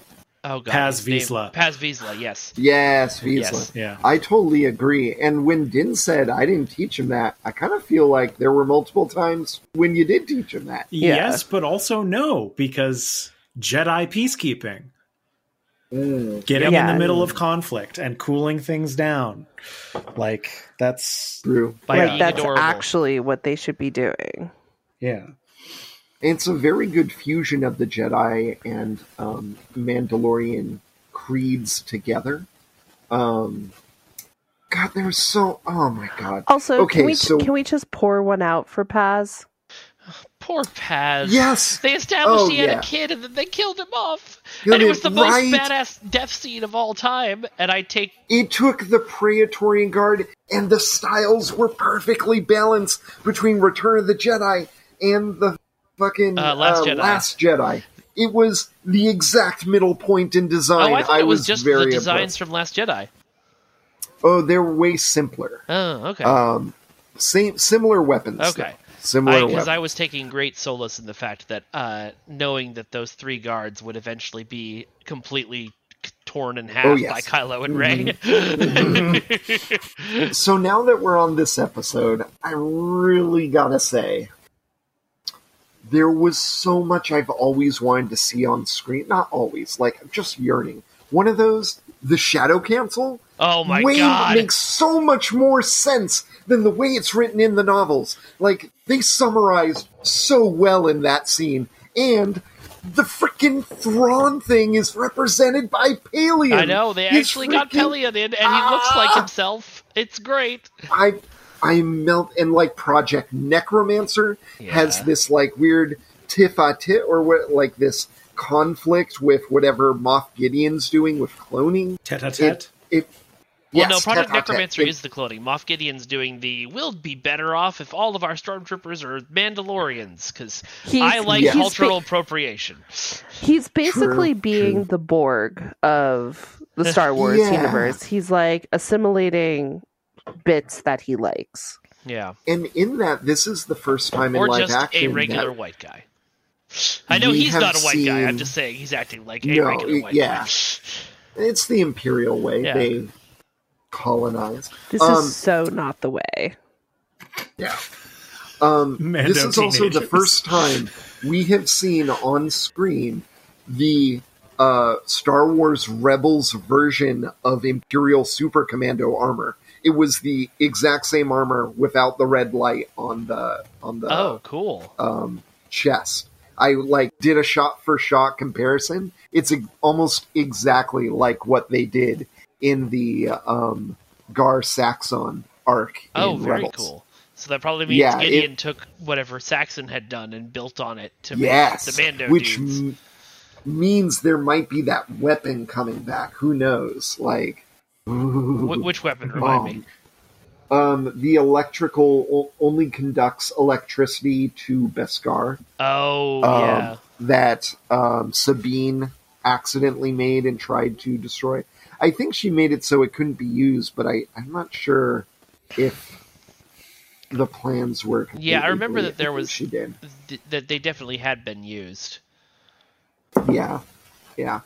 oh 0.45 0.61
god, 0.61 0.73
Paz 0.73 1.05
his 1.05 1.29
Vizsla. 1.29 1.53
Paz 1.53 1.77
Vizsla, 1.77 2.19
yes. 2.21 2.53
yes, 2.57 3.21
Vizsla. 3.21 3.27
Yes. 3.53 3.73
Yeah. 3.75 3.97
I 4.05 4.19
totally 4.19 4.65
agree. 4.67 5.15
And 5.21 5.45
when 5.47 5.69
Din 5.69 5.95
said 5.97 6.29
I 6.29 6.47
didn't 6.47 6.71
teach 6.71 6.99
him 6.99 7.09
that, 7.09 7.37
I 7.45 7.51
kind 7.53 7.73
of 7.73 7.83
feel 7.85 8.09
like 8.09 8.37
there 8.39 8.53
were 8.53 8.65
multiple 8.65 9.09
times 9.09 9.61
when 9.75 9.97
you 9.97 10.05
did 10.05 10.29
teach 10.29 10.55
him 10.55 10.67
that. 10.67 10.87
Yeah. 10.91 11.15
Yes, 11.17 11.43
but 11.43 11.65
also 11.65 12.03
no, 12.03 12.53
because 12.57 13.31
Jedi 13.59 14.07
peacekeeping. 14.09 14.83
Mm. 15.93 16.45
Getting 16.47 16.67
in 16.69 16.73
Yeah. 16.75 16.93
the 16.93 16.99
middle 16.99 17.23
of 17.23 17.35
conflict 17.37 17.97
and 17.97 18.19
cooling 18.19 18.59
things 18.59 18.97
down. 18.97 19.47
Like, 20.17 20.51
that's. 20.81 21.41
True. 21.43 21.77
Like 21.89 22.19
that's 22.19 22.41
adorable. 22.41 22.61
actually 22.61 23.21
what 23.21 23.45
they 23.45 23.55
should 23.55 23.79
be 23.79 23.91
doing. 23.91 24.51
Yeah. 25.01 25.27
It's 26.21 26.47
a 26.47 26.55
very 26.55 26.87
good 26.87 27.13
fusion 27.13 27.63
of 27.65 27.79
the 27.79 27.87
Jedi 27.87 28.59
and 28.65 28.99
um, 29.19 29.59
Mandalorian 29.77 30.79
creeds 31.13 31.81
together. 31.81 32.47
Um, 33.11 33.73
God, 34.71 34.91
there's 34.95 35.19
so. 35.19 35.61
Oh 35.67 35.91
my 35.91 36.11
God. 36.19 36.45
Also, 36.49 36.81
Okay, 36.83 36.99
can 37.01 37.07
we 37.07 37.15
so- 37.15 37.39
can 37.39 37.53
we 37.53 37.63
just 37.63 37.91
pour 37.91 38.23
one 38.23 38.43
out 38.43 38.69
for 38.69 38.85
Paz? 38.85 39.47
Poor 40.39 40.63
Paz. 40.77 41.33
Yes. 41.35 41.79
They 41.79 41.95
established 41.95 42.45
Oh, 42.45 42.49
he 42.49 42.59
had 42.59 42.69
yeah. 42.71 42.79
a 42.79 42.83
kid 42.83 43.11
and 43.11 43.25
then 43.25 43.35
they 43.35 43.45
killed 43.45 43.79
him 43.81 43.93
off. 43.93 44.41
Killed 44.63 44.75
and 44.75 44.83
it 44.85 44.89
was 44.89 45.01
the 45.01 45.11
most 45.11 45.33
badass 45.53 45.99
death 46.09 46.33
scene 46.33 46.63
of 46.63 46.77
all 46.77 46.95
time. 46.95 47.45
And 47.59 47.71
I 47.73 47.83
take 47.83 48.13
It 48.29 48.53
took 48.53 48.89
the 48.89 49.01
Praetorian 49.01 49.91
Guard, 49.91 50.29
and 50.51 50.71
the 50.71 50.79
styles 50.79 51.53
were 51.53 51.69
perfectly 51.69 52.39
balanced 52.39 53.03
between 53.25 53.59
Return 53.59 53.99
of 53.99 54.07
the 54.07 54.15
Jedi 54.15 54.69
and 55.03 55.41
the 55.41 55.56
fucking 55.99 56.39
Uh, 56.39 56.55
Last 56.55 56.81
uh, 56.83 56.85
Jedi. 56.87 56.97
Last 56.99 57.39
Jedi. 57.39 57.83
It 58.17 58.33
was 58.33 58.71
the 58.85 59.09
exact 59.09 59.67
middle 59.67 59.95
point 59.95 60.35
in 60.35 60.49
design. 60.49 60.91
Oh, 60.93 60.95
I 60.95 61.03
thought 61.03 61.21
it 61.21 61.27
was, 61.27 61.41
was 61.41 61.47
just 61.47 61.65
very 61.65 61.85
the 61.87 61.91
designs 61.93 62.19
impressed. 62.35 62.39
from 62.39 62.51
Last 62.51 62.77
Jedi. 62.77 63.09
Oh, 64.25 64.41
they're 64.41 64.63
way 64.63 64.97
simpler. 64.97 65.63
Oh, 65.69 66.07
okay. 66.09 66.25
Um, 66.25 66.73
same 67.19 67.59
similar 67.59 68.01
weapons. 68.03 68.41
Okay. 68.41 68.63
though. 68.71 68.77
Similar 69.01 69.37
Because 69.41 69.53
weapons. 69.53 69.69
I, 69.69 69.79
was 69.79 69.95
taking 69.95 70.29
great 70.31 70.57
solace 70.57 70.99
in 70.99 71.07
the 71.07 71.15
fact 71.15 71.49
that 71.49 71.65
uh, 71.75 72.11
knowing 72.27 72.75
that 72.75 72.91
those 72.91 73.13
three 73.13 73.39
guards 73.39 73.83
would 73.83 73.97
eventually 73.97 74.43
be 74.45 74.87
completely 75.05 75.71
torn 76.25 76.57
in 76.59 76.67
half 76.69 76.87
Oh, 76.87 76.95
yes. 76.97 77.25
Mm-hmm. 77.27 77.49
by 77.49 77.55
Kylo 77.57 77.65
and 77.65 77.79
Rey. 80.19 80.31
So 80.33 80.57
now 80.57 80.83
that 80.85 81.01
we're 81.01 81.19
on 81.19 81.37
this 81.37 81.59
episode, 81.59 82.23
I 82.43 82.53
really 82.55 83.49
gotta 83.49 83.79
say, 83.79 84.29
there 85.91 86.11
was 86.11 86.39
so 86.39 86.83
much 86.83 87.13
I've 87.13 87.31
always 87.31 87.81
wanted 87.81 88.11
to 88.11 88.17
see 88.17 88.45
on 88.45 88.67
screen. 88.67 89.07
Not 89.09 89.29
always, 89.31 89.79
like 89.81 90.01
I'm 90.03 90.11
just 90.11 90.39
yearning. 90.39 90.83
One 91.11 91.29
of 91.29 91.37
those, 91.37 91.81
the 92.03 92.17
shadow 92.17 92.59
council, 92.61 93.21
oh 93.39 93.63
my 93.65 93.83
way 93.83 93.99
god! 93.99 94.37
makes 94.37 94.57
so 94.57 95.01
much 95.01 95.33
more 95.33 95.63
sense 95.63 96.25
than 96.47 96.65
the 96.65 96.71
way 96.71 96.89
it's 96.89 97.15
written 97.15 97.41
in 97.41 97.55
the 97.55 97.63
novels. 97.63 98.17
Like 98.41 98.71
they 98.87 99.01
summarized 99.01 99.89
so 100.03 100.45
well 100.45 100.89
in 100.89 101.03
that 101.03 101.29
scene, 101.29 101.69
and 101.97 102.43
the 102.95 103.03
freaking 103.03 103.65
Thrawn 103.65 104.41
thing 104.41 104.75
is 104.75 104.95
represented 104.97 105.71
by 105.71 105.95
Pellaeon. 106.13 106.57
I 106.59 106.65
know 106.65 106.93
they 106.93 107.09
He's 107.09 107.27
actually 107.29 107.49
got 107.49 107.71
freaking- 107.71 107.81
Pellaeon 108.03 108.17
in, 108.17 108.35
and 108.35 108.55
he 108.55 108.71
looks 108.71 108.95
like 108.97 109.11
Ah! 109.13 109.19
himself. 109.21 109.85
It's 109.95 110.19
great. 110.19 110.69
I 110.91 111.15
I 111.63 111.83
melt 111.83 112.33
and 112.39 112.53
like 112.53 112.77
Project 112.77 113.33
Necromancer 113.33 114.39
has 114.71 115.03
this 115.03 115.31
like 115.31 115.57
weird 115.57 115.97
tiff 116.29 116.59
a 116.59 116.77
tit 116.79 117.03
or 117.07 117.23
what 117.23 117.51
like 117.53 117.77
this 117.77 118.09
conflict 118.35 119.21
with 119.21 119.43
whatever 119.51 119.95
Moff 119.95 120.27
Gideon's 120.37 120.91
doing 120.91 121.19
with 121.19 121.33
cloning. 121.37 121.97
Tete 122.05 122.23
a 122.23 122.27
It, 122.29 122.35
tete. 122.35 122.69
it 122.91 123.09
Well, 123.73 123.89
yes, 123.89 123.91
no, 123.91 124.01
Project. 124.01 124.33
Necromancer 124.33 124.83
It- 124.83 124.89
is 124.89 125.01
the 125.01 125.09
cloning. 125.09 125.41
Moff 125.41 125.65
Gideon's 125.67 126.07
doing 126.07 126.41
the. 126.41 126.67
We'll 126.67 126.93
be 126.93 127.15
better 127.15 127.57
off 127.57 127.81
if 127.81 127.95
all 127.95 128.15
of 128.15 128.23
our 128.25 128.35
stormtroopers 128.35 129.03
are 129.05 129.21
Mandalorians, 129.23 130.33
because 130.33 130.63
I 130.93 131.21
like 131.21 131.43
he's 131.43 131.53
ba- 131.53 131.59
cultural 131.59 131.97
appropriation. 131.99 132.77
He's 133.41 133.69
basically 133.69 134.33
True, 134.35 134.41
being 134.41 134.73
true. 134.75 134.85
the 134.85 134.99
Borg 134.99 135.63
of 135.83 136.63
the 136.75 136.85
Star 136.85 137.15
Wars 137.15 137.39
Yeah. 137.43 137.53
universe. 137.53 138.03
He's 138.03 138.31
like 138.31 138.67
assimilating 138.73 139.83
bits 140.45 140.83
that 140.83 141.01
he 141.01 141.17
likes. 141.17 141.79
Yeah, 142.05 142.35
and 142.47 142.67
in 142.75 142.99
that 142.99 143.27
this 143.27 143.47
is 143.47 143.65
the 143.67 143.75
first 143.75 144.13
time 144.13 144.37
in 144.37 144.41
or 144.43 144.49
live 144.49 144.69
just 144.69 144.75
action 144.75 145.11
a 145.11 145.15
regular 145.15 145.49
that- 145.49 145.57
white 145.57 145.79
guy. 145.79 146.05
I 147.09 147.19
know 147.19 147.31
We 147.31 147.41
he's 147.41 147.55
not 147.55 147.77
a 147.77 147.81
white 147.81 148.05
guy. 148.05 148.23
I'm 148.23 148.31
seen- 148.31 148.39
just 148.39 148.53
saying 148.55 148.75
he's 148.75 148.93
acting 148.93 149.25
like 149.25 149.45
a 149.45 149.49
No, 149.49 149.67
regular 149.67 150.01
white 150.03 150.15
yeah. 150.15 150.39
guy. 150.45 150.49
it's 151.37 151.67
the 151.67 151.81
imperial 151.81 152.41
way 152.41 152.63
Yeah. 152.63 152.75
they 152.75 153.09
colonize. 153.91 154.69
This 154.91 155.01
Um, 155.03 155.25
is 155.25 155.37
so 155.37 155.65
not 155.65 156.01
the 156.01 156.11
way. 156.11 156.57
Yeah. 157.57 157.77
Um, 158.61 158.97
Mando 159.01 159.33
this 159.33 159.43
is 159.45 159.59
also 159.59 159.89
the 159.89 160.01
first 160.01 160.45
time 160.45 160.91
we 161.25 161.45
have 161.45 161.69
seen 161.69 162.11
on 162.11 162.51
screen 162.51 163.23
the 163.69 164.21
uh, 164.59 164.97
Star 165.07 165.47
Wars 165.53 165.89
Rebels 165.89 166.53
version 166.53 167.31
of 167.45 167.65
Imperial 167.65 168.25
Super 168.25 168.65
Commando 168.65 169.17
armor. 169.17 169.57
It 169.87 169.95
was 169.97 170.19
the 170.21 170.51
exact 170.59 171.07
same 171.07 171.31
armor 171.31 171.69
without 171.69 172.19
the 172.19 172.27
red 172.27 172.55
light 172.55 172.91
on 172.99 173.27
the 173.27 173.65
on 173.83 174.01
the 174.01 174.09
Oh, 174.13 174.41
cool. 174.43 174.93
um, 174.99 175.43
chest. 175.71 176.29
I 176.59 176.73
like 176.73 177.13
did 177.21 177.39
a 177.39 177.43
shot 177.43 177.85
for 177.85 177.99
shot 177.99 178.37
comparison. 178.39 179.13
It's 179.31 179.53
a, 179.53 179.59
almost 179.83 180.27
exactly 180.35 181.09
like 181.09 181.47
what 181.47 181.71
they 181.71 181.85
did 181.85 182.27
in 182.61 182.89
the 182.89 183.29
um, 183.47 183.97
Gar 184.33 184.63
Saxon 184.63 185.45
arc. 185.67 186.09
Oh, 186.15 186.37
very 186.37 186.63
Rebels. 186.63 186.75
cool. 186.77 187.05
So 187.37 187.51
that 187.51 187.61
probably 187.61 187.85
means 187.87 187.99
Yeah, 187.99 188.19
it- 188.19 188.31
Gideon 188.31 188.57
took 188.57 188.89
whatever 188.99 189.39
Saxon 189.39 189.89
had 189.89 190.09
done 190.09 190.33
and 190.33 190.51
built 190.53 190.81
on 190.81 190.99
it 190.99 191.13
to 191.25 191.37
Yes, 191.37 191.87
make 191.87 191.95
the 191.97 192.03
Mando 192.03 192.33
which 192.33 192.57
dudes. 192.57 192.81
m- 192.81 192.99
means 193.67 194.23
there 194.23 194.39
might 194.39 194.69
be 194.71 194.81
that 194.83 195.11
weapon 195.19 195.67
coming 195.67 195.99
back. 195.99 196.33
Who 196.35 196.55
knows? 196.55 197.17
Like, 197.21 197.66
Wh- 198.07 198.83
which 198.85 199.03
weapon? 199.03 199.31
Remind 199.33 199.65
me. 199.65 199.83
um, 200.71 201.13
the 201.17 201.35
electrical 201.37 202.27
o- 202.31 202.53
only 202.65 202.89
conducts 202.91 203.53
electricity 203.59 204.49
to 204.51 204.89
Beskar. 204.89 205.59
Oh, 205.81 206.43
um, 206.43 206.61
yeah. 206.61 206.97
that 207.21 207.75
um, 207.91 208.33
Sabine 208.33 209.11
accidentally 209.45 210.13
made 210.13 210.45
and 210.45 210.59
tried 210.59 210.99
to 211.01 211.19
destroy. 211.19 211.65
I 212.01 212.11
think 212.11 212.35
she 212.35 212.51
made 212.51 212.73
it 212.73 212.85
so 212.85 213.03
it 213.03 213.13
couldn't 213.13 213.35
be 213.35 213.47
used, 213.47 213.95
but 213.97 214.07
I, 214.07 214.23
I'm 214.37 214.53
not 214.53 214.73
sure 214.75 215.27
if 215.77 216.23
the 217.31 217.47
plans 217.47 218.05
were. 218.05 218.29
Yeah, 218.37 218.61
I 218.61 218.69
remember 218.69 219.03
that 219.03 219.17
there 219.17 219.33
was- 219.33 219.51
She 219.51 219.67
did. 219.67 219.95
Th- 220.29 220.41
that 220.51 220.69
they 220.69 220.79
definitely 220.79 221.17
had 221.19 221.45
been 221.45 221.65
used. 221.65 222.19
Yeah, 223.51 223.81
yeah. 224.37 224.61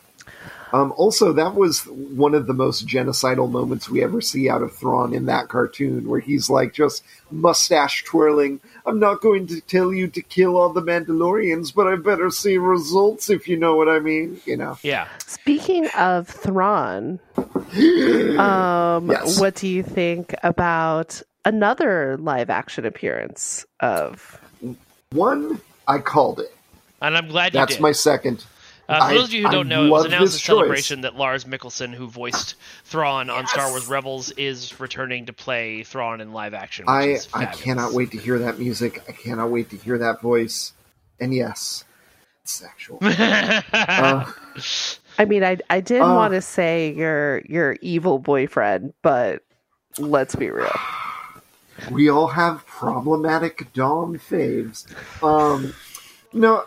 Um, 0.73 0.93
also, 0.95 1.33
that 1.33 1.55
was 1.55 1.81
one 1.85 2.33
of 2.33 2.47
the 2.47 2.53
most 2.53 2.87
genocidal 2.87 3.49
moments 3.51 3.89
we 3.89 4.03
ever 4.03 4.21
see 4.21 4.49
out 4.49 4.61
of 4.61 4.73
Thrawn 4.73 5.13
in 5.13 5.25
that 5.25 5.49
cartoon, 5.49 6.07
where 6.07 6.19
he's 6.21 6.49
like 6.49 6.73
just 6.73 7.03
mustache 7.29 8.03
twirling. 8.05 8.59
I'm 8.85 8.99
not 8.99 9.21
going 9.21 9.47
to 9.47 9.59
tell 9.61 9.93
you 9.93 10.07
to 10.07 10.21
kill 10.21 10.55
all 10.57 10.69
the 10.69 10.81
Mandalorians, 10.81 11.73
but 11.75 11.87
I 11.87 11.95
better 11.97 12.29
see 12.29 12.57
results 12.57 13.29
if 13.29 13.47
you 13.47 13.57
know 13.57 13.75
what 13.75 13.89
I 13.89 13.99
mean. 13.99 14.39
You 14.45 14.57
know. 14.57 14.77
Yeah. 14.83 15.07
Speaking 15.25 15.87
of 15.97 16.27
Thrawn, 16.27 17.19
um, 17.37 19.09
Yes. 19.09 19.39
what 19.39 19.55
do 19.55 19.67
you 19.67 19.83
think 19.83 20.33
about 20.43 21.21
another 21.45 22.17
live 22.17 22.49
action 22.49 22.85
appearance 22.85 23.65
of? 23.79 24.39
One, 25.11 25.59
I 25.87 25.97
called 25.99 26.39
it. 26.39 26.55
And 27.01 27.17
I'm 27.17 27.27
glad 27.27 27.53
you 27.53 27.59
That's 27.59 27.73
did. 27.75 27.81
my 27.81 27.91
second. 27.91 28.45
Uh, 28.91 28.97
for 28.99 29.03
I- 29.05 29.13
those 29.15 29.25
of 29.25 29.33
you 29.33 29.41
who 29.43 29.47
I 29.47 29.51
don't 29.51 29.67
know, 29.67 29.85
it 29.85 29.89
was 29.89 30.05
announced 30.05 30.33
this 30.33 30.35
at 30.35 30.45
choice. 30.45 30.57
Celebration 30.59 31.01
that 31.01 31.15
Lars 31.15 31.45
Mikkelsen, 31.45 31.93
who 31.93 32.07
voiced 32.07 32.55
Thrawn 32.85 33.29
on 33.29 33.47
Star 33.47 33.69
Wars 33.69 33.87
Rebels, 33.87 34.31
is 34.31 34.79
returning 34.79 35.25
to 35.27 35.33
play 35.33 35.83
Thrawn 35.83 36.21
in 36.21 36.33
live 36.33 36.53
action. 36.53 36.85
Which 36.85 36.89
I 36.91 37.03
is 37.09 37.27
I 37.33 37.45
cannot 37.45 37.93
wait 37.93 38.11
to 38.11 38.17
hear 38.17 38.39
that 38.39 38.59
music. 38.59 39.01
I 39.07 39.11
cannot 39.13 39.49
wait 39.49 39.69
to 39.71 39.77
hear 39.77 39.97
that 39.97 40.21
voice. 40.21 40.73
And 41.19 41.33
yes, 41.33 41.83
it's 42.43 42.51
sexual. 42.53 42.99
Uh, 43.73 44.25
I 44.25 44.33
I 45.19 45.25
mean, 45.25 45.43
I 45.43 45.57
I 45.69 45.79
did 45.81 46.01
Uh. 46.01 46.05
want 46.15 46.33
to 46.33 46.41
say 46.41 46.91
your 46.93 47.39
your 47.47 47.77
evil 47.81 48.19
boyfriend, 48.19 48.93
but 49.01 49.43
let's 49.97 50.35
be 50.35 50.49
real. 50.49 50.71
We 51.89 52.09
all 52.09 52.27
have 52.27 52.65
problematic 52.67 53.71
Dom 53.73 54.17
faves. 54.19 54.85
Um, 55.23 55.73
no, 56.33 56.65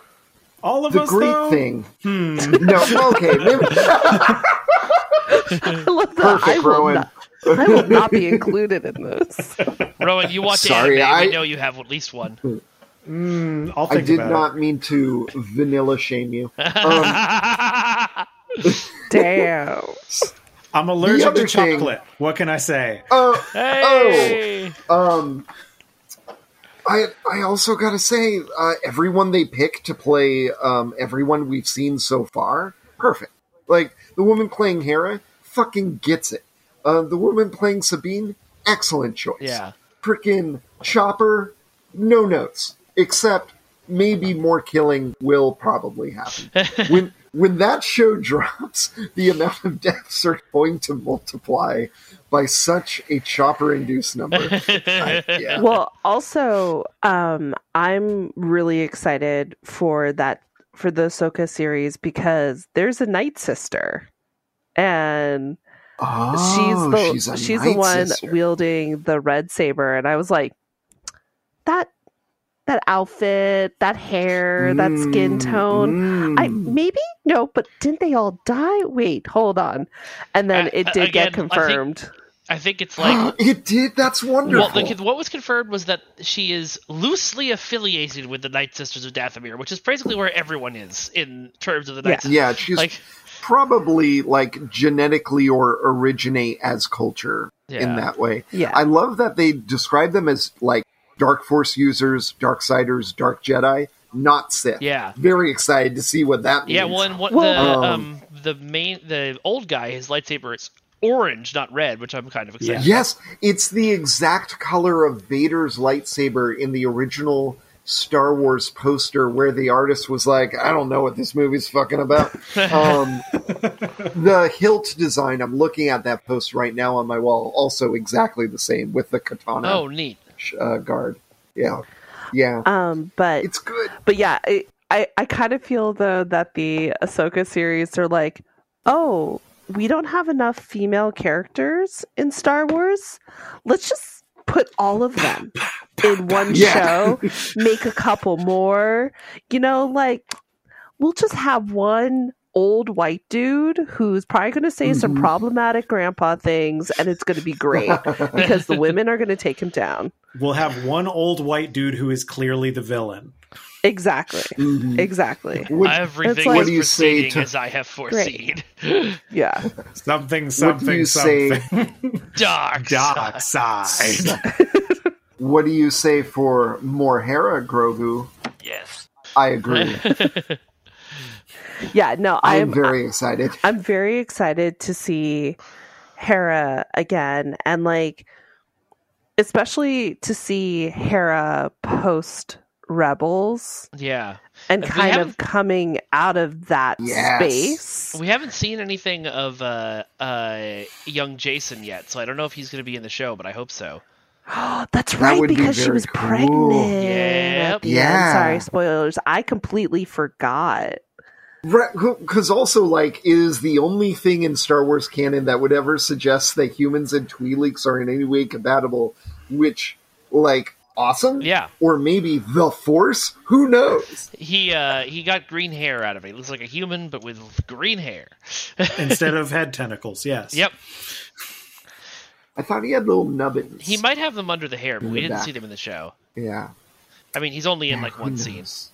All 0.65 0.87
of 0.87 0.95
the 0.95 1.03
us, 1.03 1.09
great 1.11 1.27
though? 1.31 1.51
thing. 1.51 1.85
Hmm. 2.03 2.37
No, 2.65 3.11
okay, 3.11 3.37
maybe, 3.37 3.67
I 3.71 4.43
love. 5.87 6.09
I 6.09 6.15
perfect, 6.17 6.63
Rowan. 6.65 6.95
not, 6.95 7.11
I 7.47 7.67
will 7.69 7.87
not 7.89 8.11
be 8.11 8.27
included 8.29 8.85
in 8.87 9.03
this. 9.03 9.57
Rowan, 10.01 10.31
you 10.31 10.41
watch 10.43 10.61
Sorry, 10.61 11.03
anime. 11.03 11.15
I- 11.15 11.27
We 11.27 11.33
know 11.33 11.43
you 11.43 11.59
have 11.59 11.79
at 11.79 11.89
least 11.91 12.15
one. 12.15 12.39
Mm, 13.09 13.73
I'll 13.77 13.89
I 13.91 14.01
did 14.01 14.19
about 14.19 14.31
not 14.31 14.57
mean 14.57 14.79
to 14.81 15.29
vanilla 15.35 15.99
shame 15.99 16.33
you. 16.33 16.51
Um, 16.57 17.05
Damn. 19.11 19.83
I'm 20.73 20.89
allergic 20.89 21.27
other 21.27 21.47
to 21.47 21.47
thing- 21.47 21.79
chocolate. 21.79 22.01
What 22.19 22.37
can 22.37 22.49
I 22.49 22.57
say? 22.57 23.03
uh, 23.11 23.39
hey! 23.53 24.73
Um, 24.89 25.47
I 26.87 27.07
I 27.31 27.43
also 27.43 27.77
gotta 27.77 27.99
say, 27.99 28.41
uh, 28.59 28.75
everyone 28.85 29.31
they 29.31 29.45
pick 29.45 29.83
to 29.85 29.95
play 29.95 30.51
um, 30.63 30.95
everyone 30.99 31.49
we've 31.49 31.69
seen 31.69 31.99
so 31.99 32.25
far, 32.25 32.75
perfect. 32.99 33.33
Like 33.67 33.97
the 34.17 34.23
woman 34.23 34.49
playing 34.49 34.83
Hera, 34.83 35.21
fucking 35.43 35.99
gets 35.99 36.33
it. 36.33 36.45
Uh, 36.85 37.03
the 37.03 37.17
woman 37.17 37.51
playing 37.51 37.83
Sabine, 37.83 38.37
excellent 38.67 39.17
choice. 39.17 39.37
Yeah. 39.41 39.73
Frickin' 40.03 40.61
Chopper, 40.83 41.55
no 41.95 42.27
notes, 42.27 42.77
except 42.97 43.53
maybe 43.89 44.35
more 44.35 44.61
killing 44.61 45.15
will 45.21 45.53
probably 45.53 46.11
happen. 46.11 46.51
when 46.89 47.15
when 47.35 47.59
that 47.59 47.85
show 47.85 48.17
drops, 48.21 48.89
the 49.15 49.29
amount 49.31 49.65
of 49.65 49.81
deaths 49.81 50.25
are 50.25 50.41
going 50.53 50.79
to 50.81 50.95
multiply 50.95 51.87
by 52.31 52.47
such 52.47 53.03
a 53.11 53.21
chopper-induced 53.21 54.17
number. 54.17 54.39
I- 54.51 55.23
yeah. 55.41 55.61
Well, 55.61 55.93
also, 56.05 56.85
um, 57.03 57.55
I'm 57.75 58.33
really 58.37 58.81
excited 58.81 59.57
for 59.65 60.13
that 60.15 60.43
for 60.75 60.91
the 60.91 61.03
Ahsoka 61.03 61.49
series 61.49 61.97
because 61.97 62.67
there's 62.75 63.01
a 63.01 63.07
Night 63.07 63.39
Sister, 63.39 64.09
and 64.75 65.57
she's 66.01 66.01
Oh, 66.01 66.91
the 66.91 67.13
she's, 67.13 67.41
she's 67.41 67.63
the 67.63 67.75
one 67.75 68.09
Sister. 68.09 68.33
wielding 68.33 69.03
the 69.03 69.21
red 69.21 69.53
saber, 69.53 69.95
and 69.95 70.09
I 70.09 70.17
was 70.17 70.31
like, 70.33 70.53
that 71.67 71.91
that 72.67 72.83
outfit, 72.87 73.79
that 73.81 73.97
hair, 73.97 74.73
that 74.75 74.99
skin 74.99 75.39
Mm, 75.39 75.43
tone. 75.53 76.39
I 76.39 76.49
mm. 76.49 76.65
maybe 76.67 76.99
no, 77.25 77.49
but 77.49 77.67
didn't 77.81 78.01
they 78.01 78.15
all 78.15 78.41
die? 78.47 78.85
Wait, 78.85 79.27
hold 79.27 79.59
on, 79.59 79.87
and 80.35 80.49
then 80.51 80.67
Uh, 80.67 80.71
it 80.73 80.87
did 80.93 80.95
get 80.95 81.09
again, 81.09 81.23
I 81.23 81.25
think- 81.37 81.53
confirmed. 81.53 82.11
I 82.47 82.59
think 82.59 82.83
it's 82.83 82.99
like 82.99 83.35
it 83.39 83.65
did. 83.65 83.97
That's 83.97 84.23
well, 84.23 84.35
wonderful. 84.45 85.05
what 85.05 85.17
was 85.17 85.31
confirmed 85.31 85.71
was 85.71 85.87
that 85.87 86.03
she 86.21 86.53
is 86.53 86.79
loosely 86.89 87.51
affiliated 87.53 88.27
with 88.27 88.43
the 88.43 88.51
Night 88.51 88.75
Sisters 88.77 89.07
of 89.07 89.15
Dathomir, 89.15 89.59
which 89.59 89.73
is 89.73 89.81
basically 89.81 90.15
where 90.15 90.31
everyone 90.37 90.77
is 90.77 91.11
in 91.15 91.53
terms 91.59 91.89
of 91.89 91.97
the 91.97 92.03
Night 92.03 92.11
Yeah. 92.11 92.17
Sisters. 92.17 92.33
yeah, 92.33 92.53
she's 92.53 92.77
Like, 92.77 93.01
probably 93.41 94.23
like 94.23 94.71
genetically 94.71 95.49
or 95.49 95.79
originate 95.85 96.59
as 96.63 96.87
culture 96.87 97.51
in 97.69 97.97
that 97.97 98.19
way. 98.19 98.45
Yeah. 98.51 98.71
I 98.75 98.83
love 98.83 99.17
that 99.19 99.37
they 99.37 99.53
describe 99.53 100.13
them 100.13 100.29
as 100.29 100.51
like 100.61 100.83
dark 101.19 101.45
force 101.45 101.77
users, 101.77 102.33
dark 102.39 102.63
siders, 102.63 103.13
dark 103.13 103.43
Jedi, 103.45 103.89
not 104.13 104.53
Sith. 104.53 104.81
Yeah. 104.83 105.13
Very 105.17 105.51
excited 105.51 105.95
to 105.97 106.03
see 106.03 106.25
what 106.25 106.43
that 106.45 106.67
means. 106.67 106.77
yeah. 106.77 106.85
Well, 106.85 107.03
and 107.03 107.19
what 107.19 107.33
Well- 107.33 107.81
the 107.81 107.87
Um, 107.87 107.93
um 107.93 108.21
the 108.43 108.55
main 108.55 109.01
the 109.07 109.39
old 109.45 109.69
guy, 109.69 109.91
his 109.91 110.09
lightsaber 110.09 110.55
is 110.55 110.71
orange, 111.01 111.55
not 111.55 111.73
red, 111.73 111.99
which 112.01 112.15
I'm 112.15 112.29
kind 112.31 112.49
of 112.49 112.55
excited. 112.55 112.85
Yeah. 112.85 112.97
Yes, 112.99 113.17
it's 113.43 113.69
the 113.71 113.91
exact 113.91 114.59
color 114.59 115.05
of 115.05 115.23
Vader's 115.23 115.77
lightsaber 115.79 116.57
in 116.57 116.73
the 116.73 116.87
original 116.87 117.57
Star 117.87 118.35
Wars 118.35 118.71
poster 118.71 119.29
where 119.29 119.53
the 119.53 119.69
artist 119.69 120.09
was 120.09 120.27
like, 120.27 120.55
I 120.59 120.73
don't 120.73 120.89
know 120.89 121.03
what 121.03 121.17
this 121.17 121.35
movie's 121.35 121.69
fucking 121.69 122.01
about. 122.01 122.35
um, 122.73 123.21
the 123.33 124.51
hilt 124.59 124.95
design, 124.97 125.43
I'm 125.43 125.57
looking 125.57 125.89
at 125.89 126.05
that 126.05 126.25
post 126.27 126.55
right 126.55 126.75
now 126.75 126.97
on 126.97 127.07
my 127.07 127.19
wall, 127.19 127.53
also 127.55 127.93
exactly 127.95 128.47
the 128.47 128.59
same 128.59 128.93
with 128.93 129.11
the 129.11 129.21
katana 129.21 129.71
Oh, 129.73 129.87
neat. 129.87 130.17
Uh, 130.61 130.79
guard. 130.79 131.17
Yeah. 131.55 131.81
Yeah. 132.33 132.63
Um, 132.67 133.13
but 133.17 133.45
It's 133.45 133.59
good. 133.61 133.91
but 134.05 134.17
yeah, 134.17 134.39
I 134.47 134.65
I, 134.91 135.07
I 135.17 135.25
kind 135.25 135.53
of 135.53 135.63
feel 135.63 135.93
though 135.93 136.25
that 136.25 136.55
the 136.55 136.93
Ahsoka 137.03 137.47
series 137.47 137.97
are 137.97 138.09
like, 138.09 138.43
oh, 138.87 139.41
we 139.73 139.89
don't 139.89 140.05
have 140.07 140.29
enough 140.29 140.59
female 140.59 141.11
characters 141.13 142.05
in 142.17 142.31
Star 142.31 142.67
Wars. 142.67 143.19
Let's 143.65 143.89
just 143.89 144.25
put 144.47 144.69
all 144.79 145.03
of 145.03 145.17
them 145.17 145.53
in 146.05 146.27
one 146.29 146.55
Yeah. 146.55 146.73
show, 146.73 147.21
make 147.57 147.87
a 147.87 147.93
couple 147.93 148.37
more. 148.37 149.13
You 149.51 149.61
know, 149.61 149.87
like 149.87 150.23
we'll 150.99 151.13
just 151.15 151.35
have 151.35 151.73
one 151.73 152.33
old 152.55 152.89
white 152.97 153.23
dude 153.29 153.79
who's 153.89 154.25
probably 154.25 154.51
going 154.53 154.63
to 154.65 154.71
say 154.71 154.93
some 154.95 155.15
Mhm. 155.17 155.21
problematic 155.21 155.89
grandpa 155.89 156.37
things, 156.37 156.91
and 156.99 157.09
it's 157.09 157.25
going 157.25 157.39
to 157.39 157.45
be 157.45 157.53
great 157.55 157.91
because 158.35 158.67
the 158.67 158.77
women 158.79 159.09
are 159.09 159.17
going 159.17 159.29
to 159.29 159.37
take 159.37 159.61
him 159.61 159.71
down. 159.71 160.13
We'll 160.41 160.53
have 160.55 160.85
one 160.85 161.07
old 161.07 161.45
white 161.45 161.73
dude 161.73 161.95
who 161.95 162.11
is 162.11 162.25
clearly 162.25 162.71
the 162.71 162.83
villain. 162.83 163.33
Exactly. 163.85 164.41
Mhm. 164.57 165.69
What 165.71 165.79
What- 165.79 165.91
Everything 165.93 166.47
like- 166.47 166.57
What 166.57 166.67
do 166.67 166.73
you 166.73 166.83
say 166.83 167.13
proceeding 167.31 167.33
to- 167.33 167.41
as 167.41 167.55
I 167.55 167.69
have 167.69 167.87
foreseen. 167.87 168.63
Yeah. 169.31 169.61
Something, 169.93 170.45
What 170.45 170.51
do 170.51 170.51
something, 170.51 170.99
you 170.99 171.05
something. 171.07 172.23
Dark. 172.37 172.85
Dark 172.89 173.41
side. 173.43 173.87
side. 173.87 174.41
What 175.39 175.65
do 175.67 175.71
you 175.71 175.91
say 175.91 176.23
for 176.23 176.79
more 176.81 177.21
Hera, 177.21 177.63
Grogu? 177.67 178.29
Yes. 178.63 179.09
I 179.37 179.49
agree. 179.49 179.95
Yeah. 181.93 182.15
No, 182.19 182.41
I'm 182.43 182.63
I'm 182.63 182.73
very 182.75 183.07
excited. 183.07 183.51
I'm 183.65 183.79
very 183.81 184.19
excited 184.19 184.81
to 184.81 184.95
see 184.95 185.57
Hera 186.17 186.87
again 186.95 187.57
and 187.65 187.85
like 187.85 188.27
especially 189.39 190.15
to 190.17 190.35
see 190.35 190.89
Hera 190.91 191.73
post 191.83 192.59
Rebels 192.89 193.89
yeah. 193.97 194.37
and 194.69 194.83
We 194.85 194.91
kind 194.91 195.17
of 195.21 195.37
coming 195.39 195.99
out 196.13 196.37
of 196.37 196.67
that 196.67 196.99
Yes. 197.01 197.41
space. 197.41 198.21
We 198.21 198.27
haven't 198.27 198.53
seen 198.53 198.79
anything 198.79 199.27
of 199.27 199.63
uh, 199.63 200.05
uh, 200.21 200.83
young 201.07 201.37
Jacen 201.39 201.85
yet, 201.85 202.11
so 202.11 202.21
I 202.21 202.25
don't 202.27 202.37
know 202.37 202.45
if 202.45 202.53
he's 202.53 202.71
going 202.71 202.81
to 202.81 202.85
be 202.85 202.95
in 202.95 203.03
the 203.03 203.09
show, 203.09 203.37
but 203.37 203.47
I 203.47 203.53
hope 203.53 203.71
so. 203.71 204.03
That's 204.93 205.15
right 205.15 205.41
would 205.41 205.49
be 205.49 205.57
because 205.57 205.83
she 205.83 205.91
was 205.91 206.05
cool. 206.07 206.29
pregnant. 206.29 207.03
Yep. 207.05 207.75
At 207.77 207.83
the 207.83 207.89
end. 207.89 207.97
Yeah. 207.97 208.33
Sorry, 208.35 208.61
spoilers. 208.61 209.19
I 209.27 209.43
completely 209.43 210.05
forgot. 210.05 210.99
Because 211.65 212.51
also, 212.51 212.85
like, 212.85 213.21
is 213.25 213.61
the 213.61 213.79
only 213.79 214.13
thing 214.13 214.43
in 214.43 214.55
Star 214.57 214.85
Wars 214.85 215.09
canon 215.09 215.47
that 215.47 215.61
would 215.61 215.73
ever 215.73 215.97
suggest 215.99 216.57
that 216.57 216.73
humans 216.73 217.13
and 217.13 217.29
Twi'leks 217.29 217.87
are 217.87 218.01
in 218.01 218.09
any 218.09 218.25
way 218.25 218.45
compatible, 218.45 219.15
which, 219.49 219.97
like, 220.31 220.75
awesome? 220.97 221.41
Yeah. 221.41 221.69
Or 221.81 221.99
maybe 221.99 222.39
the 222.39 222.71
Force? 222.71 223.35
Who 223.47 223.69
knows? 223.69 224.31
He 224.39 224.73
uh, 224.75 225.03
he 225.05 225.23
got 225.23 225.49
green 225.49 225.73
hair 225.73 226.05
out 226.05 226.17
of 226.17 226.25
it. 226.25 226.29
He 226.29 226.35
looks 226.35 226.51
like 226.51 226.61
a 226.61 226.67
human, 226.67 227.09
but 227.09 227.25
with 227.25 227.39
green 227.67 227.99
hair. 227.99 228.29
Instead 228.99 229.35
of 229.35 229.51
head 229.51 229.73
tentacles, 229.73 230.27
yes. 230.27 230.55
Yep. 230.55 230.73
I 232.57 232.63
thought 232.63 232.85
he 232.85 232.93
had 232.93 233.07
little 233.07 233.25
nubbins. 233.25 233.85
He 233.85 233.97
might 233.97 234.19
have 234.19 234.35
them 234.35 234.49
under 234.51 234.69
the 234.69 234.77
hair, 234.77 235.01
but 235.01 235.09
we 235.11 235.21
didn't 235.21 235.39
back. 235.39 235.45
see 235.45 235.51
them 235.53 235.65
in 235.65 235.71
the 235.71 235.77
show. 235.77 236.13
Yeah. 236.37 236.69
I 237.35 237.41
mean, 237.41 237.53
he's 237.53 237.67
only 237.67 237.91
in 237.91 237.99
Yeah, 237.99 238.05
like 238.05 238.19
one 238.21 238.35
knows? 238.37 238.45
scene. 238.45 238.94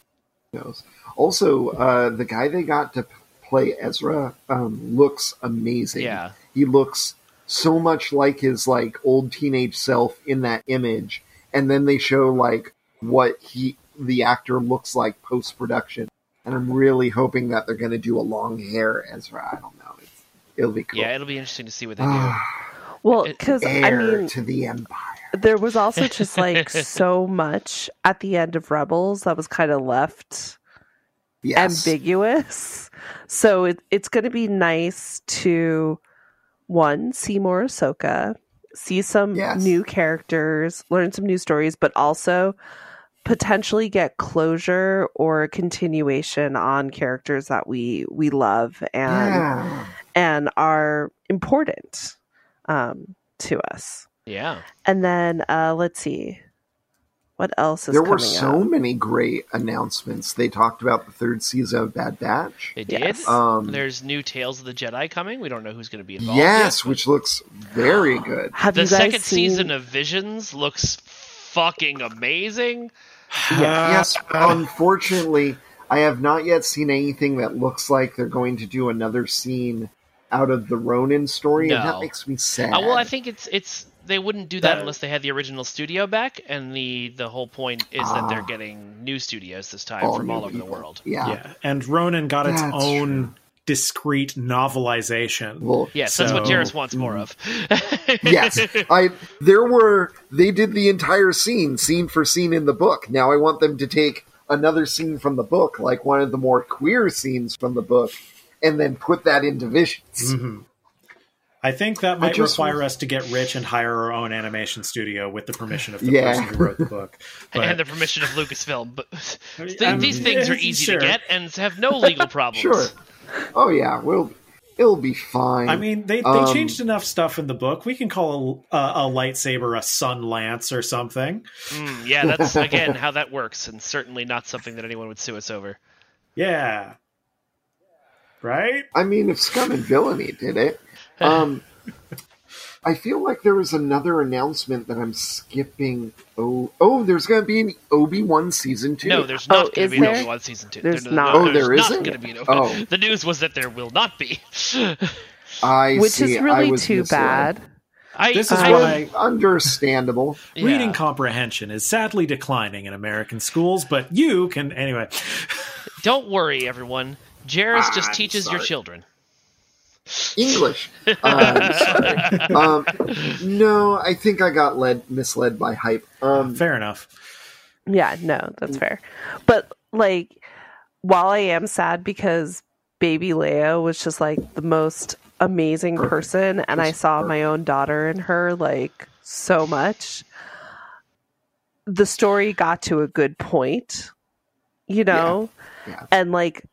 Knows? 0.53 0.83
Also, 1.17 1.69
uh, 1.69 2.11
the 2.11 2.25
guy 2.25 2.49
they 2.49 2.63
got 2.63 2.95
to 2.95 3.07
play 3.49 3.75
Ezra 3.79 4.35
um, 4.49 4.97
looks 4.97 5.35
amazing. 5.43 6.03
Yeah. 6.03 6.33
he 6.55 6.65
looks 6.65 7.15
so 7.47 7.79
much 7.79 8.13
like 8.13 8.41
his 8.41 8.67
like 8.67 8.97
old 9.05 9.33
teenage 9.33 9.77
self 9.77 10.19
in 10.27 10.43
that 10.43 10.63
image 10.69 11.23
and 11.53 11.69
then 11.69 11.85
they 11.85 11.99
show 11.99 12.29
like 12.29 12.73
what 13.01 13.37
he 13.41 13.77
the 13.99 14.23
actor 14.23 14.61
looks 14.61 14.95
like 14.95 15.21
post 15.21 15.59
production 15.59 16.09
and 16.45 16.55
i'm 16.55 16.73
really 16.73 17.09
hoping 17.09 17.49
that 17.49 17.67
they're 17.67 17.75
going 17.75 17.91
to 17.91 17.99
do 17.99 18.17
a 18.17 18.23
long 18.23 18.57
hair 18.61 19.05
ezra 19.13 19.49
i 19.53 19.61
don't 19.61 19.77
know 19.81 19.95
it's, 20.01 20.23
it'll 20.57 20.71
be 20.71 20.85
cool 20.85 21.01
Yeah, 21.01 21.17
it'll 21.17 21.27
be 21.27 21.39
interesting 21.39 21.67
to 21.67 21.73
see 21.73 21.89
what 21.89 21.97
they 21.97 22.05
do. 22.05 22.33
Well, 23.03 23.25
because 23.25 23.65
I 23.65 23.91
mean, 23.91 24.27
to 24.29 24.43
the 24.43 24.67
empire 24.67 24.99
there 25.33 25.59
was 25.59 25.77
also 25.77 26.09
just 26.09 26.39
like 26.39 26.69
so 26.69 27.27
much 27.27 27.89
at 28.05 28.21
the 28.21 28.37
end 28.37 28.57
of 28.57 28.71
Rebels 28.71 29.23
that 29.23 29.37
was 29.37 29.47
kind 29.47 29.71
of 29.71 29.83
left 29.83 30.59
yes 31.43 31.87
ambiguous. 31.87 32.91
So 33.27 33.65
it, 33.65 33.81
it's 33.91 34.09
going 34.09 34.25
to 34.25 34.31
be 34.31 34.49
nice 34.49 35.21
to 35.27 35.99
one 36.67 37.13
see 37.13 37.39
more 37.39 37.65
Ahsoka, 37.65 38.35
see 38.75 39.03
some 39.03 39.35
Yes. 39.35 39.63
new 39.63 39.83
characters, 39.85 40.85
learn 40.91 41.13
some 41.13 41.25
new 41.27 41.39
stories, 41.39 41.77
but 41.77 41.93
also 41.97 42.55
potentially 43.25 43.89
get 43.89 44.17
closure 44.17 45.09
or 45.15 45.47
continuation 45.49 46.57
on 46.57 46.91
characters 46.91 47.47
that 47.49 47.67
we 47.67 48.05
we 48.11 48.31
love 48.31 48.83
and 48.95 49.35
Yeah. 49.35 49.87
and 50.15 50.51
are 50.57 51.13
important 51.29 52.17
um, 52.71 53.15
to 53.41 53.61
us. 53.75 54.07
Yeah. 54.27 54.63
And 54.87 55.05
then 55.05 55.43
uh, 55.49 55.75
let's 55.75 55.99
see, 56.01 56.39
what 57.37 57.51
else 57.59 57.89
is 57.89 57.95
There 57.95 58.03
coming 58.03 58.13
were 58.13 58.19
so 58.19 58.61
up? 58.63 58.69
many 58.69 58.95
great 58.95 59.45
announcements. 59.53 60.35
They 60.35 60.49
talked 60.49 60.83
about 60.83 61.07
the 61.07 61.13
third 61.13 61.43
season 61.43 61.81
of 61.83 61.95
Bad 61.95 62.19
Batch. 62.19 62.73
They 62.77 62.85
did. 62.85 63.01
Yes. 63.01 63.27
Um, 63.27 63.67
There's 63.73 64.03
new 64.05 64.23
Tales 64.23 64.61
of 64.61 64.67
the 64.67 64.75
Jedi 64.75 65.11
coming. 65.11 65.41
We 65.41 65.49
don't 65.49 65.65
know 65.65 65.73
who's 65.73 65.89
going 65.89 66.03
to 66.03 66.07
be 66.07 66.17
involved. 66.17 66.37
yes, 66.37 66.79
yet, 66.79 66.85
but 66.85 66.89
which 66.91 67.07
looks 67.07 67.43
very 67.51 68.19
good. 68.19 68.51
Have 68.53 68.75
the 68.75 68.83
you 68.83 68.89
guys 68.89 68.97
second 68.99 69.21
seen? 69.23 69.51
season 69.51 69.71
of 69.71 69.83
Visions 69.85 70.53
looks 70.55 70.97
fucking 71.05 72.03
amazing. 72.03 72.91
yes, 73.51 74.17
unfortunately, 74.33 75.57
I 75.89 76.01
have 76.01 76.21
not 76.21 76.45
yet 76.45 76.65
seen 76.65 76.91
anything 76.91 77.39
that 77.39 77.57
looks 77.57 77.89
like 77.91 78.17
they're 78.17 78.27
going 78.27 78.59
to 78.59 78.67
do 78.67 78.91
another 78.91 79.27
scene 79.27 79.89
out 80.33 80.51
of 80.51 80.69
the 80.69 80.77
Ronin 80.77 81.27
story, 81.27 81.71
and 81.71 81.85
that 81.85 82.01
makes 82.01 82.27
me 82.27 82.37
sad. 82.37 82.73
Uh, 82.73 82.81
well, 82.81 82.97
I 82.97 83.05
think 83.05 83.27
it's 83.27 83.49
it's 83.53 83.87
they 84.07 84.19
wouldn't 84.19 84.49
do 84.49 84.61
that, 84.61 84.75
That- 84.75 84.81
unless 84.81 84.99
they 84.99 85.09
had 85.09 85.23
the 85.23 85.31
original 85.31 85.65
studio 85.65 86.07
back, 86.07 86.41
and 86.49 86.75
the 86.75 87.13
the 87.17 87.29
whole 87.29 87.47
point 87.47 87.85
is 87.93 88.09
that 88.13 88.29
they're 88.29 88.41
Ah. 88.43 88.47
getting 88.47 89.05
new 89.05 89.19
studios 89.19 89.71
this 89.71 89.85
time 89.85 90.05
All 90.05 90.17
from 90.17 90.31
all 90.31 90.45
over 90.45 90.57
the 90.57 90.65
world. 90.65 91.03
Yeah. 91.05 91.29
Yeah, 91.29 91.53
and 91.63 91.87
Ronin 91.87 92.29
got 92.29 92.47
its 92.47 92.63
own 92.63 93.09
true. 93.27 93.35
discrete 93.67 94.35
novelization. 94.35 95.61
Well, 95.61 95.89
Yes, 95.93 96.17
that's 96.17 96.33
what 96.33 96.47
So- 96.47 96.53
Jarys 96.53 96.75
wants 96.75 96.95
more 96.95 97.17
of. 97.17 97.37
yes, 98.23 98.59
I 98.91 99.11
there 99.41 99.65
were 99.65 100.13
they 100.31 100.51
did 100.51 100.73
the 100.73 100.89
entire 100.89 101.33
scene 101.33 101.77
scene 101.79 102.09
for 102.09 102.25
scene 102.25 102.53
in 102.53 102.67
the 102.67 102.73
book. 102.73 103.09
Now 103.11 103.31
I 103.33 103.37
want 103.37 103.61
them 103.61 103.77
to 103.79 103.87
take 103.87 104.25
another 104.49 104.87
scene 104.87 105.19
from 105.19 105.37
the 105.37 105.43
book, 105.45 105.79
like 105.79 106.05
one 106.05 106.21
of 106.21 106.31
the 106.33 106.39
more 106.39 106.63
queer 106.63 107.09
scenes 107.09 107.55
from 107.55 107.75
the 107.75 107.83
book, 107.83 108.11
and 108.63 108.79
then 108.81 108.97
put 108.97 109.25
that 109.25 109.45
into 109.45 109.67
Visions. 109.69 110.35
Mhm. 110.35 110.65
I 111.63 111.73
think 111.73 112.01
that 112.01 112.19
might 112.21 112.35
just 112.35 112.55
require 112.57 112.75
want- 112.77 112.85
us 112.87 112.97
to 112.97 113.07
get 113.07 113.23
rich 113.31 113.55
and 113.55 113.67
hire 113.67 113.95
our 113.95 114.13
own 114.13 114.33
animation 114.33 114.83
studio 114.83 115.29
with 115.29 115.45
the 115.47 115.53
permission 115.53 115.95
of 115.95 116.01
the 116.01 116.11
Yeah. 116.13 116.33
person 116.33 116.45
who 116.45 116.57
wrote 116.65 116.79
the 116.79 116.87
book. 116.87 117.19
But, 117.53 117.65
and 117.65 117.79
the 117.79 117.85
permission 117.85 118.23
of 118.23 118.31
Lucasfilm, 118.31 118.95
but 118.95 119.07
th- 119.59 119.83
Um, 119.83 120.01
these 120.01 120.19
things 120.21 120.49
are 120.49 120.55
easy 120.55 120.87
sure. 120.87 121.01
to 121.01 121.07
get 121.07 121.21
and 121.29 121.55
have 121.57 121.79
no 121.79 121.99
legal 121.99 122.27
problems. 122.39 122.63
Sure. 122.63 122.87
Oh 123.55 123.69
yeah, 123.69 124.01
well, 124.01 124.33
it'll 124.79 124.97
be 124.97 125.13
fine. 125.13 125.69
I 125.69 125.77
mean, 125.77 126.07
they, 126.07 126.23
they 126.23 126.29
Um, 126.29 126.53
changed 126.55 126.81
enough 126.81 127.05
stuff 127.05 127.39
in 127.39 127.47
the 127.47 127.53
book. 127.55 127.85
We 127.85 127.95
can 127.95 128.09
call 128.09 128.65
a, 128.73 128.77
a, 128.77 128.81
a 129.07 129.11
lightsaber 129.11 129.77
a 129.77 129.83
sun 129.83 130.23
lance 130.23 130.73
or 130.73 130.81
something. 130.81 131.45
Mm, 131.69 132.07
yeah, 132.07 132.25
that's 132.25 132.57
again 132.57 132.95
how 132.95 133.11
that 133.11 133.31
works, 133.31 133.69
and 133.69 133.83
certainly 133.83 134.25
not 134.25 134.47
something 134.49 134.77
that 134.77 134.87
anyone 134.87 135.09
would 135.09 135.19
sue 135.19 135.37
us 135.37 135.51
over. 135.51 135.79
Yeah. 136.35 136.95
Right? 138.43 138.85
I 138.95 139.05
mean, 139.05 139.29
if 139.31 139.39
Scum 139.41 139.71
and 139.71 139.81
Villainy 139.85 140.33
did 140.33 140.57
it, 140.57 140.81
um, 141.21 141.63
I 142.83 142.95
feel 142.95 143.23
like 143.23 143.43
there 143.43 143.55
was 143.55 143.75
another 143.75 144.23
announcement 144.23 144.89
that 144.89 144.97
I'm 144.97 145.13
skipping. 145.13 146.13
Oh, 146.39 146.73
oh, 146.81 147.03
there's 147.05 147.27
going 147.27 147.43
to 147.43 147.47
be 147.47 147.61
an 147.61 147.75
Obi 147.93 148.23
Wan 148.23 148.51
season 148.53 148.97
two. 148.97 149.09
No, 149.09 149.25
there's 149.25 149.47
Oh, 149.51 149.65
not 149.65 149.75
going 149.75 149.91
to 149.91 149.95
is 149.97 150.01
be 150.01 150.07
an? 150.07 150.17
Obi 150.17 150.25
Wan 150.27 150.41
season 150.41 150.71
two. 150.71 150.81
There's 150.81 151.05
There- 151.05 151.13
not. 151.13 151.35
Oh, 151.35 151.53
there's 151.53 151.67
there 151.69 151.77
not 151.77 151.91
isn't? 151.91 152.03
going 152.05 152.19
to 152.19 152.25
be 152.25 152.31
an 152.31 152.39
Obi. 152.39 152.47
Oh. 152.49 152.85
The 152.89 152.97
news 152.99 153.25
was 153.25 153.41
that 153.41 153.55
there 153.55 153.69
will 153.69 153.91
not 153.91 154.19
be. 154.19 154.41
I 155.63 155.99
which 155.99 156.13
see. 156.13 156.33
is 156.33 156.37
I 156.39 156.41
really 156.41 156.71
was 156.71 156.85
too 156.85 157.01
misled. 157.01 157.57
bad. 157.57 157.63
I, 158.17 158.33
This 158.33 158.51
is 158.53 158.59
I, 158.59 158.71
why 158.73 159.09
Understandable. 159.17 160.37
yeah. 160.55 160.65
reading 160.67 160.93
comprehension 160.93 161.71
is 161.71 161.87
sadly 161.87 162.27
declining 162.27 162.87
in 162.87 162.93
American 162.95 163.41
schools, 163.41 163.85
but 163.85 164.15
you 164.15 164.49
can, 164.49 164.73
anyway. 164.73 165.09
Don't 166.03 166.29
worry, 166.29 166.67
everyone. 166.67 167.17
Jarys 167.47 167.93
just 167.95 168.09
I'm 168.09 168.15
teaches 168.15 168.51
your 168.51 168.61
children. 168.61 169.05
English. 170.37 170.91
Um, 171.23 171.73
sorry. 171.73 172.39
Um, 172.55 172.87
no, 173.43 173.99
I 173.99 174.15
think 174.15 174.41
I 174.41 174.51
got 174.51 174.79
led 174.79 175.09
misled 175.11 175.59
by 175.59 175.75
hype. 175.75 176.07
Um, 176.23 176.55
Fair 176.55 176.77
enough. 176.77 177.09
Yeah, 177.87 178.17
no, 178.21 178.53
that's 178.59 178.77
fair. 178.77 179.01
But 179.47 179.73
like, 179.93 180.45
while 181.03 181.29
I 181.29 181.39
am 181.39 181.67
sad 181.67 182.05
because 182.05 182.63
baby 183.01 183.31
Leia 183.31 183.83
was 183.83 184.03
just 184.03 184.21
like 184.21 184.55
the 184.55 184.63
most 184.63 185.17
amazing 185.41 185.97
Perfect. 185.97 186.11
person, 186.11 186.61
and 186.61 186.81
I 186.81 186.93
saw 186.93 187.21
perfect. 187.21 187.29
my 187.29 187.43
own 187.45 187.65
daughter 187.65 188.09
in 188.09 188.19
her 188.19 188.55
like 188.55 189.09
so 189.23 189.67
much. 189.67 190.25
The 191.87 192.07
story 192.07 192.53
got 192.53 192.83
to 192.83 193.01
a 193.01 193.09
good 193.09 193.37
point, 193.39 194.11
you 194.87 195.05
know, 195.05 195.49
yeah. 195.87 196.07
and 196.13 196.31
like. 196.33 196.65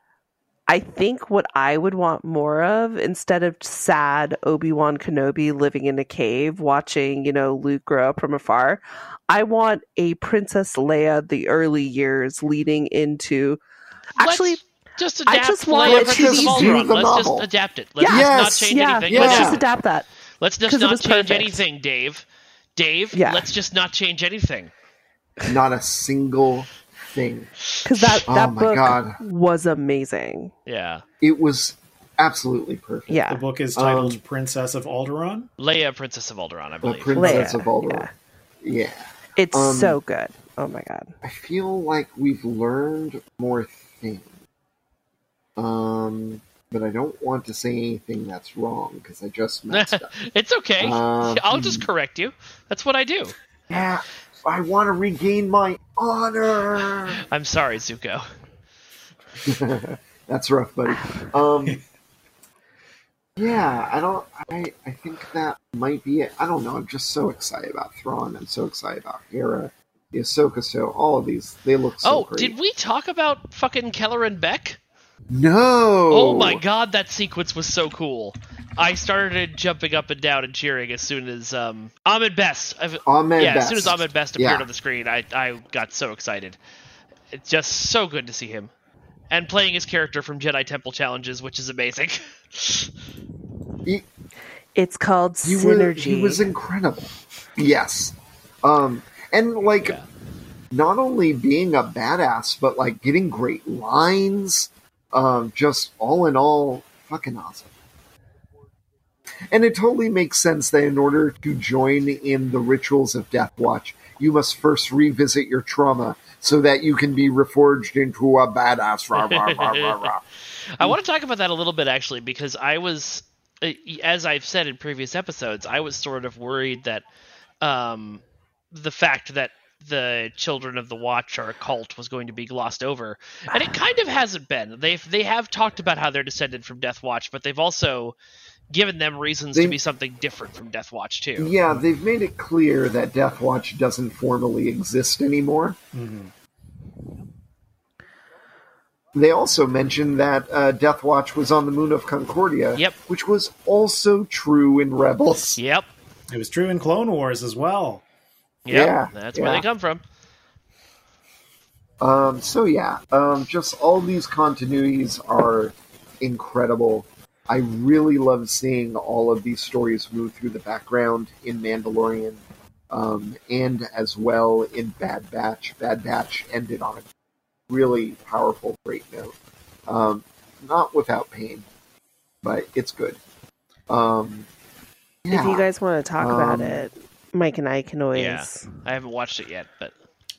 I 0.70 0.80
think 0.80 1.30
what 1.30 1.46
I 1.56 1.78
would 1.78 1.94
want 1.94 2.26
more 2.26 2.62
of 2.62 2.98
instead 2.98 3.42
of 3.44 3.56
sad 3.62 4.36
Obi 4.44 4.72
Wan 4.74 4.98
Kenobi 4.98 5.58
living 5.58 5.86
in 5.86 5.98
a 5.98 6.04
cave 6.04 6.60
watching, 6.60 7.26
you 7.26 7.32
know, 7.32 7.56
Luke 7.56 7.86
grow 7.86 8.10
up 8.10 8.20
from 8.20 8.34
afar, 8.34 8.82
I 9.30 9.44
want 9.44 9.84
a 9.96 10.16
Princess 10.16 10.76
Leia 10.76 11.28
the 11.28 11.48
early 11.48 11.84
years 11.84 12.44
leading 12.44 12.88
into. 12.88 13.58
Actually, 14.20 14.52
Let's 14.52 14.64
just 15.00 15.22
I 15.28 15.36
adapt 15.36 15.48
just 15.48 15.68
want 15.68 15.94
Leia 15.94 16.02
it 16.02 16.08
to 16.16 16.22
be- 16.24 16.28
of 16.28 16.34
do 16.34 16.48
Alderaan. 16.50 16.88
the 16.88 16.94
Let's 16.96 17.18
just 17.28 17.44
adapt 17.44 17.80
it. 17.80 17.88
Let's 17.94 18.12
Yeah. 18.12 18.20
just 18.20 18.62
not 18.62 18.68
change 18.68 18.78
yeah, 18.80 18.92
anything. 18.98 19.14
yeah. 19.14 19.20
let's 19.22 19.30
Let's 19.30 19.40
just 19.40 19.52
just, 19.52 19.58
adapt 19.58 19.84
that. 19.84 20.06
let's 20.42 20.58
just 20.58 20.72
'cause 20.72 20.82
it 20.82 20.86
not 20.86 21.00
change 21.00 21.28
perfect. 21.28 21.32
anything, 21.32 21.80
Dave. 21.82 22.26
Dave, 22.76 23.14
Yeah. 23.14 23.32
let's 23.34 23.52
just 23.52 23.74
not 23.74 23.92
change 23.94 24.24
anything. 24.24 24.72
Not 25.52 25.72
a 25.72 25.82
single 25.82 26.66
thing. 27.18 27.48
Because 27.84 28.02
that, 28.02 28.24
Oh 28.28 28.36
that 28.36 28.54
my 28.54 28.62
book 28.62 28.76
God. 28.76 29.16
was 29.20 29.66
amazing. 29.66 30.52
Yeah. 30.66 31.02
It 31.22 31.40
was 31.40 31.76
absolutely 32.20 32.76
perfect. 32.78 33.12
Yeah. 33.12 33.34
The 33.34 33.40
book 33.40 33.60
is 33.60 33.76
titled 33.76 34.14
Um, 34.14 34.20
Princess 34.20 34.76
of 34.76 34.86
Alderaan. 34.86 35.50
Leia, 35.60 35.96
Princess 35.96 36.32
of 36.32 36.38
Alderaan, 36.38 36.72
I 36.72 36.78
The 36.78 36.80
believe. 36.88 37.02
Princess 37.02 37.54
Leia, 37.54 37.60
of 37.60 37.66
Alderaan. 37.66 38.10
Yeah. 38.64 38.92
It's 39.36 39.58
Um, 39.58 39.76
so 39.76 40.02
good. 40.02 40.28
Oh 40.58 40.68
my 40.68 40.82
God. 40.88 41.08
I 41.24 41.30
feel 41.30 41.82
like 41.84 42.08
we've 42.18 42.44
learned 42.46 43.22
more 43.40 43.66
things. 44.02 44.22
Um, 45.56 46.42
but 46.72 46.84
I 46.84 46.90
don't 46.90 47.20
want 47.24 47.46
to 47.46 47.54
say 47.54 47.70
anything 47.72 48.28
that's 48.28 48.58
wrong 48.58 48.92
because 48.96 49.24
I 49.24 49.30
just 49.30 49.66
messed 49.74 49.94
up. 49.96 50.12
it's 50.36 50.54
okay. 50.58 50.86
Um, 50.86 51.38
I'll 51.44 51.60
just 51.62 51.86
correct 51.86 52.20
you. 52.20 52.34
That's 52.70 52.86
what 52.86 52.96
I 52.96 53.04
do. 53.04 53.26
yeah, 53.70 54.02
I 54.46 54.62
want 54.62 54.88
to 54.88 54.92
regain 54.92 55.50
my 55.50 55.78
honor. 55.98 57.10
I'm 57.32 57.46
sorry, 57.46 57.78
Zuko. 57.78 58.24
That's 60.28 60.52
rough, 60.52 60.76
buddy. 60.76 60.96
Um, 61.34 61.82
yeah, 63.38 63.90
I 63.92 64.00
don't. 64.00 64.26
I 64.50 64.74
I 64.86 64.92
think 64.92 65.32
that 65.34 65.58
might 65.76 66.04
be 66.04 66.22
it. 66.22 66.34
I 66.40 66.48
don't 66.48 66.64
know. 66.64 66.76
I'm 66.76 66.88
just 66.88 67.12
so 67.12 67.30
excited 67.30 67.72
about 67.72 67.94
Thrawn. 67.96 68.36
I'm 68.36 68.48
so 68.48 68.66
excited 68.66 69.04
about 69.04 69.22
Hera, 69.32 69.72
the 70.12 70.20
Ahsoka 70.20 70.70
show. 70.70 70.88
All 70.88 71.18
of 71.18 71.26
these, 71.26 71.54
they 71.64 71.78
look 71.78 72.00
so 72.00 72.10
oh, 72.10 72.24
great. 72.24 72.40
did 72.40 72.60
we 72.60 72.72
talk 72.74 73.08
about 73.08 73.54
fucking 73.54 73.92
Kelleran 73.92 74.40
Beq? 74.40 74.78
No. 75.30 76.12
Oh 76.14 76.34
my 76.38 76.56
god, 76.56 76.92
that 76.94 77.10
sequence 77.10 77.56
was 77.56 77.72
so 77.72 77.90
cool. 77.90 78.36
I 78.78 78.94
started 78.94 79.58
jumping 79.58 79.94
up 79.96 80.10
and 80.10 80.22
down 80.22 80.44
and 80.44 80.54
cheering 80.54 80.92
as 80.92 81.02
soon 81.02 81.28
as 81.28 81.54
um 81.54 81.92
Ahmed 82.06 82.36
Best. 82.36 82.76
I've- 82.80 82.98
Ahmed 83.08 83.42
yeah, 83.44 83.56
as 83.56 83.68
soon 83.68 83.78
as 83.78 83.88
Ahmed 83.88 84.14
Best 84.14 84.36
appeared 84.36 84.52
Yeah. 84.52 84.62
on 84.62 84.68
the 84.68 84.74
screen, 84.74 85.08
I 85.08 85.24
I 85.34 85.60
got 85.72 85.94
so 85.94 86.12
excited. 86.12 86.56
It's 87.32 87.50
just 87.50 87.72
so 87.90 88.08
good 88.08 88.28
to 88.28 88.34
see 88.34 88.48
him. 88.48 88.70
And 89.30 89.50
playing 89.50 89.74
his 89.74 89.86
character 89.86 90.22
from 90.22 90.40
Jedi 90.40 90.66
Temple 90.66 90.94
Challenges, 90.94 91.42
which 91.42 91.60
is 91.60 91.68
amazing. 91.70 92.10
He, 93.86 94.04
It's 94.76 94.96
called 94.98 95.38
he 95.38 95.56
Synergy. 95.56 95.96
was 95.96 96.04
he 96.04 96.22
was 96.22 96.40
incredible. 96.40 97.04
Yes. 97.58 98.14
Um, 98.64 99.02
and 99.34 99.54
like 99.56 99.90
Yeah. 99.90 100.02
not 100.72 100.98
only 100.98 101.34
being 101.34 101.74
a 101.76 101.84
badass, 101.84 102.58
but 102.60 102.78
like 102.78 103.02
getting 103.02 103.30
great 103.30 103.68
lines. 103.68 104.70
Um, 105.14 105.52
just 105.56 105.92
all 106.00 106.26
in 106.26 106.36
all, 106.36 106.84
fucking 107.10 107.38
awesome. 107.38 107.68
And 109.52 109.64
it 109.64 109.76
totally 109.76 110.10
makes 110.10 110.40
sense 110.42 110.70
that 110.72 110.84
in 110.84 110.98
order 110.98 111.32
to 111.32 111.56
join 111.56 112.08
in 112.10 112.52
the 112.52 112.60
rituals 112.60 113.16
of 113.16 113.30
Death 113.30 113.52
Watch, 113.58 113.96
you 114.20 114.32
must 114.32 114.58
first 114.58 114.92
revisit 114.92 115.48
your 115.48 115.62
trauma 115.62 116.16
so 116.40 116.62
that 116.62 116.84
you 116.84 116.96
can 116.96 117.14
be 117.14 117.30
reforged 117.30 118.02
into 118.02 118.40
a 118.40 118.48
badass. 118.48 119.10
Rah, 119.10 119.28
rah, 119.30 119.54
rah, 119.58 119.72
rah, 119.72 120.02
rah. 120.02 120.20
I 120.80 120.86
want 120.86 121.04
to 121.04 121.12
talk 121.12 121.24
about 121.24 121.38
that 121.40 121.50
a 121.50 121.54
little 121.54 121.74
bit 121.74 121.88
actually 121.88 122.20
because 122.20 122.56
I 122.56 122.78
was 122.78 123.24
uh, 123.62 123.72
as 124.04 124.26
I've 124.26 124.46
said 124.46 124.68
in 124.68 124.78
previous 124.78 125.16
episodes, 125.16 125.66
I 125.66 125.80
was 125.80 125.96
sort 125.96 126.26
of 126.26 126.38
worried 126.38 126.84
that 126.84 127.04
um, 127.62 128.22
the 128.72 128.92
fact 128.92 129.34
that 129.34 129.52
the 129.88 130.32
children 130.36 130.78
of 130.78 130.90
the 130.90 130.96
watch 130.96 131.40
are 131.40 131.50
a 131.50 131.54
cult 131.54 131.98
was 131.98 132.10
going 132.10 132.28
to 132.28 132.34
be 132.34 132.46
glossed 132.46 132.84
over 132.84 133.18
and 133.54 133.62
it 133.62 133.72
kind 133.74 134.00
of 134.00 134.08
hasn't 134.08 134.48
been 134.48 134.80
they've 134.80 135.08
they 135.12 135.22
have 135.22 135.52
talked 135.52 135.80
about 135.80 136.00
how 136.00 136.10
they're 136.10 136.24
descended 136.24 136.66
from 136.66 136.80
death 136.80 137.04
watch 137.04 137.30
but 137.30 137.44
they've 137.44 137.60
also 137.60 138.16
given 138.72 138.98
them 138.98 139.18
reasons 139.18 139.56
They- 139.56 139.64
to 139.64 139.68
be 139.70 139.78
something 139.78 140.18
different 140.20 140.56
from 140.56 140.70
death 140.70 140.92
watch 140.92 141.22
too 141.22 141.48
Yeah, 141.50 141.74
they've 141.74 142.02
made 142.02 142.22
it 142.22 142.38
clear 142.38 142.90
that 142.90 143.14
Death 143.14 143.40
Watch 143.42 143.78
doesn't 143.78 144.12
formally 144.12 144.68
exist 144.68 145.22
anymore. 145.22 145.76
Mhm. 145.96 146.32
they 149.16 149.32
also 149.32 149.66
mentioned 149.66 150.20
that 150.20 150.48
uh, 150.52 150.72
Death 150.72 151.02
Watch 151.04 151.36
was 151.36 151.52
on 151.52 151.66
the 151.66 151.72
moon 151.72 151.92
of 151.92 152.06
Concordia. 152.06 152.76
Yep. 152.76 152.94
Which 153.08 153.28
was 153.28 153.52
also 153.66 154.26
true 154.26 154.80
in 154.80 154.94
Rebels. 154.94 155.58
Yep. 155.58 155.86
It 156.32 156.38
was 156.38 156.50
true 156.50 156.70
in 156.70 156.78
Clone 156.78 157.10
Wars 157.10 157.42
as 157.42 157.56
well. 157.56 158.04
Yep. 158.66 158.86
Yeah, 158.86 159.08
That's 159.14 159.40
where 159.40 159.52
they 159.54 159.62
come 159.62 159.80
from. 159.80 160.02
Um, 162.00 162.42
so 162.42 162.66
yeah, 162.66 163.00
um, 163.12 163.46
just 163.46 163.74
all 163.82 164.02
these 164.02 164.28
continuities 164.28 165.20
are 165.28 165.74
incredible. 166.22 167.08
I 167.50 167.58
really 167.58 168.18
love 168.18 168.50
seeing 168.50 168.96
all 168.96 169.32
of 169.32 169.44
these 169.44 169.62
stories 169.62 170.12
move 170.12 170.34
through 170.34 170.50
the 170.50 170.60
background 170.60 171.28
in 171.44 171.62
Mandalorian, 171.62 172.36
um, 172.90 173.36
and 173.50 173.88
as 173.96 174.18
well 174.18 174.64
in 174.64 174.90
Bad 175.00 175.30
Batch. 175.32 175.74
Bad 175.80 176.04
Batch 176.04 176.46
ended 176.52 176.82
on 176.82 176.98
a 176.98 177.02
really 177.70 178.12
powerful, 178.26 178.76
great 178.86 179.06
note. 179.14 179.36
Um, 179.88 180.24
not 180.68 180.94
without 180.94 181.32
pain, 181.32 181.64
but 182.44 182.68
it's 182.76 182.92
good. 182.92 183.16
Um, 183.90 184.46
If 185.24 185.46
you 185.46 185.58
guys 185.58 185.80
want 185.80 186.06
to 186.06 186.10
talk 186.10 186.26
about 186.26 186.56
Um, 186.56 186.62
it, 186.62 186.92
Mike 187.34 187.58
and 187.58 187.68
I 187.70 187.82
can 187.82 188.02
always. 188.02 188.24
Yeah. 188.24 188.46
I 188.86 188.94
haven't 188.94 189.12
watched 189.12 189.40
it 189.40 189.50
yet, 189.50 189.68
but 189.80 189.94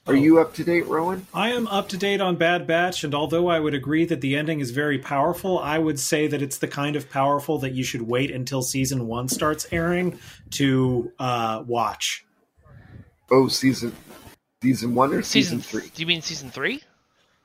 are 0.09 0.16
you 0.16 0.38
up 0.40 0.54
to 0.54 0.64
date, 0.64 0.86
Rowan? 0.86 1.26
I 1.34 1.50
am 1.50 1.66
up 1.68 1.88
to 1.90 1.96
date 1.96 2.20
on 2.20 2.36
Bad 2.36 2.66
Batch, 2.66 3.04
and 3.04 3.14
although 3.14 3.48
I 3.48 3.61
would 3.61 3.74
agree 3.74 4.04
that 4.06 4.20
the 4.20 4.36
ending 4.36 4.61
is 4.61 4.70
very 4.70 4.98
powerful, 4.98 5.59
I 5.59 5.78
would 5.78 6.00
say 6.00 6.26
that 6.26 6.42
it's 6.42 6.59
the 6.59 6.68
kind 6.68 6.96
of 6.96 7.11
powerful 7.11 7.59
that 7.59 7.72
you 7.72 7.84
should 7.84 8.02
wait 8.02 8.30
until 8.30 8.62
season 8.62 9.06
one 9.06 9.28
starts 9.28 9.66
airing 9.70 10.18
to 10.52 11.12
uh, 11.18 11.62
watch. 11.66 12.24
Oh, 13.30 13.48
season 13.48 13.94
season 14.62 14.94
one 14.94 15.12
or 15.12 15.22
season, 15.22 15.61
season 15.61 15.80
three? 15.80 15.90
Do 15.94 16.00
you 16.02 16.06
mean 16.06 16.22
season 16.22 16.50
three? 16.50 16.82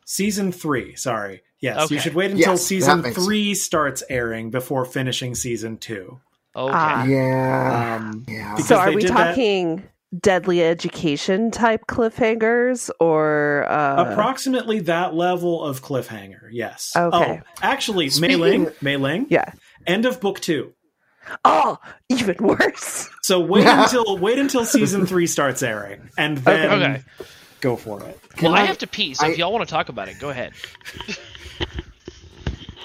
Season 0.06 0.52
three, 0.52 0.96
sorry. 0.96 1.42
Yes, 1.60 1.86
okay. 1.86 1.96
you 1.96 2.02
should 2.02 2.14
wait 2.14 2.32
until 2.32 2.54
Yes, 2.54 2.66
season 2.66 3.02
makes 3.02 3.16
three 3.24 3.54
starts 3.54 4.04
airing 4.10 4.50
before 4.52 4.84
finishing 4.86 5.34
season 5.36 5.78
two. 5.78 6.20
Okay. 6.56 6.74
Ah. 6.74 7.06
Yeah, 7.06 7.98
Um, 8.02 8.26
yeah. 8.28 8.56
So 8.58 8.78
are 8.78 8.92
we 8.92 9.02
did 9.02 9.12
that- 9.12 9.30
talking 9.36 9.84
deadly 10.20 10.64
education 10.64 11.50
type 11.52 11.86
cliffhangers 11.88 12.90
or 13.00 13.66
uh, 13.70 14.12
Approximately 14.12 14.82
that 14.82 15.14
level 15.16 15.64
of 15.64 15.82
cliffhanger, 15.82 16.50
yes. 16.52 16.92
Okay. 16.96 17.42
Oh, 17.42 17.48
actually, 17.62 18.10
Speaking- 18.10 18.40
Mei 18.40 18.52
Ling, 18.58 18.72
Mei 18.82 18.98
Ling, 18.98 19.28
yeah? 19.30 19.52
end 19.88 20.06
of 20.06 20.20
book 20.22 20.40
two. 20.40 20.74
Oh, 21.46 21.78
even 22.10 22.36
worse. 22.40 23.10
So 23.22 23.40
wait 23.40 23.66
until 23.66 24.18
wait 24.18 24.38
until 24.40 24.66
season 24.66 25.06
three 25.08 25.26
starts 25.28 25.64
airing, 25.64 26.10
and 26.18 26.38
then 26.40 26.72
Okay. 26.84 27.04
go 27.62 27.76
for 27.78 28.04
it. 28.04 28.20
Can 28.36 28.52
well, 28.52 28.60
I, 28.60 28.64
I- 28.64 28.66
have 28.66 28.80
to 28.80 28.88
pee, 28.88 29.14
so 29.14 29.26
I- 29.26 29.30
if 29.30 29.38
y'all 29.38 29.54
want 29.54 29.66
to 29.68 29.72
talk 29.74 29.88
about 29.90 30.10
it, 30.10 30.20
go 30.20 30.30
ahead. 30.30 30.52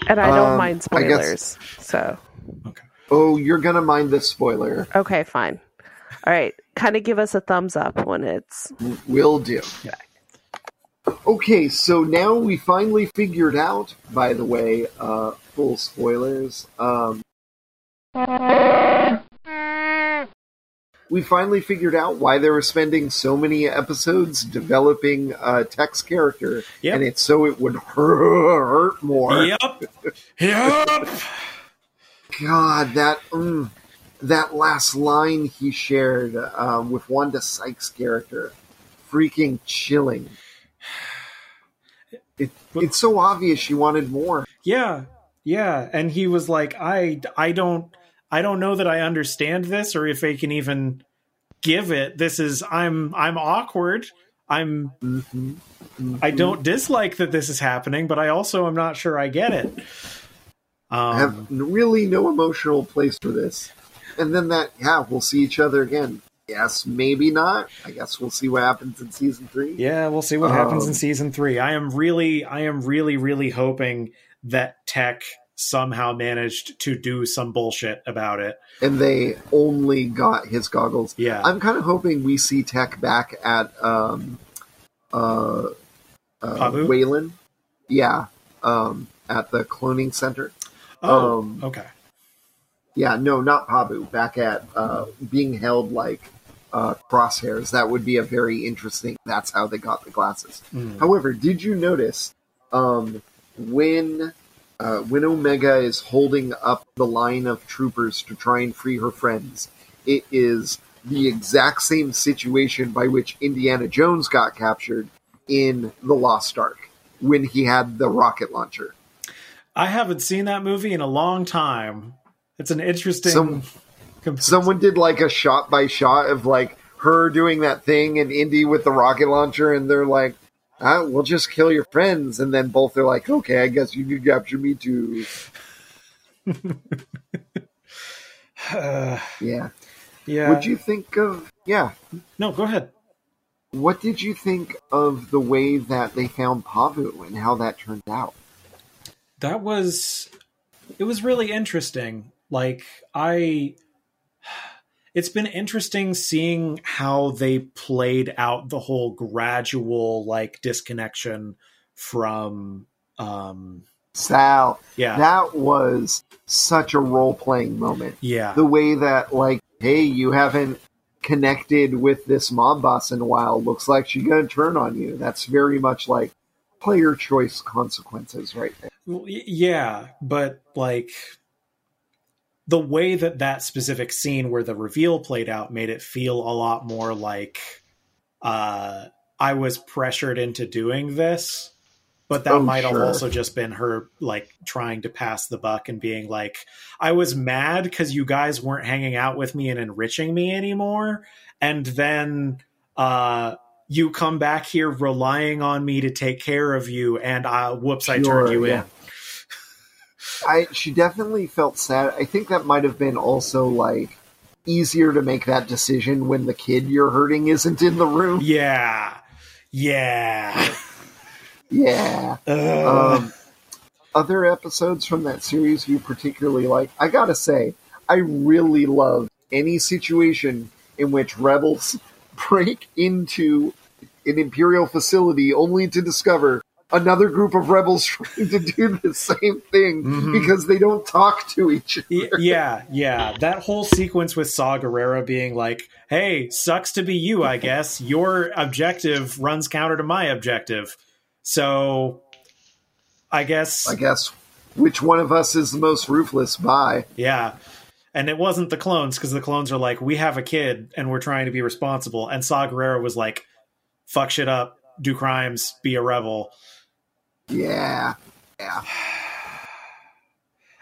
And 0.07 0.19
I 0.21 0.27
don't 0.29 0.51
Um, 0.53 0.57
mind 0.59 0.85
I 0.93 1.03
guess- 1.03 1.41
spoilers. 1.43 1.59
So 1.79 2.19
Okay. 2.67 2.83
Oh, 3.11 3.37
you're 3.37 3.59
gonna 3.59 3.83
mind 3.83 4.11
this 4.11 4.29
spoiler. 4.31 4.87
okay, 4.95 5.25
fine. 5.25 5.61
All 6.25 6.33
right, 6.33 6.55
kind 6.79 6.97
of 6.97 7.03
give 7.03 7.19
us 7.19 7.35
a 7.35 7.41
thumbs 7.41 7.77
up 7.77 8.07
when 8.07 8.25
it's 8.25 8.73
Will 9.07 9.39
do. 9.39 9.61
Yeah. 9.85 9.95
Okay, 11.27 11.69
so 11.69 12.05
now 12.05 12.35
we 12.35 12.57
finally 12.57 13.07
figured 13.07 13.57
out, 13.57 13.95
by 14.13 14.33
the 14.35 14.45
way, 14.45 14.87
uh, 15.01 15.33
full 15.55 15.77
spoilers. 15.77 16.67
Um, 16.79 17.23
we 21.11 21.23
finally 21.23 21.61
figured 21.63 21.95
out 21.95 22.17
why 22.17 22.37
they 22.39 22.51
were 22.51 22.61
spending 22.63 23.09
so 23.09 23.37
many 23.37 23.67
episodes 23.67 24.43
developing 24.45 25.35
uh, 25.37 25.65
Tech's 25.65 26.03
character, 26.03 26.63
Yep. 26.83 26.95
and 26.95 27.05
it's 27.05 27.23
so 27.23 27.47
it 27.47 27.59
would 27.59 27.77
hurt 27.77 29.03
more. 29.03 29.45
Yep. 29.45 29.61
Yep. 30.41 31.09
God, 32.41 32.93
that 32.95 33.19
mm, 33.31 33.71
that 34.23 34.55
last 34.55 34.95
line 34.95 35.47
he 35.47 35.71
shared 35.71 36.37
um, 36.37 36.91
with 36.91 37.09
Wanda 37.09 37.41
Sykes' 37.41 37.91
character, 37.91 38.53
freaking 39.11 39.59
chilling. 39.65 40.29
It, 42.39 42.51
it's 42.77 42.97
so 42.97 43.19
obvious 43.19 43.59
she 43.59 43.75
wanted 43.75 44.13
more. 44.13 44.47
Yeah. 44.63 45.07
Yeah. 45.43 45.89
And 45.93 46.09
he 46.09 46.29
was 46.29 46.49
like, 46.49 46.77
I 46.81 47.21
I 47.37 47.51
don't 47.51 47.93
I 48.31 48.43
don't 48.43 48.61
know 48.61 48.77
that 48.77 48.87
I 48.87 49.01
understand 49.01 49.65
this 49.65 49.97
or 49.97 50.07
if 50.07 50.23
I 50.23 50.37
can 50.37 50.53
even 50.53 51.03
give 51.63 51.91
it. 51.91 52.17
This 52.17 52.39
is 52.39 52.63
I'm 52.71 53.13
I'm 53.17 53.37
awkward. 53.39 54.07
I'm 54.49 54.93
Mm-hmm. 55.03 55.55
I 56.23 56.31
don't 56.31 56.63
dislike 56.63 57.17
that 57.17 57.33
this 57.33 57.49
is 57.49 57.59
happening, 57.59 58.07
but 58.07 58.21
I 58.21 58.29
also 58.29 58.69
am 58.69 58.75
not 58.75 58.97
sure 58.97 59.19
I 59.19 59.27
get 59.27 59.53
it. 59.53 59.75
I 60.91 61.19
have 61.19 61.37
Um, 61.37 61.47
really 61.51 62.07
no 62.07 62.29
emotional 62.29 62.85
place 62.85 63.19
for 63.21 63.33
this. 63.33 63.73
And 64.19 64.35
then 64.35 64.49
that, 64.49 64.71
yeah, 64.81 65.05
we'll 65.09 65.21
see 65.21 65.41
each 65.43 65.59
other 65.61 65.83
again. 65.83 66.23
Yes, 66.49 66.87
maybe 66.87 67.31
not. 67.31 67.69
I 67.85 67.91
guess 67.91 68.19
we'll 68.19 68.31
see 68.31 68.49
what 68.49 68.63
happens 68.63 69.01
in 69.01 69.11
season 69.13 69.49
three. 69.49 69.75
yeah, 69.75 70.09
we'll 70.09 70.23
see 70.23 70.39
what 70.39 70.51
happens 70.51 70.85
in 70.85 70.91
Um, 70.91 70.95
season 70.95 71.31
three. 71.33 71.59
I 71.59 71.73
am 71.73 71.91
really, 71.91 72.45
I 72.45 72.61
am 72.61 72.81
really, 72.83 73.17
really 73.19 73.51
hoping 73.51 74.13
that 74.45 74.77
Tech 74.87 75.23
somehow 75.57 76.13
managed 76.15 76.79
to 76.81 76.97
do 76.97 77.27
some 77.27 77.53
bullshit 77.53 78.03
about 78.07 78.41
it. 78.41 78.59
And 78.81 78.99
they 78.99 79.37
only 79.53 80.05
got 80.07 80.47
his 80.47 80.69
goggles. 80.69 81.15
Yeah. 81.19 81.43
I'm 81.45 81.61
kind 81.61 81.77
of 81.77 81.85
hoping 81.85 82.23
we 82.25 82.39
see 82.39 82.63
Tech 82.63 82.99
back 83.01 83.35
at 83.45 83.73
um, 83.85 84.39
uh, 85.13 85.65
uh? 86.41 86.85
Wayland. 86.89 87.33
Yeah, 87.89 88.27
um, 88.63 89.09
at 89.29 89.51
the 89.51 89.65
cloning 89.65 90.15
center. 90.15 90.53
Oh, 91.03 91.41
Um, 91.41 91.61
okay. 91.63 91.87
Yeah, 92.99 93.15
no, 93.15 93.41
not 93.41 93.69
Pabu. 93.69 94.11
Back 94.11 94.39
at 94.39 94.65
uh, 94.75 95.05
being 95.31 95.55
held 95.55 95.93
like 95.93 96.21
uh, 96.73 96.95
crosshairs. 97.09 97.71
That 97.71 97.89
would 97.89 98.05
be 98.05 98.17
a 98.17 98.25
very 98.25 98.67
interesting. 98.67 99.17
That's 99.25 99.53
how 99.53 99.69
they 99.69 99.79
got 99.79 100.05
the 100.05 100.11
glasses. 100.11 100.63
Mm. 100.75 100.99
However, 100.99 101.33
did 101.33 101.63
you 101.63 101.77
notice 101.77 102.35
um, 102.73 103.23
when 103.57 104.33
uh, 104.81 104.99
when 105.03 105.25
Omega 105.25 105.77
is 105.77 106.01
holding 106.01 106.53
up 106.61 106.89
the 106.97 107.07
line 107.07 107.47
of 107.47 107.65
troopers 107.69 108.21
to 108.23 108.35
try 108.35 108.63
and 108.63 108.75
free 108.75 108.99
her 108.99 109.13
friends? 109.13 109.71
It 110.05 110.25
is 110.33 110.79
the 111.05 111.29
exact 111.29 111.83
same 111.83 112.13
situation 112.13 112.91
by 112.91 113.07
which 113.07 113.37
Indiana 113.41 113.87
Jones 113.87 114.27
got 114.27 114.57
captured 114.57 115.09
in 115.47 115.93
The 116.03 116.15
Lost 116.15 116.59
Ark 116.59 116.91
when 117.21 117.45
he 117.45 117.63
had 117.63 117.99
the 117.99 118.09
rocket 118.09 118.51
launcher. 118.51 118.97
I 119.77 119.87
haven't 119.87 120.23
seen 120.23 120.47
that 120.47 120.65
movie 120.65 120.93
in 120.93 121.01
a 121.01 121.07
long 121.07 121.45
time. 121.45 122.15
It's 122.59 122.71
an 122.71 122.81
interesting. 122.81 123.33
Some- 123.33 123.63
Someone 124.39 124.79
did 124.79 124.99
like 124.99 125.21
a 125.21 125.29
shot 125.29 125.71
by 125.71 125.87
shot 125.87 126.29
of 126.29 126.45
like 126.45 126.77
her 126.99 127.31
doing 127.31 127.61
that 127.61 127.85
thing 127.85 128.19
and 128.19 128.31
Indy 128.33 128.65
with 128.65 128.85
the 128.85 128.91
rocket 128.91 129.29
launcher, 129.29 129.73
and 129.73 129.89
they're 129.89 130.05
like, 130.05 130.35
ah, 130.81 131.05
"We'll 131.05 131.23
just 131.23 131.51
kill 131.51 131.71
your 131.73 131.85
friends," 131.93 132.41
and 132.41 132.53
then 132.53 132.69
both 132.69 132.97
are 132.97 133.05
like, 133.05 133.31
"Okay, 133.31 133.63
I 133.63 133.69
guess 133.69 133.95
you 133.95 134.05
can 134.05 134.23
capture 134.25 134.59
me 134.59 134.75
too." 134.75 135.25
Yeah. 139.41 139.71
yeah. 140.27 140.49
What'd 140.49 140.65
you 140.67 140.77
think 140.77 141.17
of? 141.17 141.51
Yeah. 141.65 141.93
No, 142.39 142.53
go 142.53 142.65
ahead. 142.65 142.91
What 143.71 144.01
did 144.01 144.21
you 144.21 144.35
think 144.35 144.77
of 144.91 145.31
the 145.31 145.41
way 145.41 145.79
that 145.79 146.15
they 146.15 146.27
found 146.27 146.65
Pabu 146.65 147.27
and 147.27 147.37
how 147.39 147.55
that 147.57 147.79
turned 147.79 148.03
out? 148.09 148.35
That 149.41 149.61
was. 149.61 150.29
It 150.99 151.05
was 151.05 151.23
really 151.23 151.51
interesting. 151.53 152.33
Like 152.51 152.83
I. 153.15 153.75
It's 155.15 155.31
been 155.31 155.47
interesting 155.47 156.15
seeing 156.15 156.81
how 156.85 157.31
they 157.33 157.59
played 157.61 158.35
out 158.39 158.69
the 158.69 158.79
whole 158.79 159.13
gradual 159.15 160.25
like 160.27 160.61
disconnection 160.61 161.57
from. 161.95 162.87
um 163.19 163.83
Sal, 164.15 164.81
Yeah. 164.97 165.17
that 165.19 165.55
was 165.55 166.25
such 166.47 166.93
a 166.95 166.99
role 166.99 167.35
playing 167.35 167.79
moment. 167.79 168.17
yeah. 168.21 168.53
The 168.53 168.65
way 168.65 168.97
that, 168.97 169.33
like, 169.33 169.61
hey, 169.81 170.01
you 170.01 170.33
haven't 170.33 170.81
connected 171.23 171.95
with 171.95 172.25
this 172.27 172.51
mob 172.51 172.83
boss 172.83 173.13
in 173.13 173.21
a 173.21 173.25
while. 173.25 173.63
Looks 173.63 173.87
like 173.87 174.09
she's 174.09 174.25
going 174.25 174.49
to 174.49 174.53
turn 174.53 174.77
on 174.77 175.01
you. 175.01 175.17
That's 175.17 175.45
very 175.45 175.79
much 175.79 176.09
like 176.09 176.33
player 176.81 177.15
choice 177.15 177.61
consequences 177.61 178.57
right 178.57 178.73
there. 178.81 178.91
Yeah, 179.27 180.09
but 180.21 180.63
like 180.75 181.11
the 182.69 182.79
way 182.79 183.15
that 183.17 183.39
that 183.39 183.63
specific 183.63 184.13
scene 184.13 184.51
where 184.51 184.63
the 184.63 184.77
reveal 184.77 185.19
played 185.19 185.49
out 185.49 185.73
made 185.73 185.89
it 185.89 186.03
feel 186.03 186.37
a 186.37 186.53
lot 186.53 186.87
more 186.87 187.15
like 187.15 187.59
uh 188.43 189.07
I 189.41 189.55
was 189.55 189.79
pressured 189.79 190.39
into 190.39 190.67
doing 190.67 191.17
this. 191.17 191.73
But 192.29 192.45
that 192.45 192.55
Oh, 192.55 192.61
might 192.63 192.85
have 192.85 192.95
also 192.95 193.31
just 193.31 193.55
been 193.55 193.73
her 193.73 194.11
like 194.21 194.55
trying 194.67 195.03
to 195.03 195.09
pass 195.09 195.47
the 195.47 195.57
buck 195.57 195.89
and 195.89 195.99
being 195.99 196.29
like, 196.29 196.59
I 197.01 197.13
was 197.13 197.35
mad 197.35 197.85
because 197.85 198.15
you 198.15 198.27
guys 198.27 198.63
weren't 198.63 198.85
hanging 198.85 199.17
out 199.17 199.39
with 199.39 199.55
me 199.55 199.71
and 199.71 199.81
enriching 199.81 200.35
me 200.35 200.55
anymore. 200.55 201.25
And 201.61 201.87
then 201.87 202.59
uh 202.97 203.57
you 203.89 204.11
come 204.11 204.39
back 204.39 204.67
here 204.67 204.91
relying 204.91 205.63
on 205.63 205.83
me 205.83 206.03
to 206.03 206.11
take 206.11 206.41
care 206.43 206.75
of 206.75 206.91
you, 206.91 207.17
and 207.17 207.47
uh, 207.47 207.75
whoops, 207.75 208.11
I 208.11 208.21
Sure, 208.21 208.45
turn 208.47 208.53
you 208.53 208.67
yeah. 208.67 208.81
in. 208.83 208.85
I 210.47 210.69
she 210.73 210.91
definitely 210.91 211.47
felt 211.47 211.79
sad. 211.79 212.15
I 212.19 212.25
think 212.25 212.49
that 212.49 212.67
might 212.67 212.85
have 212.85 212.99
been 212.99 213.17
also 213.17 213.67
like 213.67 214.17
easier 214.67 215.13
to 215.13 215.23
make 215.23 215.47
that 215.47 215.67
decision 215.67 216.29
when 216.29 216.47
the 216.47 216.55
kid 216.55 216.89
you're 216.89 217.11
hurting 217.11 217.49
isn't 217.49 217.83
in 217.83 217.97
the 217.97 218.07
room. 218.07 218.41
Yeah, 218.43 219.17
yeah. 219.71 220.75
Yeah. 221.71 222.39
Ugh. 222.47 223.21
Um, 223.21 223.33
other 224.15 224.45
episodes 224.45 225.05
from 225.05 225.25
that 225.25 225.43
series 225.43 225.89
you 225.89 225.99
particularly 225.99 226.67
like? 226.67 226.91
I 226.99 227.09
gotta 227.09 227.35
say, 227.35 227.75
I 228.09 228.17
really 228.17 228.87
love 228.87 229.29
any 229.53 229.79
situation 229.79 230.71
in 230.97 231.11
which 231.11 231.39
rebels 231.39 231.99
break 232.49 232.89
into 232.97 233.75
an 234.27 234.39
Imperial 234.39 234.87
facility 234.87 235.53
only 235.53 235.89
to 235.89 236.03
discover 236.03 236.63
another 236.93 237.29
group 237.29 237.55
of 237.55 237.69
rebels 237.69 238.05
trying 238.07 238.49
to 238.49 238.59
do 238.59 238.99
the 239.03 239.13
same 239.15 239.61
thing 239.71 240.03
Mhm. 240.05 240.33
because 240.41 240.67
they 240.67 240.79
don't 240.79 241.07
talk 241.07 241.47
to 241.51 241.71
each 241.71 241.99
other. 241.99 242.39
Yeah, 242.39 242.83
yeah. 242.91 243.37
That 243.41 243.59
whole 243.61 243.85
sequence 243.85 244.35
with 244.37 244.51
Saw 244.51 244.79
Gerrera 244.79 245.25
being 245.27 245.55
like, 245.55 245.89
"Hey, 246.09 246.49
sucks 246.51 246.93
to 246.93 247.03
be 247.03 247.15
you, 247.15 247.45
I 247.45 247.57
guess. 247.69 248.01
Your 248.01 248.51
objective 248.57 249.39
runs 249.39 249.69
counter 249.69 249.97
to 249.97 250.03
my 250.03 250.25
objective, 250.27 250.97
so 251.43 252.23
I 253.31 253.45
guess, 253.45 253.87
I 253.89 253.95
guess 253.95 254.33
which 254.75 255.03
one 255.03 255.21
of 255.21 255.33
us 255.33 255.55
is 255.55 255.73
the 255.73 255.79
most 255.79 256.09
ruthless 256.09 256.57
by 256.57 257.05
yeah." 257.17 257.57
And 258.15 258.31
it 258.31 258.39
wasn't 258.39 258.71
the 258.71 258.77
clones 258.79 259.17
because 259.17 259.33
the 259.33 259.41
clones 259.43 259.71
are 259.71 259.77
like, 259.77 260.01
"We 260.01 260.17
have 260.17 260.39
a 260.39 260.43
kid 260.43 260.93
and 260.97 261.11
we're 261.11 261.21
trying 261.21 261.45
to 261.47 261.53
be 261.53 261.61
responsible," 261.61 262.29
and 262.29 262.43
Saw 262.45 262.67
Gerrera 262.67 263.01
was 263.03 263.17
like, 263.17 263.45
"Fuck 264.07 264.31
shit 264.31 264.49
up, 264.49 264.79
do 265.01 265.15
crimes, 265.15 265.75
be 265.83 265.95
a 265.97 266.03
rebel." 266.03 266.51
Yeah 267.49 268.15
yeah 268.61 268.83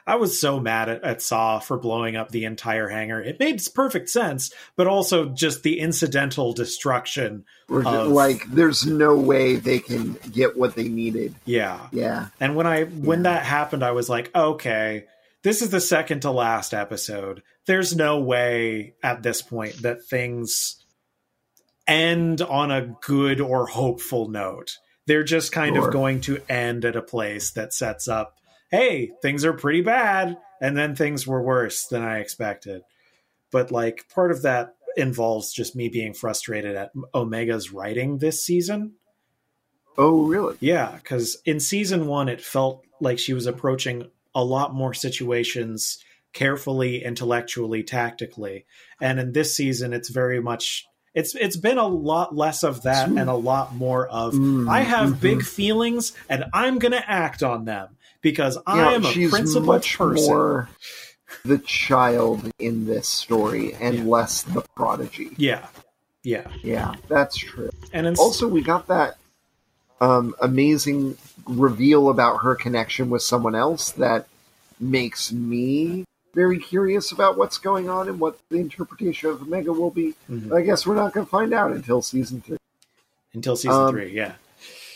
I 0.08 0.14
was 0.14 0.40
so 0.40 0.60
mad 0.60 0.88
at, 0.88 1.02
at 1.02 1.20
Saw 1.20 1.58
for 1.58 1.76
blowing 1.76 2.14
up 2.14 2.28
the 2.30 2.44
entire 2.44 2.88
hangar. 2.88 3.20
It 3.20 3.40
made 3.40 3.60
perfect 3.74 4.08
sense, 4.08 4.52
but 4.76 4.86
also 4.86 5.26
just 5.30 5.64
the 5.64 5.80
incidental 5.80 6.52
destruction. 6.52 7.44
Of- 7.68 8.06
like 8.12 8.44
there's 8.48 8.86
no 8.86 9.16
way 9.16 9.56
they 9.56 9.80
can 9.80 10.12
get 10.32 10.56
what 10.56 10.76
they 10.76 10.86
needed 10.88 11.34
Yeah. 11.44 11.88
yeah 11.90 12.28
And 12.38 12.54
when 12.54 12.68
I 12.68 12.84
when 12.84 13.24
Yeah. 13.24 13.32
that 13.34 13.44
happened, 13.46 13.82
I 13.84 13.90
was 13.90 14.08
like, 14.08 14.30
okay, 14.32 15.06
this 15.42 15.60
is 15.60 15.70
the 15.70 15.80
second 15.80 16.20
to 16.20 16.30
last 16.30 16.72
episode. 16.72 17.42
There's 17.66 17.96
no 17.96 18.20
way 18.20 18.94
at 19.02 19.24
this 19.24 19.42
point 19.42 19.82
that 19.82 20.04
things 20.04 20.76
end 21.88 22.40
on 22.42 22.70
a 22.70 22.94
good 23.04 23.40
or 23.40 23.66
hopeful 23.66 24.28
note. 24.28 24.76
They're 25.06 25.24
just 25.24 25.52
kind 25.52 25.76
Sure. 25.76 25.86
of 25.86 25.92
going 25.92 26.20
to 26.22 26.38
end 26.48 26.84
at 26.84 26.96
a 26.96 27.02
place 27.02 27.50
that 27.52 27.72
sets 27.72 28.08
up, 28.08 28.36
hey, 28.70 29.12
things 29.22 29.44
are 29.44 29.52
pretty 29.52 29.80
bad, 29.82 30.36
and 30.60 30.76
then 30.76 30.94
things 30.96 31.26
were 31.26 31.42
worse 31.42 31.86
than 31.86 32.02
I 32.02 32.18
expected. 32.18 32.82
But 33.52 33.70
like 33.70 34.08
part 34.12 34.30
of 34.32 34.42
that 34.42 34.74
involves 34.96 35.52
just 35.52 35.76
me 35.76 35.88
being 35.88 36.14
frustrated 36.14 36.74
at 36.74 36.90
Omega's 37.14 37.72
writing 37.72 38.18
this 38.18 38.42
season. 38.44 38.94
oh 39.98 40.26
really 40.26 40.56
Yeah, 40.60 40.96
because 40.96 41.38
in 41.44 41.60
season 41.60 42.06
one, 42.06 42.28
it 42.28 42.40
felt 42.40 42.84
like 43.00 43.18
she 43.18 43.32
was 43.34 43.46
approaching 43.46 44.10
a 44.34 44.44
lot 44.44 44.74
more 44.74 44.92
situations 44.94 46.02
carefully, 46.32 47.02
intellectually, 47.04 47.82
tactically, 47.82 48.66
and 49.00 49.18
in 49.20 49.32
this 49.32 49.54
season, 49.56 49.92
it's 49.92 50.10
very 50.10 50.40
much 50.40 50.86
it's 51.16 51.34
it's 51.34 51.56
been 51.56 51.78
a 51.78 51.86
lot 51.86 52.36
less 52.36 52.62
of 52.62 52.82
that 52.82 53.08
and 53.08 53.28
a 53.28 53.34
lot 53.34 53.74
more 53.74 54.06
of 54.06 54.34
Mm, 54.34 54.68
I 54.68 54.82
have 54.82 55.10
mhm. 55.14 55.20
big 55.20 55.42
feelings 55.42 56.12
and 56.28 56.44
I'm 56.52 56.78
going 56.78 56.92
to 56.92 57.10
act 57.10 57.42
on 57.42 57.64
them 57.64 57.96
because 58.20 58.58
I 58.66 58.78
Yeah, 58.78 58.90
am 58.90 59.04
a 59.06 59.12
principled 59.12 59.66
much 59.66 59.98
person. 59.98 60.32
more 60.32 60.68
the 61.44 61.58
child 61.58 62.50
in 62.58 62.86
this 62.86 63.08
story 63.08 63.74
and 63.80 63.96
Yeah. 63.98 64.04
less 64.04 64.42
the 64.42 64.62
prodigy. 64.76 65.30
Yeah, 65.36 65.66
yeah, 66.22 66.48
Yeah, 66.62 66.94
that's 67.08 67.36
true. 67.36 67.70
and 67.92 68.06
in, 68.06 68.14
Also, 68.14 68.46
we 68.46 68.60
got 68.62 68.86
that 68.88 69.16
um, 70.00 70.34
amazing 70.42 71.16
reveal 71.46 72.10
about 72.10 72.38
her 72.42 72.54
connection 72.54 73.08
with 73.08 73.22
someone 73.22 73.54
else 73.54 73.92
that 73.92 74.26
makes 74.78 75.32
me 75.32 76.04
very 76.36 76.58
curious 76.60 77.10
about 77.12 77.36
what's 77.38 77.56
going 77.58 77.88
on 77.88 78.08
and 78.08 78.20
what 78.20 78.38
the 78.50 78.58
interpretation 78.58 79.30
of 79.30 79.40
Omega 79.42 79.72
will 79.72 79.90
be. 79.90 80.14
Mhm. 80.30 80.54
I 80.54 80.60
guess 80.60 80.86
we're 80.86 80.94
not 80.94 81.12
going 81.14 81.24
to 81.26 81.30
find 81.30 81.52
out 81.54 81.72
until 81.72 82.02
season 82.02 82.42
three. 82.42 82.58
until 83.34 83.56
season 83.56 83.72
um, 83.72 83.90
three, 83.90 84.12
yeah. 84.12 84.34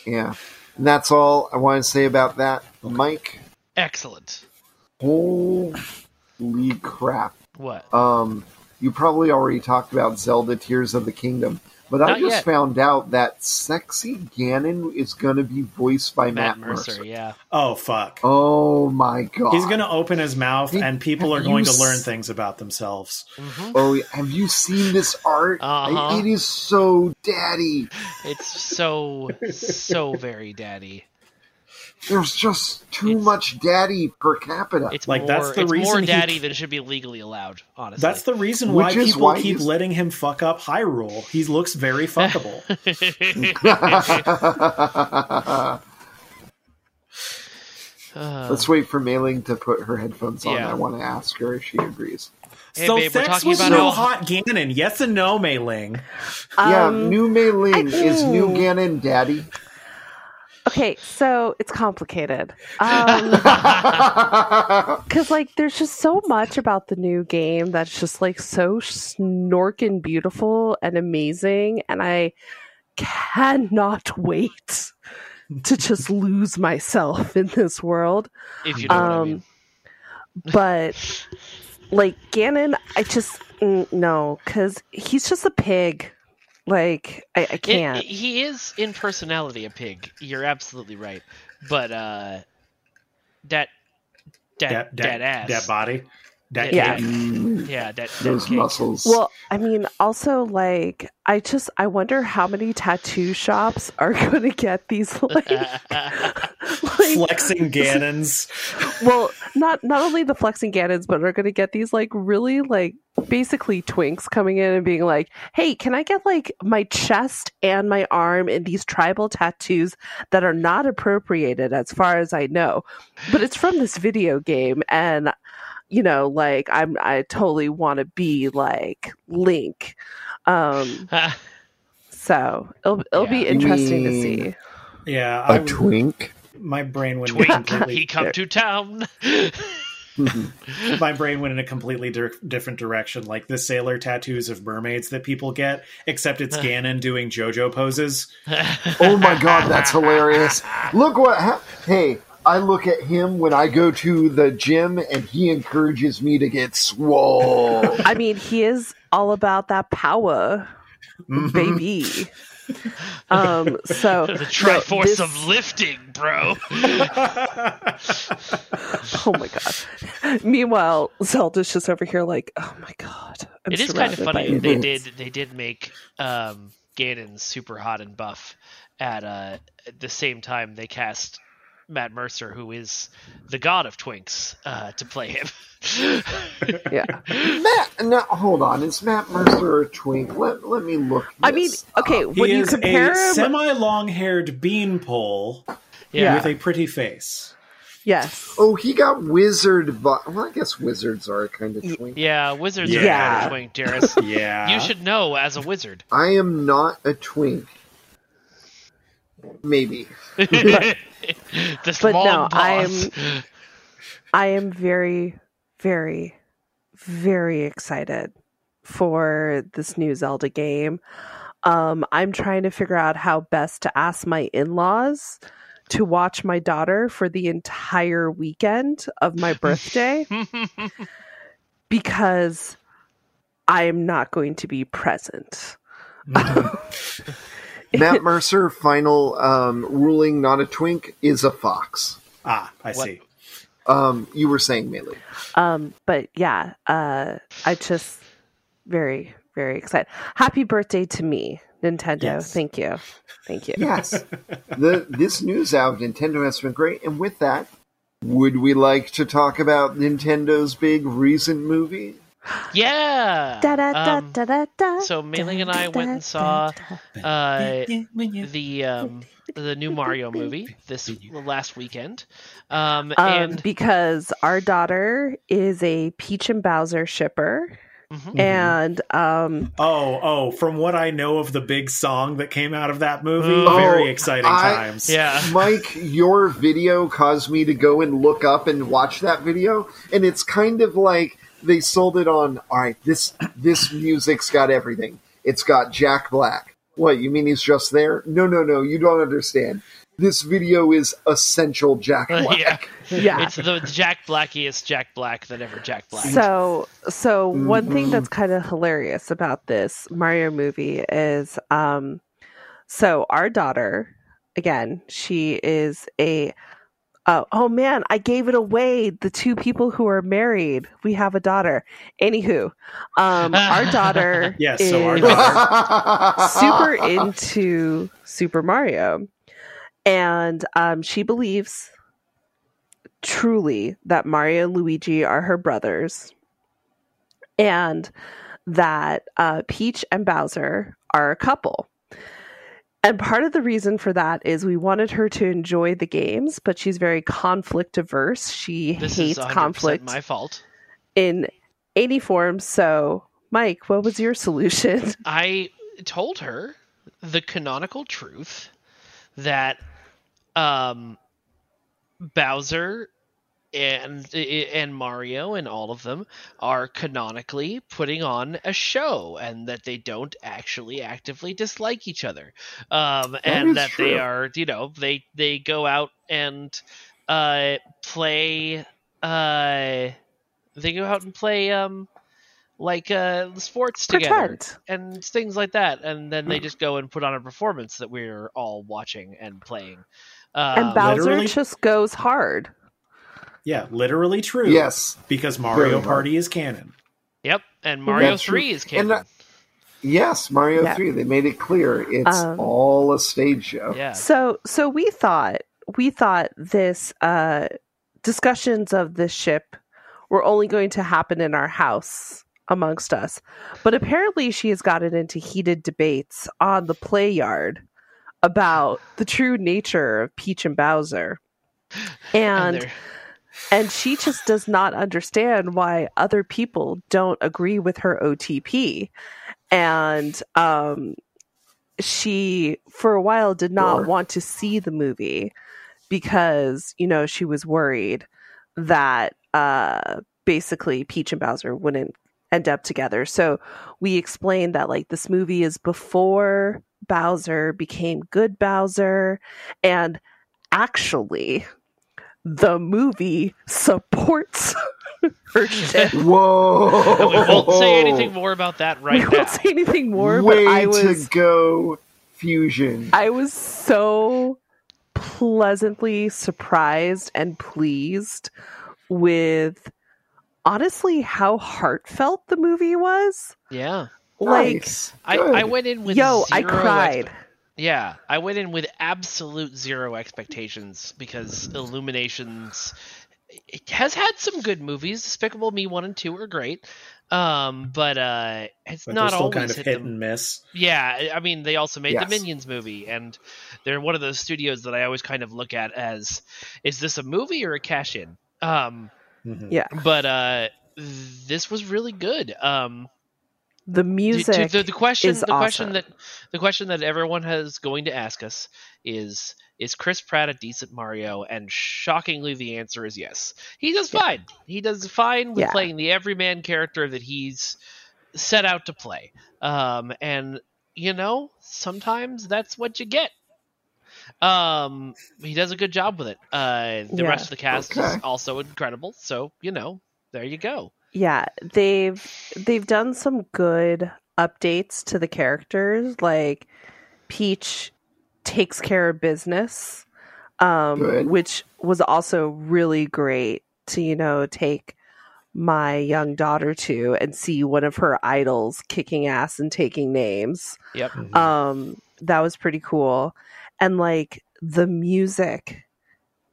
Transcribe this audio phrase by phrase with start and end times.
[0.06, 0.34] Yeah.
[0.76, 2.62] And that's all I want to say about that.
[2.82, 3.40] Mike,
[3.76, 4.44] Excellent.
[5.00, 5.74] holy
[6.82, 7.34] crap.
[7.56, 7.92] What?
[7.92, 8.44] Um,
[8.80, 11.60] you probably already talked about Zelda Tears of the Kingdom,
[11.90, 12.44] but I just yet.
[12.44, 17.32] found out that sexy Ganon is going to be voiced by Matt, Matt Mercer, yeah.
[17.52, 18.20] Oh fuck.
[18.22, 19.52] Oh my god!
[19.52, 22.04] He's going to open his mouth, Have- and people are going you to learn s-
[22.04, 23.24] things about themselves.
[23.36, 23.72] Mhm.
[23.74, 25.60] Oh, have you seen this art?
[25.62, 26.18] Uh-huh.
[26.18, 27.88] It is so daddy.
[28.24, 31.04] It's so so very daddy.
[32.08, 34.88] There's just too It's- much daddy per capita.
[34.92, 37.60] It's Like, more, that's the it's more reason he- daddy than should be legally allowed.
[37.76, 41.28] Honestly, That's the reason why Which people why keep he's- letting him fuck up Hyrule.
[41.28, 42.62] He looks very fuckable.
[48.16, 50.54] Let's wait for Mei Ling to put her headphones on.
[50.54, 50.70] Yeah.
[50.70, 52.30] I want to ask her if she agrees.
[52.74, 54.74] Hey, so babe, sex talking was no how- hot Ganon.
[54.74, 56.00] Yes and no, Mei Ling.
[56.58, 59.44] yeah, Um, new Mei Ling I- is new Ganon daddy.
[60.68, 62.52] Okay, so it's complicated.
[62.80, 63.30] Um,
[65.04, 70.00] Because, like, there's just so much about the new game that's just, like, so snorkin'
[70.02, 71.82] beautiful and amazing.
[71.88, 72.32] And I
[72.96, 74.92] cannot wait
[75.64, 78.28] to just lose myself in this world.
[78.64, 79.42] if you know what I Um, mean.
[80.52, 81.26] But,
[81.90, 86.12] like, Ganon, I just, mm, no, because he's just a pig.
[86.70, 88.06] Like, I, I can't.
[88.06, 90.12] he is in personality a pig.
[90.20, 91.22] You're absolutely right.
[91.68, 92.38] But uh,
[93.48, 93.68] that
[94.60, 95.48] that That, that, that, ass.
[95.48, 96.02] that body.
[96.52, 96.96] That Yeah.
[96.96, 97.68] cake.
[97.68, 98.58] Yeah, that, that those cake.
[98.58, 99.06] muscles.
[99.06, 104.42] Well, I mean, also like I just I wonder how many tattoo shops are going
[104.42, 108.48] to get these like, like Flexing Ganons.
[109.02, 112.62] well, not not only the flexing Ganons, but are going to get these like really
[112.62, 112.94] like
[113.28, 117.88] basically twinks coming in and being like, "Hey, can I get like my chest and
[117.88, 119.94] my arm in these tribal tattoos
[120.30, 122.82] that are not appropriated as far as I know,
[123.30, 125.32] but it's from this video game and."
[125.90, 129.96] You know, like I'm, I totally want to be like Link.
[130.46, 131.08] Um,
[132.10, 133.46] So it'll it'll be Yeah.
[133.48, 134.36] interesting to see.
[134.36, 134.56] mean-
[135.06, 136.32] Yeah, a I, twink.
[136.58, 137.96] my brain went Twink, completely.
[137.96, 139.06] he come to town.
[141.00, 145.08] My brain went in a completely di- different direction, like the sailor tattoos of mermaids
[145.10, 148.26] that people get, except it's Ganon doing JoJo poses.
[149.00, 150.62] Oh my god, that's hilarious.
[150.92, 152.18] Look what ha- hey,
[152.50, 156.48] I look at him when I go to the gym and he encourages me to
[156.48, 157.86] get swole.
[158.04, 160.66] I mean, he is all about that power,
[161.28, 161.52] Mhm.
[161.52, 162.04] baby.
[163.30, 166.56] um, so the no, Triforce this- of lifting, bro.
[169.26, 170.42] Oh my god.
[170.44, 173.36] Meanwhile, Zelda's just over here like, oh my god.
[173.66, 174.58] I'm it is kind of funny.
[174.58, 178.56] They idiots." did they did make um, Ganon super hot and buff
[178.98, 181.38] at uh, at the same time they cast
[181.90, 183.08] Matt Mercer, who is
[183.48, 185.46] the god of twinks, uh, to play him.
[186.92, 187.06] Yeah.
[187.26, 188.82] Matt, no, hold on.
[188.82, 190.36] Is Matt Mercer a twink?
[190.36, 191.32] Let, let me look.
[191.42, 192.34] I mean, okay, up.
[192.34, 195.64] He when you is compare a him, semi-long-haired beanpole
[196.12, 196.34] yeah.
[196.34, 197.54] with a pretty face.
[198.04, 198.54] yes.
[198.58, 200.02] Oh, he got wizard.
[200.02, 202.18] But well, I guess wizards are a kind of twink.
[202.18, 203.30] Yeah, wizards are Yeah.
[203.30, 204.16] kind of twink, Darius.
[204.22, 206.04] Yeah, You should know as a wizard.
[206.12, 207.66] I am not a twink.
[209.62, 210.06] Maybe.
[211.84, 213.10] this but long no, pause.
[214.32, 215.38] I am very,
[215.80, 216.34] very,
[216.96, 218.32] very excited
[218.82, 221.00] for this new Zelda game.
[221.64, 225.38] Um, I'm trying to figure out how best to ask my in laws
[225.90, 230.26] to watch my daughter for the entire weekend of my birthday
[231.88, 232.76] because
[233.68, 235.76] I am not going to be present.
[237.96, 242.18] Matt Mercer, final um, ruling, not a twink, is a fox.
[242.44, 243.20] ah, I What- see.
[243.86, 245.16] Um, you were saying, Melee.
[245.56, 248.20] Um, but yeah, uh, I just
[248.86, 250.06] very, very excited.
[250.36, 252.22] Happy birthday to me, Nintendo.
[252.22, 252.52] Yes.
[252.52, 252.98] Thank you.
[253.48, 253.74] Thank you.
[253.78, 254.10] Yes.
[254.68, 257.66] the this news out of Nintendo has been great, and with that,
[258.22, 262.16] would we like to talk about Nintendo's big recent movie?
[262.72, 263.58] Yeah.
[263.62, 266.24] Da, da, da, Um, da, da, da, so Mei-Ling and I da, went and da,
[266.24, 266.72] saw,
[267.14, 267.20] da.
[267.28, 267.84] uh,
[268.14, 269.20] the um,
[269.54, 272.24] the new Mario movie this last weekend.
[272.70, 277.78] Um, Um, and because our daughter is a Peach and Bowser shipper,
[278.12, 278.38] Mhm.
[278.40, 282.90] and um, Oh, oh, from what I know of the big song that came out
[282.90, 285.08] of that movie, Oh, very exciting I- times.
[285.08, 285.40] yeah.
[285.52, 290.24] Mike, your video caused me to go and look up and watch that video, and
[290.24, 292.58] it's kind of like they sold it on.
[292.70, 295.18] All right, this this music's got everything.
[295.44, 296.76] It's got Jack Black.
[296.96, 298.22] What you mean he's just there?
[298.26, 298.82] No, no, no.
[298.82, 299.82] You don't understand.
[300.18, 302.58] This video is essential Jack Black.
[302.58, 302.78] yeah.
[303.08, 303.42] yeah.
[303.46, 306.26] It's the Jack Blackiest Jack Black that ever Jack Black.
[306.26, 308.10] So, so one thing Mhm.
[308.10, 312.20] that's kind of hilarious about this Mario movie is, um,
[312.86, 314.14] so our daughter,
[314.56, 316.52] again, she is a.
[317.30, 319.10] Uh, oh man, I gave it away.
[319.10, 321.84] The two people who are married, we have a daughter.
[322.20, 322.72] Anywho,
[323.18, 329.28] um, our daughter Yes, is so our daughter- super into Super Mario,
[330.04, 331.92] and um, she believes
[333.22, 336.34] truly that Mario and Luigi are her brothers,
[337.60, 338.10] and
[338.66, 341.88] that uh, Peach and Bowser are a couple.
[343.02, 346.58] And part of the reason for that is we wanted her to enjoy the games,
[346.58, 348.50] but she's very conflict averse.
[348.50, 350.62] She this hates is 100% conflict my fault.
[351.16, 351.46] in
[351.96, 352.60] any form.
[352.60, 355.14] So, Mike, what was your solution?
[355.24, 355.70] I
[356.04, 356.76] told her
[357.22, 358.68] the canonical truth
[359.36, 359.78] that
[360.54, 361.16] um,
[362.20, 363.08] Bowser
[363.72, 366.26] and and Mario and all of them
[366.58, 372.52] are canonically putting on a show and that they don't actually actively dislike each other
[372.90, 376.80] um, is and that they are you know they they go out and
[377.28, 378.84] uh, play
[379.22, 380.10] uh,
[380.74, 382.08] they go out and play um,
[382.78, 384.78] like uh, sports together Pretend.
[384.88, 388.10] and things like that, and then they just go and put on a performance that
[388.10, 389.98] we're all watching and playing.
[390.54, 392.70] Um, and Bowser literally- just goes hard.
[393.64, 394.68] Yeah, literally true.
[394.70, 396.92] yes, because Mario Very Party is canon.
[397.42, 398.52] Yep, and Mario That's true.
[398.52, 399.24] Three is And canon.
[400.02, 400.94] yes, Mario Yeah.
[400.94, 401.10] Three.
[401.10, 403.94] They made it clear it's Um, all a stage show.
[403.96, 405.62] yeah, So so we thought
[405.96, 407.68] we thought this uh
[408.22, 409.76] discussions of this ship
[410.28, 413.40] were only going to happen in our house amongst us.
[413.82, 417.80] But apparently she has gotten into heated debates on the play yard
[418.42, 421.40] about the true nature of Peach and Bowser.
[422.32, 422.90] and And they're-
[423.72, 429.10] and she just does not understand why other people don't agree with her OTP.
[429.70, 431.14] And um,
[432.00, 434.04] she, for a while, did not Sure.
[434.06, 435.52] want to see the movie
[436.08, 438.26] because, you know, she was worried
[438.76, 442.14] that uh, basically Peach and Bowser wouldn't
[442.52, 443.24] end up together.
[443.24, 443.60] So
[444.00, 449.40] we explained that like this movie is before Bowser became good Bowser,
[449.82, 450.20] and
[450.72, 451.64] actually,
[452.44, 454.74] the movie supports
[455.54, 456.12] her shit.
[456.14, 457.16] Whoa!
[457.20, 459.30] And we won't say anything more about that right we now.
[459.38, 461.98] won't say anything more, Way but I was to go,
[462.34, 463.10] Fusion.
[463.12, 464.58] I was so
[465.14, 468.50] pleasantly surprised and pleased
[469.08, 469.90] with
[470.64, 473.56] honestly how heartfelt the movie was.
[473.70, 474.06] Yeah.
[474.38, 475.12] Like Nice.
[475.26, 477.26] I, I went in with yo, I zero cried.
[477.26, 477.30] expe-
[477.80, 482.94] yeah, I went in with absolute zero expectations because Illuminations
[483.66, 485.22] it has had some good movies.
[485.24, 486.86] Despicable Me one and two are great,
[487.30, 490.06] um, but uh, it's But not still always kind of hit hit them.
[490.06, 490.60] and miss.
[490.72, 492.24] Yeah, I mean, they also made Yes.
[492.24, 493.36] the Minions movie, and
[493.84, 496.42] they're one of those studios that I always kind of look at as,
[496.84, 498.36] is this a movie or a cash in?
[498.62, 499.10] Um,
[499.44, 499.72] Mhm.
[499.72, 499.86] Yeah.
[500.04, 502.54] but uh, this was really good.
[502.60, 503.08] Um,
[503.86, 506.04] The to- to- music the, the question, is the question that
[506.52, 508.68] the question that everyone has going to ask us
[509.04, 511.42] is: Is Chris Pratt a decent Mario?
[511.42, 513.54] And shockingly, the answer is yes.
[513.78, 514.44] He does fine.
[514.66, 515.70] He does fine with Yeah.
[515.72, 517.76] playing the everyman character that he's
[518.34, 519.32] set out to play.
[519.62, 520.60] Um, and
[520.94, 523.30] you know, sometimes that's what you get.
[524.42, 526.38] Um, he does a good job with it.
[526.52, 527.28] Uh, the Yeah.
[527.28, 528.16] rest of the cast Okay.
[528.16, 529.14] is also incredible.
[529.18, 530.00] So you know,
[530.32, 530.92] there you go.
[531.12, 536.66] Yeah they've they've done some good updates to the characters like
[537.28, 537.92] peach
[538.44, 540.06] takes care of business
[540.60, 541.26] um Good.
[541.26, 544.96] which was also really great to you know take
[545.52, 550.78] my young daughter to and see one of her idols kicking ass and taking names
[550.94, 551.12] Yep.
[551.12, 551.36] Mhm.
[551.36, 553.34] um that was pretty cool
[553.80, 555.82] and like the music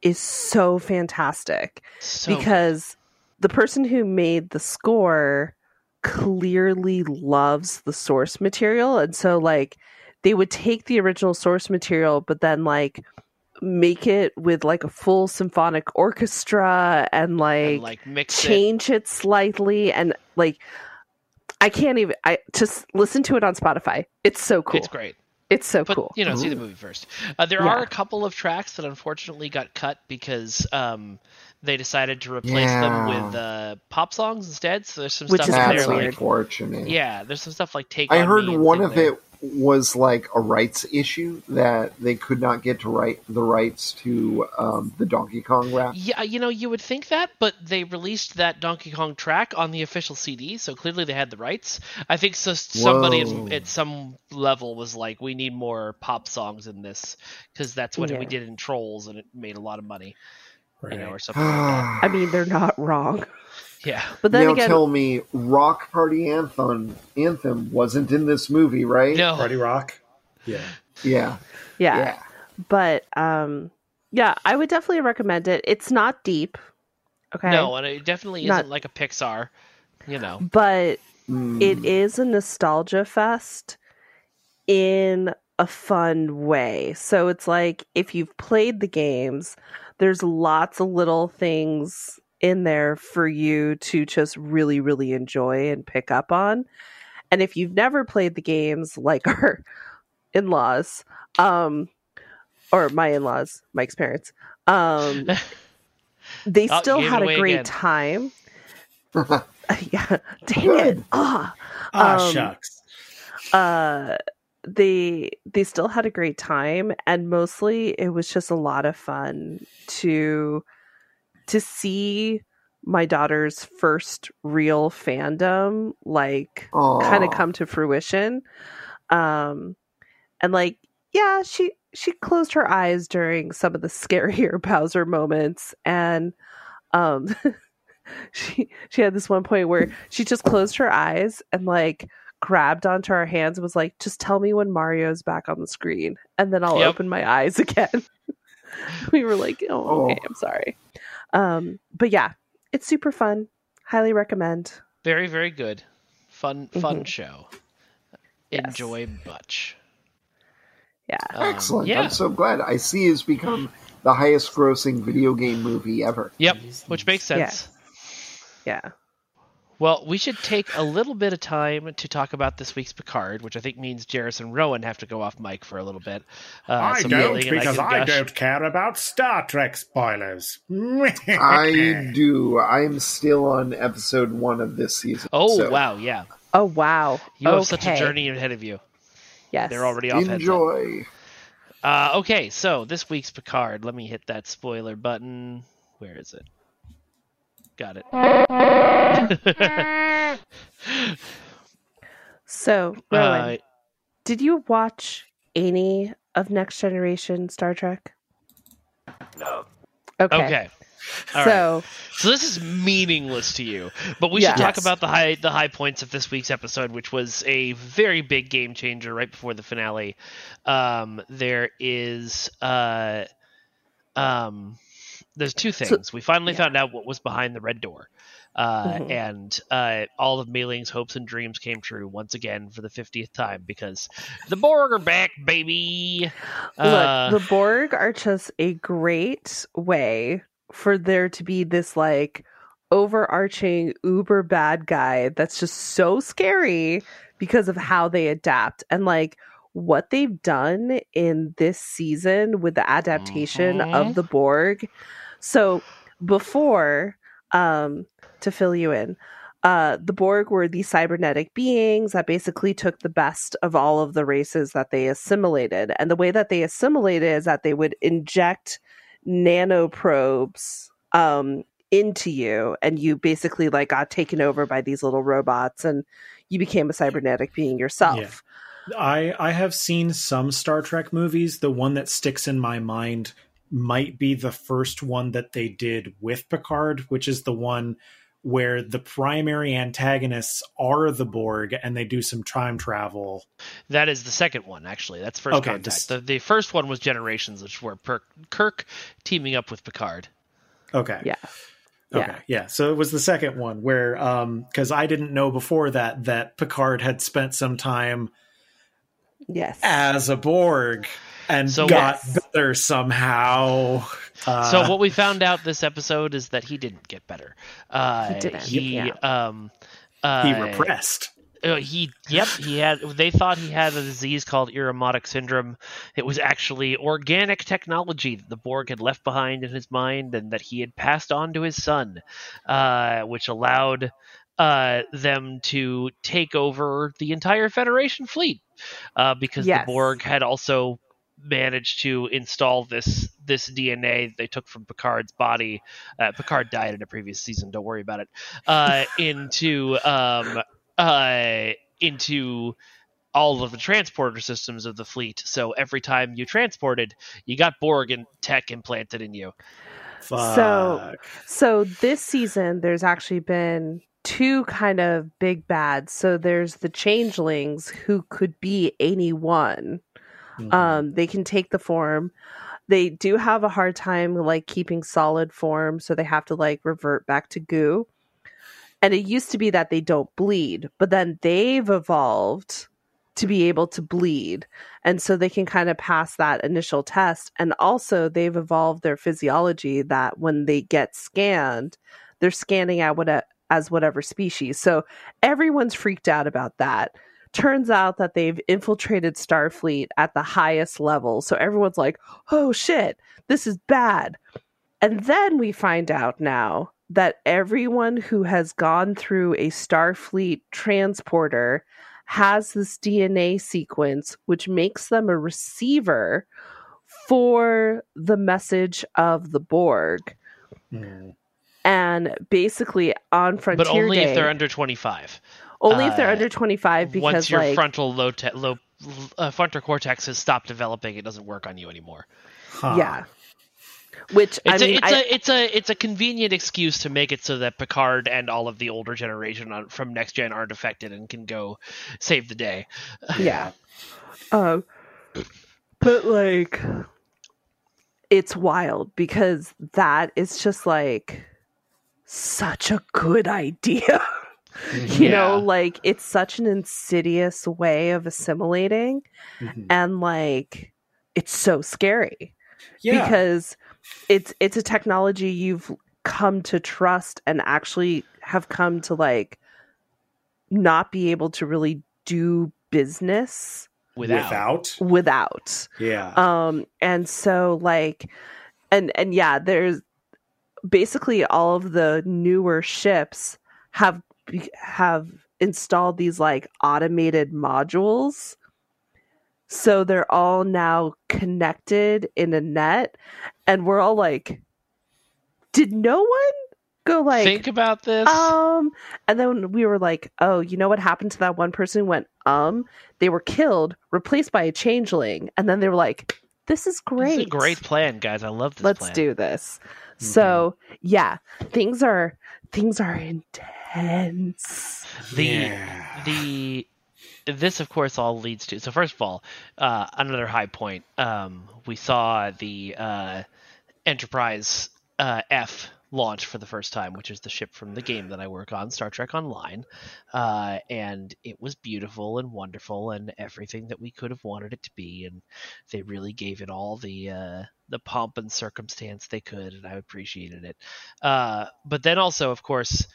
[0.01, 2.39] is so fantastic So good.
[2.39, 2.95] because
[3.39, 5.55] the person who made the score
[6.03, 9.77] clearly loves the source material and so like
[10.23, 13.03] they would take the original source material but then like
[13.61, 19.07] make it with like a full symphonic orchestra and like, and, like mix change it
[19.07, 20.61] slightly and like
[21.59, 24.05] I can't even I just listen to it on Spotify.
[24.23, 24.79] It's so cool.
[24.79, 25.15] It's great.
[25.49, 26.13] It's so but cool.
[26.15, 27.07] you know, see the movie first.
[27.39, 27.69] Uh, there Yeah.
[27.69, 31.19] are a couple of tracks that unfortunately got cut because um,
[31.64, 34.86] they decided to replace them with uh, pop songs instead.
[34.86, 36.05] So there's some Which stuff is kinda That's there weird.
[36.05, 36.88] like unfortunate.
[36.89, 38.12] yeah, there's some stuff like take.
[38.12, 39.14] I On heard Me one of There.
[39.14, 43.91] it was like a rights issue that they could not get to write the rights
[43.93, 45.93] to um, the Donkey Kong rap.
[45.95, 49.70] Yeah, you know, you would think that, but they released that Donkey Kong track on
[49.70, 51.80] the official CD, so clearly they had the rights.
[52.10, 52.55] I think so.
[52.55, 57.16] Somebody at, at some level was like, "We need more pop songs in this
[57.53, 58.18] because that's what Yeah.
[58.18, 60.16] we did in Trolls, and it made a lot of money,
[60.82, 60.93] Right.
[60.93, 63.23] you know, or something like that." I mean, they're not wrong.
[63.86, 68.86] Yeah, But then now again, tell me, Rock Party Anthem anthem wasn't in this movie,
[68.86, 69.15] right?
[69.15, 69.99] no, Party Rock.
[70.45, 70.61] Yeah.
[71.03, 71.38] Yeah.
[71.78, 71.97] yeah.
[71.97, 72.19] Yeah.
[72.69, 73.69] But um
[74.11, 75.61] yeah, I would definitely recommend it.
[75.65, 76.57] It's not deep.
[77.36, 77.51] Okay.
[77.51, 79.49] no, and it definitely isn't Not- like a Pixar,
[80.07, 80.39] you know.
[80.41, 80.99] But
[81.30, 81.61] Mm.
[81.61, 83.75] it is a nostalgia fest
[84.65, 86.93] in a fun way.
[86.93, 89.55] So it's like if you've played the games,
[89.99, 95.86] there's lots of little things in there for you to just really, really enjoy and
[95.86, 96.66] pick up on.
[97.32, 99.64] And if you've never played the games, like our
[100.34, 101.03] in laws,
[101.38, 101.89] um,
[102.72, 104.34] or my in laws, Mike's parents,
[104.68, 105.28] um,
[106.45, 107.66] they Oh, still had a great again.
[107.66, 108.32] time.
[109.91, 110.99] yeah, dang it.
[111.12, 111.55] Ah,
[111.93, 112.82] Ah, Um, shucks.
[113.53, 114.18] uh
[114.68, 118.97] they they still had a great time and mostly it was just a lot of
[118.97, 120.61] fun to
[121.47, 122.41] to see
[122.84, 126.70] my daughter's first real fandom like
[127.01, 128.41] kind of come to fruition.
[129.09, 129.76] Um
[130.41, 130.78] and like
[131.13, 136.34] yeah she she closed her eyes during some of the scarier bowser moments and
[136.93, 137.34] um
[138.32, 142.09] she she had this one point where she just closed her eyes and like
[142.47, 145.67] grabbed onto our hands and was like just tell me when mario's back on the
[145.67, 146.87] screen and then i'll Yep.
[146.87, 147.89] open my eyes again
[149.11, 150.25] we were like oh okay Oh.
[150.29, 150.77] i'm sorry
[151.33, 152.33] um but yeah
[152.71, 153.49] it's super fun
[153.83, 154.71] highly recommend
[155.03, 155.83] Very, very good,
[156.29, 157.07] fun, fun Mhm.
[157.07, 157.47] show.
[158.49, 158.63] Yes.
[158.65, 159.75] Enjoy Butch.
[161.09, 161.87] yeah Um, Excellent.
[161.89, 162.01] yeah.
[162.01, 162.61] I'm so glad.
[162.61, 163.69] I see it's become
[164.03, 166.31] the highest grossing video game movie ever.
[166.37, 167.67] Yep, which makes sense.
[168.65, 168.81] Yeah.
[168.83, 168.91] yeah
[169.80, 173.43] Well, we should take a little bit of time to talk about this week's Picard,
[173.43, 176.01] which I think means Jarys and Rowan have to go off mic for a little
[176.01, 176.23] bit.
[176.67, 180.59] Uh, I some don't because can I don't care about Star Trek spoilers.
[180.69, 182.59] I do.
[182.59, 185.30] I'm still on episode one of this season.
[185.32, 186.23] Oh so wow, yeah,
[186.53, 187.19] Oh wow.
[187.38, 188.80] you have such a journey ahead of you.
[189.51, 189.69] Yes.
[189.69, 190.25] They're already off.
[190.25, 190.39] heads up.
[190.39, 191.05] Enjoy.
[191.84, 193.86] Uh, okay, so this week's Picard.
[193.86, 195.63] Let me hit that spoiler button.
[195.99, 196.43] Where is it?
[197.78, 198.05] Got it.
[202.49, 203.57] So, Rowan, uh,
[204.23, 208.13] did you watch any of Next Generation Star Trek?
[209.38, 209.65] No.
[210.19, 210.36] Okay.
[210.36, 210.69] okay.
[211.36, 211.51] All right.
[211.51, 214.59] so, So this is meaningless to you, but we should Yes.
[214.59, 218.21] talk about the high the high points of this week's episode, which was a very
[218.21, 220.15] big game changer right before the finale.
[220.65, 223.25] Um, there is uh,
[224.15, 224.78] um,
[225.38, 226.11] there's two things.
[226.11, 226.57] we finally yeah.
[226.57, 228.09] found out what was behind the red door,
[228.55, 229.11] uh, Mhm.
[229.11, 232.89] and uh, all of Mei Ling's hopes and dreams came true once again for the
[232.89, 234.09] fiftieth time because
[234.49, 236.29] the Borg are back, baby.
[236.77, 242.43] Uh, look, the Borg are just a great way for there to be this like
[242.91, 247.01] overarching uber bad guy that's just so scary
[247.38, 249.38] because of how they adapt and like
[249.73, 253.93] what they've done in this season with the adaptation Mhm.
[253.93, 254.89] of the Borg.
[255.39, 255.81] So
[256.23, 257.17] before
[257.51, 258.05] um
[258.41, 259.15] to fill you in
[259.63, 264.13] uh, the Borg were these cybernetic beings that basically took the best of all of
[264.13, 265.91] the races that they assimilated.
[265.97, 268.79] And the way that they assimilated is that they would inject
[269.27, 275.83] nanoprobes um, into you, and you basically like got taken over by these little robots,
[275.83, 276.05] and
[276.49, 278.43] you became a cybernetic being yourself.
[278.97, 281.59] I I have seen some Star Trek movies.
[281.59, 283.33] The one that sticks in my mind
[283.72, 287.97] might be the first one that they did with Picard, which is the one
[288.43, 293.43] where the primary antagonists are the Borg and they do some time travel.
[293.89, 295.20] That is the second one, actually.
[295.20, 295.84] That's first Okay, contact.
[295.86, 298.86] this- The, the first one was Generations, which were per- Kirk
[299.26, 300.30] teaming up with Picard.
[300.93, 301.20] Okay.
[301.26, 301.36] Yeah.
[302.13, 302.36] Okay.
[302.47, 302.68] Yeah.
[302.68, 306.55] So it was the second one where um cuz I didn't know before that that
[306.55, 308.30] Picard had spent some time
[309.49, 309.80] Yes.
[309.84, 311.05] as a Borg
[311.49, 312.37] and So got Yes.
[312.53, 314.05] better somehow.
[314.45, 317.55] Uh, so what we found out this episode is that he didn't get better.
[317.89, 319.13] Uh, He didn't, He, yeah.
[319.23, 319.71] um,
[320.23, 321.29] uh, he repressed.
[321.63, 325.75] Uh, he yep he had they thought he had a disease called Irumodic syndrome
[326.15, 330.51] it was actually organic technology that the borg had left behind in his mind and
[330.51, 332.21] that he had passed on to his son
[332.67, 334.11] uh, which allowed
[334.59, 338.61] uh, them to take over the entire federation fleet
[339.15, 339.81] uh, because Yes.
[339.81, 340.99] the borg had also
[341.43, 345.81] managed to install this this dna they took from picard's body
[346.19, 348.29] uh, picard died in a previous season don't worry about it
[348.65, 350.61] uh, into um,
[350.97, 351.69] uh,
[351.99, 352.75] into
[353.33, 355.43] all of the transporter systems of the fleet.
[355.45, 357.13] So every time you transported,
[357.45, 359.51] you got Borg and tech implanted in you.
[360.21, 361.15] So-
[361.45, 366.11] So this season, there's actually been two kind of big bads.
[366.13, 369.99] So there's the changelings who could be anyone.
[370.60, 370.74] Mhm.
[370.74, 372.32] Um, they can take the form.
[372.89, 376.82] They do have a hard time like keeping solid form, so they have to like
[376.84, 378.08] revert back to goo.
[379.01, 382.88] And it used to be that they don't bleed, but then they've evolved
[383.36, 384.66] to be able to bleed.
[385.03, 387.51] And so they can kind of pass that initial test.
[387.60, 391.97] And also, they've evolved their physiology that when they get scanned,
[392.39, 394.80] they're scanning out what as whatever species.
[394.80, 395.03] So
[395.43, 397.16] everyone's freaked out about that.
[397.58, 401.41] Turns out that they've infiltrated Starfleet at the highest level.
[401.41, 402.20] So everyone's like,
[402.51, 404.38] oh shit, this is bad.
[405.01, 411.84] And then we find out now that everyone who has gone through a Starfleet transporter
[412.26, 416.45] has this DNA sequence, which makes them a receiver
[417.28, 420.36] for the message of the Borg.
[420.93, 421.36] Mhm.
[421.86, 425.41] And basically, on Frontier but only Day, if they're under 25.
[425.82, 428.78] Only if they're uh, under twenty five, because Once your like frontal low, te- low
[429.38, 432.25] uh, frontal cortex has stopped developing, it doesn't work on you anymore.
[432.69, 432.95] Huh.
[432.97, 433.23] yeah,
[434.34, 437.09] which It's, I a, mean, it's I, a it's a it's a convenient excuse to
[437.09, 440.51] make it so that Picard and all of the older generation on, from next gen
[440.51, 441.80] aren't affected and can go
[442.19, 442.88] save the day.
[443.39, 443.71] yeah.
[444.51, 444.84] Um,
[445.99, 446.80] but like,
[448.30, 451.43] it's wild because that is just like
[452.25, 454.21] such a good idea.
[455.19, 459.21] you know, like it's such an insidious way of assimilating,
[459.59, 459.86] Mhm.
[459.89, 460.91] and like
[461.36, 462.53] it's so scary
[463.01, 463.23] Yeah.
[463.25, 463.78] because
[464.30, 465.91] it's it's a technology you've
[466.23, 469.59] come to trust and actually have come to like
[470.69, 474.49] not be able to really do business Without.
[474.49, 474.97] Without?
[474.99, 475.88] without.
[475.99, 476.34] Yeah.
[476.36, 478.30] Um and so like
[478.91, 480.01] and and yeah, there's
[480.88, 483.57] basically all of the newer ships
[483.91, 484.26] have be-
[484.75, 485.27] have
[485.59, 488.55] installed these like automated modules.
[489.69, 493.17] So they're all now connected in a net
[493.65, 494.61] and we're all like
[495.73, 496.53] did no one
[497.05, 498.27] go like Think about this.
[498.29, 498.91] um
[499.27, 502.05] and then we were like oh you know what happened to that one person who
[502.05, 502.85] went um
[503.19, 506.37] they were killed replaced by a changeling and then they were like
[506.67, 508.43] this is This great is a great plan, guys.
[508.43, 509.13] I love this let's plan.
[509.13, 509.79] do this
[510.17, 511.37] so yeah
[511.71, 512.37] things are
[512.71, 513.67] things are intense
[515.31, 516.13] the Yeah.
[516.25, 516.88] the
[517.45, 519.43] this of course all leads to so first of all
[519.77, 521.05] uh another high point.
[521.17, 523.43] Um we saw the uh
[524.05, 528.29] enterprise uh f launch for the first time which is the ship from the game
[528.29, 529.83] that i work on star trek online.
[530.33, 534.83] Uh and it was beautiful and wonderful and everything that we could have wanted it
[534.83, 535.25] to be.
[535.25, 535.41] And
[535.91, 539.93] they really gave it all the uh the pomp and circumstance they could and i
[539.93, 540.77] appreciated it.
[541.21, 543.07] Uh but then also of course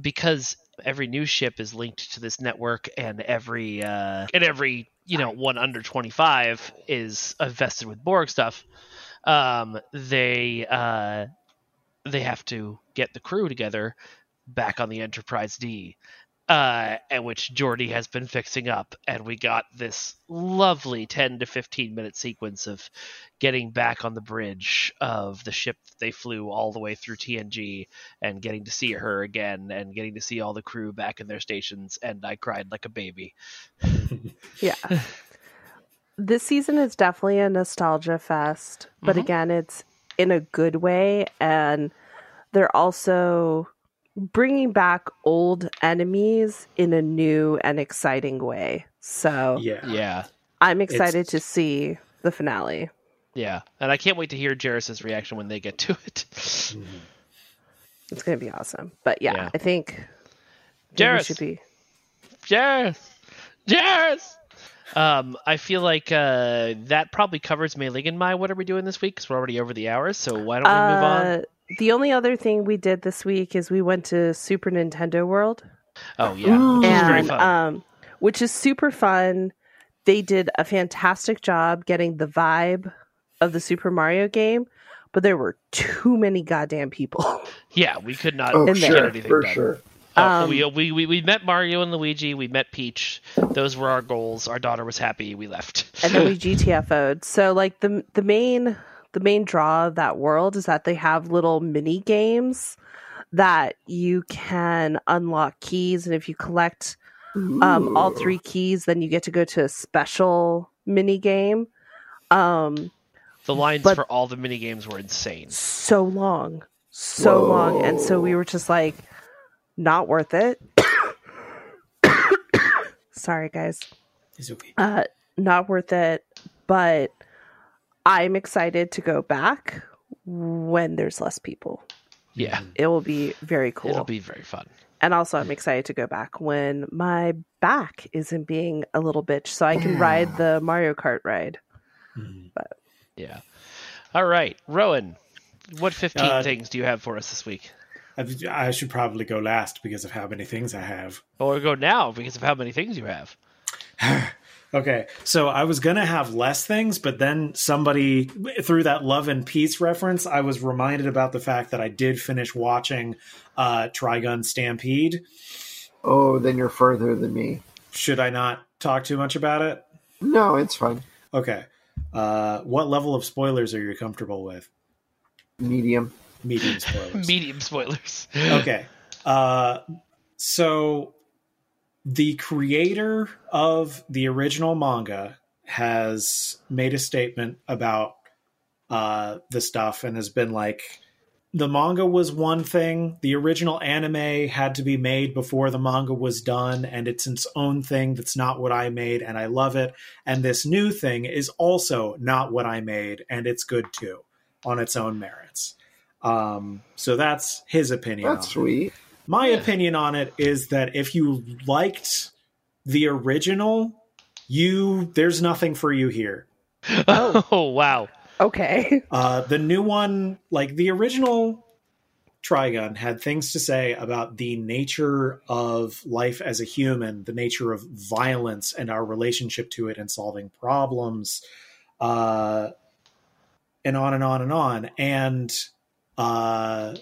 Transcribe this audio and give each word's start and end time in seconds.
because 0.00 0.56
every 0.84 1.06
new 1.06 1.24
ship 1.24 1.60
is 1.60 1.74
linked 1.74 2.14
to 2.14 2.20
this 2.20 2.40
network 2.40 2.88
and 2.96 3.20
every 3.20 3.82
uh 3.82 4.26
and 4.32 4.44
every 4.44 4.90
you 5.04 5.18
know 5.18 5.30
one 5.30 5.58
under 5.58 5.82
25 5.82 6.72
is 6.88 7.34
invested 7.40 7.86
with 7.86 8.02
borg 8.02 8.28
stuff 8.28 8.64
um 9.24 9.78
they 9.92 10.66
uh 10.70 11.26
they 12.08 12.20
have 12.20 12.44
to 12.46 12.78
get 12.94 13.12
the 13.12 13.20
crew 13.20 13.48
together 13.48 13.94
back 14.46 14.80
on 14.80 14.88
the 14.88 15.00
enterprise 15.00 15.56
d 15.56 15.96
uh 16.50 16.96
and 17.10 17.24
which 17.24 17.54
Geordi 17.54 17.90
has 17.90 18.08
been 18.08 18.26
fixing 18.26 18.68
up 18.68 18.96
and 19.06 19.24
we 19.24 19.36
got 19.36 19.66
this 19.76 20.16
lovely 20.28 21.06
10 21.06 21.38
to 21.38 21.46
15 21.46 21.94
minute 21.94 22.16
sequence 22.16 22.66
of 22.66 22.90
getting 23.38 23.70
back 23.70 24.04
on 24.04 24.14
the 24.14 24.20
bridge 24.20 24.92
of 25.00 25.44
the 25.44 25.52
ship 25.52 25.76
that 25.86 25.98
they 26.00 26.10
flew 26.10 26.50
all 26.50 26.72
the 26.72 26.80
way 26.80 26.96
through 26.96 27.16
TNG 27.16 27.86
and 28.20 28.42
getting 28.42 28.64
to 28.64 28.70
see 28.72 28.92
her 28.92 29.22
again 29.22 29.70
and 29.70 29.94
getting 29.94 30.14
to 30.16 30.20
see 30.20 30.40
all 30.40 30.52
the 30.52 30.60
crew 30.60 30.92
back 30.92 31.20
in 31.20 31.28
their 31.28 31.38
stations 31.40 32.00
and 32.02 32.24
I 32.24 32.34
cried 32.34 32.66
like 32.72 32.84
a 32.84 32.88
baby. 32.90 33.34
yeah 34.60 34.74
this 36.18 36.42
season 36.42 36.78
is 36.78 36.96
definitely 36.96 37.38
a 37.38 37.48
nostalgia 37.48 38.18
fest 38.18 38.88
but 39.04 39.16
Mhm. 39.16 39.20
again 39.20 39.50
it's 39.52 39.84
in 40.18 40.32
a 40.32 40.40
good 40.40 40.76
way 40.76 41.26
and 41.40 41.92
they're 42.52 42.74
also 42.76 43.68
bringing 44.32 44.72
back 44.72 45.08
old 45.24 45.68
enemies 45.82 46.66
in 46.76 46.92
a 46.92 47.00
new 47.02 47.58
and 47.64 47.80
exciting 47.80 48.38
way 48.42 48.84
so 49.00 49.58
yeah. 49.60 49.84
Yeah. 49.86 50.24
i'm 50.60 50.80
excited 50.80 51.20
It's- 51.20 51.30
to 51.30 51.40
see 51.40 51.98
the 52.22 52.30
finale 52.30 52.90
Yeah. 53.34 53.62
And 53.80 53.90
I 53.92 53.96
can't 53.96 54.16
wait 54.18 54.30
to 54.30 54.36
hear 54.36 54.54
Jarys's 54.54 55.02
reaction 55.02 55.36
when 55.38 55.46
they 55.48 55.60
get 55.60 55.78
to 55.78 55.96
it. 56.06 56.24
it's 58.10 58.22
gonna 58.24 58.36
be 58.36 58.50
awesome 58.50 58.92
but 59.04 59.22
yeah, 59.22 59.34
Yeah. 59.34 59.50
i 59.54 59.58
think 59.58 59.92
maybe 59.96 60.04
we 60.90 60.96
Jarys. 60.96 61.26
should 61.26 61.38
be 61.38 61.58
Jarys. 62.46 62.98
Jarys. 63.68 64.34
Um, 64.96 65.36
I 65.46 65.56
feel 65.56 65.82
like 65.82 66.10
uh, 66.10 66.74
that 66.86 67.12
probably 67.12 67.38
covers 67.38 67.76
Mei 67.76 67.90
Ling 67.90 68.08
and 68.08 68.18
my 68.18 68.34
what 68.34 68.50
are 68.50 68.54
we 68.56 68.64
doing 68.64 68.84
this 68.84 69.00
week? 69.00 69.14
Because 69.14 69.28
we're 69.30 69.36
already 69.36 69.60
over 69.60 69.72
the 69.72 69.90
hours. 69.90 70.16
So 70.16 70.36
why 70.42 70.58
don't 70.58 70.64
we 70.64 70.94
move 70.94 71.04
on? 71.04 71.44
The 71.78 71.92
only 71.92 72.10
other 72.12 72.36
thing 72.36 72.64
we 72.64 72.76
did 72.76 73.02
this 73.02 73.24
week 73.24 73.54
is 73.54 73.70
we 73.70 73.82
went 73.82 74.04
to 74.06 74.34
super 74.34 74.70
nintendo 74.70 75.26
world 75.26 75.62
Oh 76.18 76.34
yeah, 76.34 76.78
which 76.78 76.86
is 76.86 77.00
very 77.02 77.18
and 77.20 77.28
fun. 77.28 77.40
um, 77.40 77.84
which 78.20 78.42
is 78.42 78.50
super 78.52 78.90
fun. 78.90 79.52
They 80.06 80.22
did 80.22 80.50
a 80.56 80.64
fantastic 80.64 81.40
job 81.42 81.84
getting 81.84 82.16
the 82.16 82.26
vibe 82.26 82.92
of 83.40 83.52
the 83.52 83.60
Super 83.60 83.90
Mario 83.90 84.28
game, 84.28 84.66
but 85.12 85.22
there 85.22 85.36
were 85.36 85.56
too 85.72 86.16
many 86.16 86.42
goddamn 86.42 86.90
people. 86.90 87.42
yeah, 87.72 87.98
we 87.98 88.14
could 88.14 88.34
not 88.34 88.54
Oh, 88.54 88.66
In 88.66 88.74
get 88.74 88.90
sure, 88.90 89.06
anything 89.08 89.28
for 89.28 89.42
done. 89.42 89.54
sure. 89.54 89.78
Uh, 90.16 90.42
Um, 90.44 90.50
we, 90.50 90.64
we, 90.64 90.90
we 90.92 91.06
we 91.06 91.20
met 91.22 91.44
Mario 91.44 91.82
and 91.82 91.92
Luigi. 91.92 92.34
We 92.34 92.48
met 92.48 92.72
Peach. 92.72 93.22
Those 93.52 93.76
were 93.76 93.90
our 93.90 94.02
goals. 94.02 94.48
Our 94.48 94.58
daughter 94.58 94.84
was 94.84 94.98
happy. 94.98 95.34
We 95.34 95.46
left. 95.48 95.84
and 96.04 96.12
then 96.14 96.24
we 96.24 96.36
GTFO'd. 96.38 97.24
So 97.24 97.52
like 97.52 97.80
the 97.80 98.04
the 98.14 98.22
main 98.22 98.76
the 99.12 99.20
main 99.20 99.44
draw 99.44 99.86
of 99.86 99.94
that 99.96 100.18
world 100.18 100.56
is 100.56 100.66
that 100.66 100.84
they 100.84 100.94
have 100.94 101.30
little 101.30 101.60
mini 101.60 102.00
games 102.00 102.76
that 103.32 103.76
you 103.86 104.22
can 104.28 104.98
unlock 105.06 105.58
keys, 105.60 106.06
and 106.06 106.14
if 106.14 106.28
you 106.28 106.34
collect 106.34 106.96
um, 107.36 107.96
all 107.96 108.10
three 108.10 108.38
keys, 108.38 108.86
then 108.86 109.02
you 109.02 109.08
get 109.08 109.22
to 109.24 109.30
go 109.30 109.44
to 109.44 109.64
a 109.64 109.68
special 109.68 110.68
mini 110.86 111.16
game. 111.18 111.68
Um, 112.32 112.90
the 113.46 113.54
lines 113.54 113.82
for 113.82 114.04
all 114.06 114.26
the 114.26 114.36
mini 114.36 114.58
games 114.58 114.86
were 114.88 114.98
insane. 114.98 115.48
so 115.50 116.02
long, 116.04 116.64
so 116.90 117.44
long, 117.44 117.82
and 117.82 118.00
so 118.00 118.20
we 118.20 118.34
were 118.34 118.44
just 118.44 118.68
like, 118.68 118.96
not 119.76 120.08
worth 120.08 120.34
it. 120.34 120.60
Sorry, 123.12 123.48
guys, 123.48 123.80
It's 124.38 124.50
okay. 124.50 124.72
uh, 124.78 125.04
not 125.36 125.68
worth 125.68 125.92
it. 125.92 126.24
But 126.66 127.10
I'm 128.06 128.36
excited 128.36 128.92
to 128.92 129.00
go 129.00 129.22
back 129.22 129.82
when 130.26 130.96
there's 130.96 131.20
less 131.20 131.38
people. 131.38 131.82
Yeah, 132.34 132.60
It 132.76 132.86
will 132.86 133.00
be 133.00 133.34
very 133.42 133.72
cool. 133.72 133.90
it'll 133.90 134.04
be 134.04 134.20
very 134.20 134.42
fun. 134.42 134.66
and 135.02 135.12
also, 135.14 135.38
I'm 135.38 135.50
excited 135.50 135.86
to 135.86 135.92
go 135.92 136.06
back 136.06 136.40
when 136.40 136.86
my 136.92 137.32
back 137.60 138.06
isn't 138.12 138.44
being 138.46 138.84
a 138.94 139.00
little 139.00 139.24
bitch, 139.24 139.48
so 139.48 139.66
I 139.66 139.76
can 139.78 139.98
ride 139.98 140.36
the 140.36 140.60
Mario 140.60 140.94
Kart 140.94 141.20
ride. 141.24 141.58
Mhm. 142.16 142.50
Yeah. 143.16 143.40
All 144.14 144.24
right, 144.26 144.56
Rowan. 144.68 145.16
What 145.78 145.92
15 145.94 146.24
Uh, 146.24 146.42
things 146.42 146.68
do 146.68 146.78
you 146.78 146.84
have 146.84 147.02
for 147.02 147.16
us 147.16 147.30
this 147.30 147.44
week? 147.46 147.70
I've- 148.16 148.46
I 148.46 148.70
should 148.72 148.90
probably 148.90 149.24
go 149.24 149.38
last 149.38 149.82
because 149.82 150.04
of 150.04 150.10
how 150.10 150.26
many 150.26 150.44
things 150.44 150.74
I 150.74 150.80
have. 150.80 151.22
Or 151.38 151.60
go 151.60 151.74
now 151.74 152.12
because 152.12 152.36
of 152.36 152.42
how 152.42 152.54
many 152.54 152.72
things 152.72 152.96
you 152.98 153.06
have. 153.06 153.36
Okay, 154.72 155.08
so 155.24 155.48
I 155.48 155.64
was 155.64 155.80
gonna 155.80 156.06
have 156.06 156.32
less 156.32 156.64
things, 156.64 156.98
but 156.98 157.18
then 157.18 157.54
somebody 157.54 158.26
through 158.62 158.84
that 158.84 159.04
love 159.04 159.28
and 159.28 159.44
peace 159.44 159.80
reference, 159.80 160.26
I 160.26 160.42
was 160.42 160.62
reminded 160.62 161.08
about 161.08 161.32
the 161.32 161.40
fact 161.40 161.72
that 161.72 161.80
I 161.80 161.88
did 161.88 162.20
finish 162.20 162.54
watching 162.54 163.16
uh, 163.56 163.88
Trigun 163.88 164.44
Stampede. 164.44 165.22
Oh, 166.04 166.38
then 166.38 166.56
you're 166.56 166.68
further 166.68 167.16
than 167.16 167.34
me. 167.34 167.62
Should 167.90 168.20
I 168.20 168.30
not 168.30 168.60
talk 168.78 169.04
too 169.04 169.16
much 169.16 169.34
about 169.34 169.62
it? 169.62 169.84
No, 170.20 170.56
it's 170.56 170.76
fine. 170.76 171.02
Okay. 171.34 171.64
Uh, 172.12 172.60
what 172.60 172.88
level 172.88 173.14
of 173.14 173.24
spoilers 173.24 173.74
are 173.74 173.82
you 173.82 173.96
comfortable 173.96 174.44
with? 174.44 174.68
Medium. 175.58 176.12
Medium 176.44 176.80
spoilers. 176.80 177.28
Medium 177.28 177.60
spoilers. 177.60 178.28
okay. 178.34 178.86
Uh, 179.24 179.80
so 180.36 181.14
the 182.04 182.34
creator 182.34 183.28
of 183.52 184.02
the 184.08 184.28
original 184.28 184.74
manga 184.74 185.38
has 185.66 186.58
made 186.68 186.94
a 186.94 186.98
statement 186.98 187.58
about 187.68 188.14
uh, 188.88 189.38
the 189.50 189.60
stuff 189.60 190.02
and 190.04 190.16
has 190.16 190.28
been 190.28 190.52
like, 190.52 190.82
the 191.52 191.68
manga 191.68 192.06
was 192.06 192.30
one 192.30 192.62
thing. 192.62 193.18
The 193.22 193.34
original 193.34 193.80
anime 193.82 194.48
had 194.48 194.76
to 194.76 194.82
be 194.82 194.96
made 194.96 195.34
before 195.34 195.70
the 195.70 195.78
manga 195.80 196.14
was 196.14 196.42
done, 196.42 196.84
and 196.84 197.08
it's 197.08 197.26
its 197.26 197.46
own 197.56 197.82
thing 197.82 198.14
that's 198.14 198.36
not 198.36 198.60
what 198.60 198.70
I 198.70 198.88
made, 198.88 199.20
and 199.20 199.36
I 199.36 199.46
love 199.46 199.74
it. 199.74 199.92
And 200.24 200.44
this 200.44 200.64
new 200.64 200.92
thing 200.92 201.24
is 201.24 201.48
also 201.50 202.16
not 202.20 202.52
what 202.52 202.66
I 202.66 202.80
made, 202.80 203.24
and 203.28 203.46
it's 203.46 203.64
good 203.64 203.86
too 203.92 204.20
on 204.64 204.78
its 204.78 204.94
own 204.94 205.18
merits. 205.18 205.74
Um, 206.22 206.82
so 206.96 207.16
that's 207.16 207.62
his 207.66 207.90
opinion. 207.90 208.32
That's 208.32 208.56
on 208.56 208.62
it. 208.86 208.92
Sweet. 209.26 209.30
My 209.30 209.48
Yeah. 209.48 209.56
opinion 209.56 209.94
on 209.94 210.14
it 210.14 210.34
is 210.38 210.68
that 210.68 210.96
if 210.96 211.14
you 211.14 211.44
liked 211.66 212.30
the 212.86 213.08
original, 213.08 213.92
you 214.48 215.06
there's 215.14 215.42
nothing 215.42 215.74
for 215.74 215.92
you 215.92 216.08
here. 216.08 216.46
Oh, 217.08 217.70
wow. 217.70 218.08
Okay. 218.40 219.02
Uh, 219.10 219.42
the 219.42 219.58
new 219.58 219.82
one, 219.82 220.38
like 220.50 220.74
the 220.76 220.90
original, 220.90 221.66
Trigun 222.42 222.96
had 222.96 223.20
things 223.20 223.52
to 223.52 223.58
say 223.60 223.92
about 223.92 224.38
the 224.38 224.56
nature 224.56 225.42
of 225.46 226.04
life 226.06 226.40
as 226.40 226.60
a 226.60 226.64
human, 226.64 227.24
the 227.24 227.34
nature 227.34 227.72
of 227.72 227.82
violence, 227.82 228.72
and 228.72 228.90
our 228.90 229.04
relationship 229.04 229.70
to 229.72 229.88
it 229.88 229.98
and 229.98 230.10
solving 230.10 230.50
problems, 230.58 231.42
uh, 232.00 232.70
and 233.84 233.96
on 233.96 234.14
and 234.14 234.24
on 234.24 234.40
and 234.42 234.52
on. 234.52 234.90
And 234.96 235.52
uh, 236.16 236.96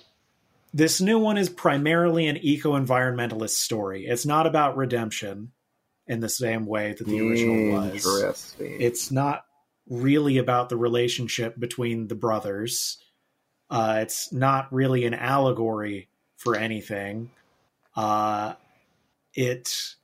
this 0.78 1.00
new 1.00 1.18
one 1.18 1.36
is 1.36 1.48
primarily 1.50 2.28
an 2.28 2.36
eco 2.36 2.78
environmentalist 2.78 3.56
story. 3.56 4.06
It's 4.06 4.24
not 4.24 4.46
about 4.46 4.76
redemption 4.76 5.50
in 6.06 6.20
the 6.20 6.28
same 6.28 6.66
way 6.66 6.94
that 6.96 7.04
the 7.04 7.20
original 7.20 7.72
was. 7.72 8.04
It's 8.60 9.10
not 9.10 9.44
really 9.88 10.38
about 10.38 10.68
the 10.68 10.76
relationship 10.76 11.58
between 11.58 12.06
the 12.06 12.14
brothers. 12.14 12.98
Uh, 13.68 13.98
it's 14.02 14.32
not 14.32 14.72
really 14.72 15.04
an 15.04 15.14
allegory 15.14 16.08
for 16.36 16.54
anything. 16.54 17.32
Uh, 17.96 18.54
it 19.34 19.96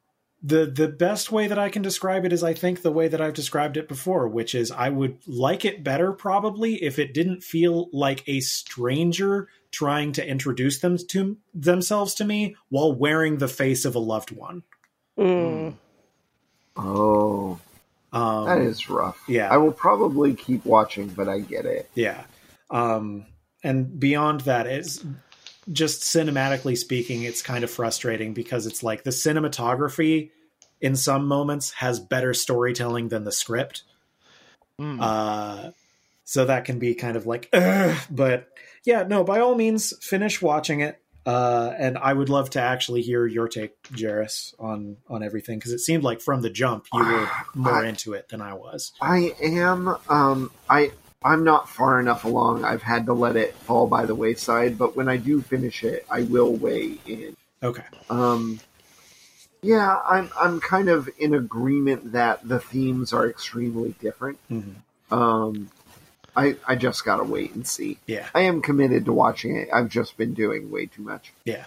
the 0.42 0.66
the 0.66 0.88
best 0.88 1.30
way 1.30 1.46
that 1.46 1.58
I 1.58 1.70
can 1.70 1.82
describe 1.82 2.24
it 2.24 2.32
is 2.32 2.42
I 2.42 2.52
think 2.52 2.82
the 2.82 2.90
way 2.90 3.06
that 3.06 3.20
I've 3.20 3.32
described 3.32 3.76
it 3.76 3.86
before, 3.86 4.26
which 4.26 4.56
is 4.56 4.72
I 4.72 4.88
would 4.88 5.18
like 5.28 5.64
it 5.64 5.84
better 5.84 6.12
probably 6.12 6.82
if 6.82 6.98
it 6.98 7.14
didn't 7.14 7.44
feel 7.44 7.88
like 7.92 8.24
a 8.26 8.40
stranger 8.40 9.48
trying 9.74 10.12
to 10.12 10.26
introduce 10.26 10.78
them 10.78 10.96
to 11.08 11.36
themselves 11.52 12.14
to 12.14 12.24
me 12.24 12.56
while 12.68 12.92
wearing 12.92 13.38
the 13.38 13.48
face 13.48 13.84
of 13.84 13.94
a 13.94 13.98
loved 13.98 14.30
one. 14.30 14.62
Mm. 15.18 15.74
oh, 16.76 17.58
Um, 18.12 18.46
that 18.46 18.58
is 18.60 18.88
rough. 18.88 19.20
yeah. 19.28 19.48
I 19.52 19.56
will 19.58 19.72
probably 19.72 20.34
keep 20.34 20.64
watching, 20.64 21.08
but 21.08 21.28
I 21.28 21.40
get 21.40 21.66
it. 21.66 21.90
Yeah. 21.94 22.24
Um, 22.70 23.26
and 23.62 23.98
beyond 23.98 24.42
that, 24.42 24.66
it's 24.66 25.04
just 25.72 26.02
cinematically 26.02 26.76
speaking, 26.76 27.22
it's 27.22 27.42
kind 27.42 27.64
of 27.64 27.70
frustrating 27.70 28.34
because 28.34 28.66
it's 28.66 28.82
like 28.82 29.02
the 29.02 29.10
cinematography 29.10 30.30
in 30.80 30.96
some 30.96 31.26
moments 31.26 31.72
has 31.72 31.98
better 32.00 32.34
storytelling 32.34 33.08
than 33.08 33.24
the 33.24 33.32
script. 33.32 33.84
Mm. 34.80 34.98
Uh, 35.00 35.70
so 36.24 36.44
that 36.46 36.64
can 36.64 36.78
be 36.78 36.94
kind 36.94 37.16
of 37.16 37.26
like, 37.26 37.48
Ugh. 37.52 37.96
but 38.10 38.48
yeah, 38.84 39.02
no, 39.04 39.24
by 39.24 39.40
all 39.40 39.54
means, 39.54 39.94
finish 40.04 40.40
watching 40.42 40.80
it. 40.80 41.00
Uh, 41.26 41.72
and 41.78 41.96
I 41.96 42.12
would 42.12 42.28
love 42.28 42.50
to 42.50 42.60
actually 42.60 43.00
hear 43.00 43.26
your 43.26 43.48
take, 43.48 43.80
Jarys, 43.84 44.52
on 44.60 44.98
on 45.08 45.22
everything 45.22 45.58
because 45.58 45.72
it 45.72 45.78
seemed 45.78 46.02
like 46.04 46.20
from 46.20 46.42
the 46.42 46.50
jump 46.50 46.84
you 46.92 47.00
were 47.02 47.28
more 47.54 47.82
I- 47.84 47.88
into 47.88 48.12
it 48.12 48.28
than 48.28 48.42
I 48.42 48.52
was. 48.52 48.92
I 49.00 49.32
am. 49.40 49.96
Um, 50.10 50.50
I 50.68 50.92
I'm 51.24 51.42
not 51.42 51.70
far 51.70 51.98
enough 51.98 52.24
along. 52.26 52.66
I've 52.66 52.82
had 52.82 53.06
to 53.06 53.14
let 53.14 53.36
it 53.36 53.54
fall 53.54 53.86
by 53.86 54.04
the 54.04 54.14
wayside, 54.14 54.76
but 54.76 54.94
when 54.96 55.08
I 55.08 55.16
do 55.16 55.40
finish 55.40 55.82
it, 55.82 56.04
I 56.10 56.22
will 56.24 56.52
weigh 56.52 56.98
in. 57.06 57.34
Okay. 57.62 57.84
Um, 58.10 58.60
yeah, 59.62 59.98
I'm 60.06 60.28
I'm 60.38 60.60
kind 60.60 60.90
of 60.90 61.08
in 61.18 61.32
agreement 61.32 62.12
that 62.12 62.46
the 62.46 62.60
themes 62.60 63.14
are 63.14 63.26
extremely 63.26 63.94
different. 63.98 64.38
Mhm. 64.50 64.74
Um, 65.10 65.70
I 66.36 66.56
I 66.66 66.76
just 66.76 67.04
gotta 67.04 67.24
wait 67.24 67.54
and 67.54 67.66
see. 67.66 67.98
Yeah. 68.06 68.26
I 68.34 68.42
am 68.42 68.62
committed 68.62 69.04
to 69.06 69.12
watching 69.12 69.56
it. 69.56 69.68
I've 69.72 69.88
just 69.88 70.16
been 70.16 70.34
doing 70.34 70.70
way 70.70 70.86
too 70.86 71.02
much. 71.02 71.32
Yeah. 71.44 71.66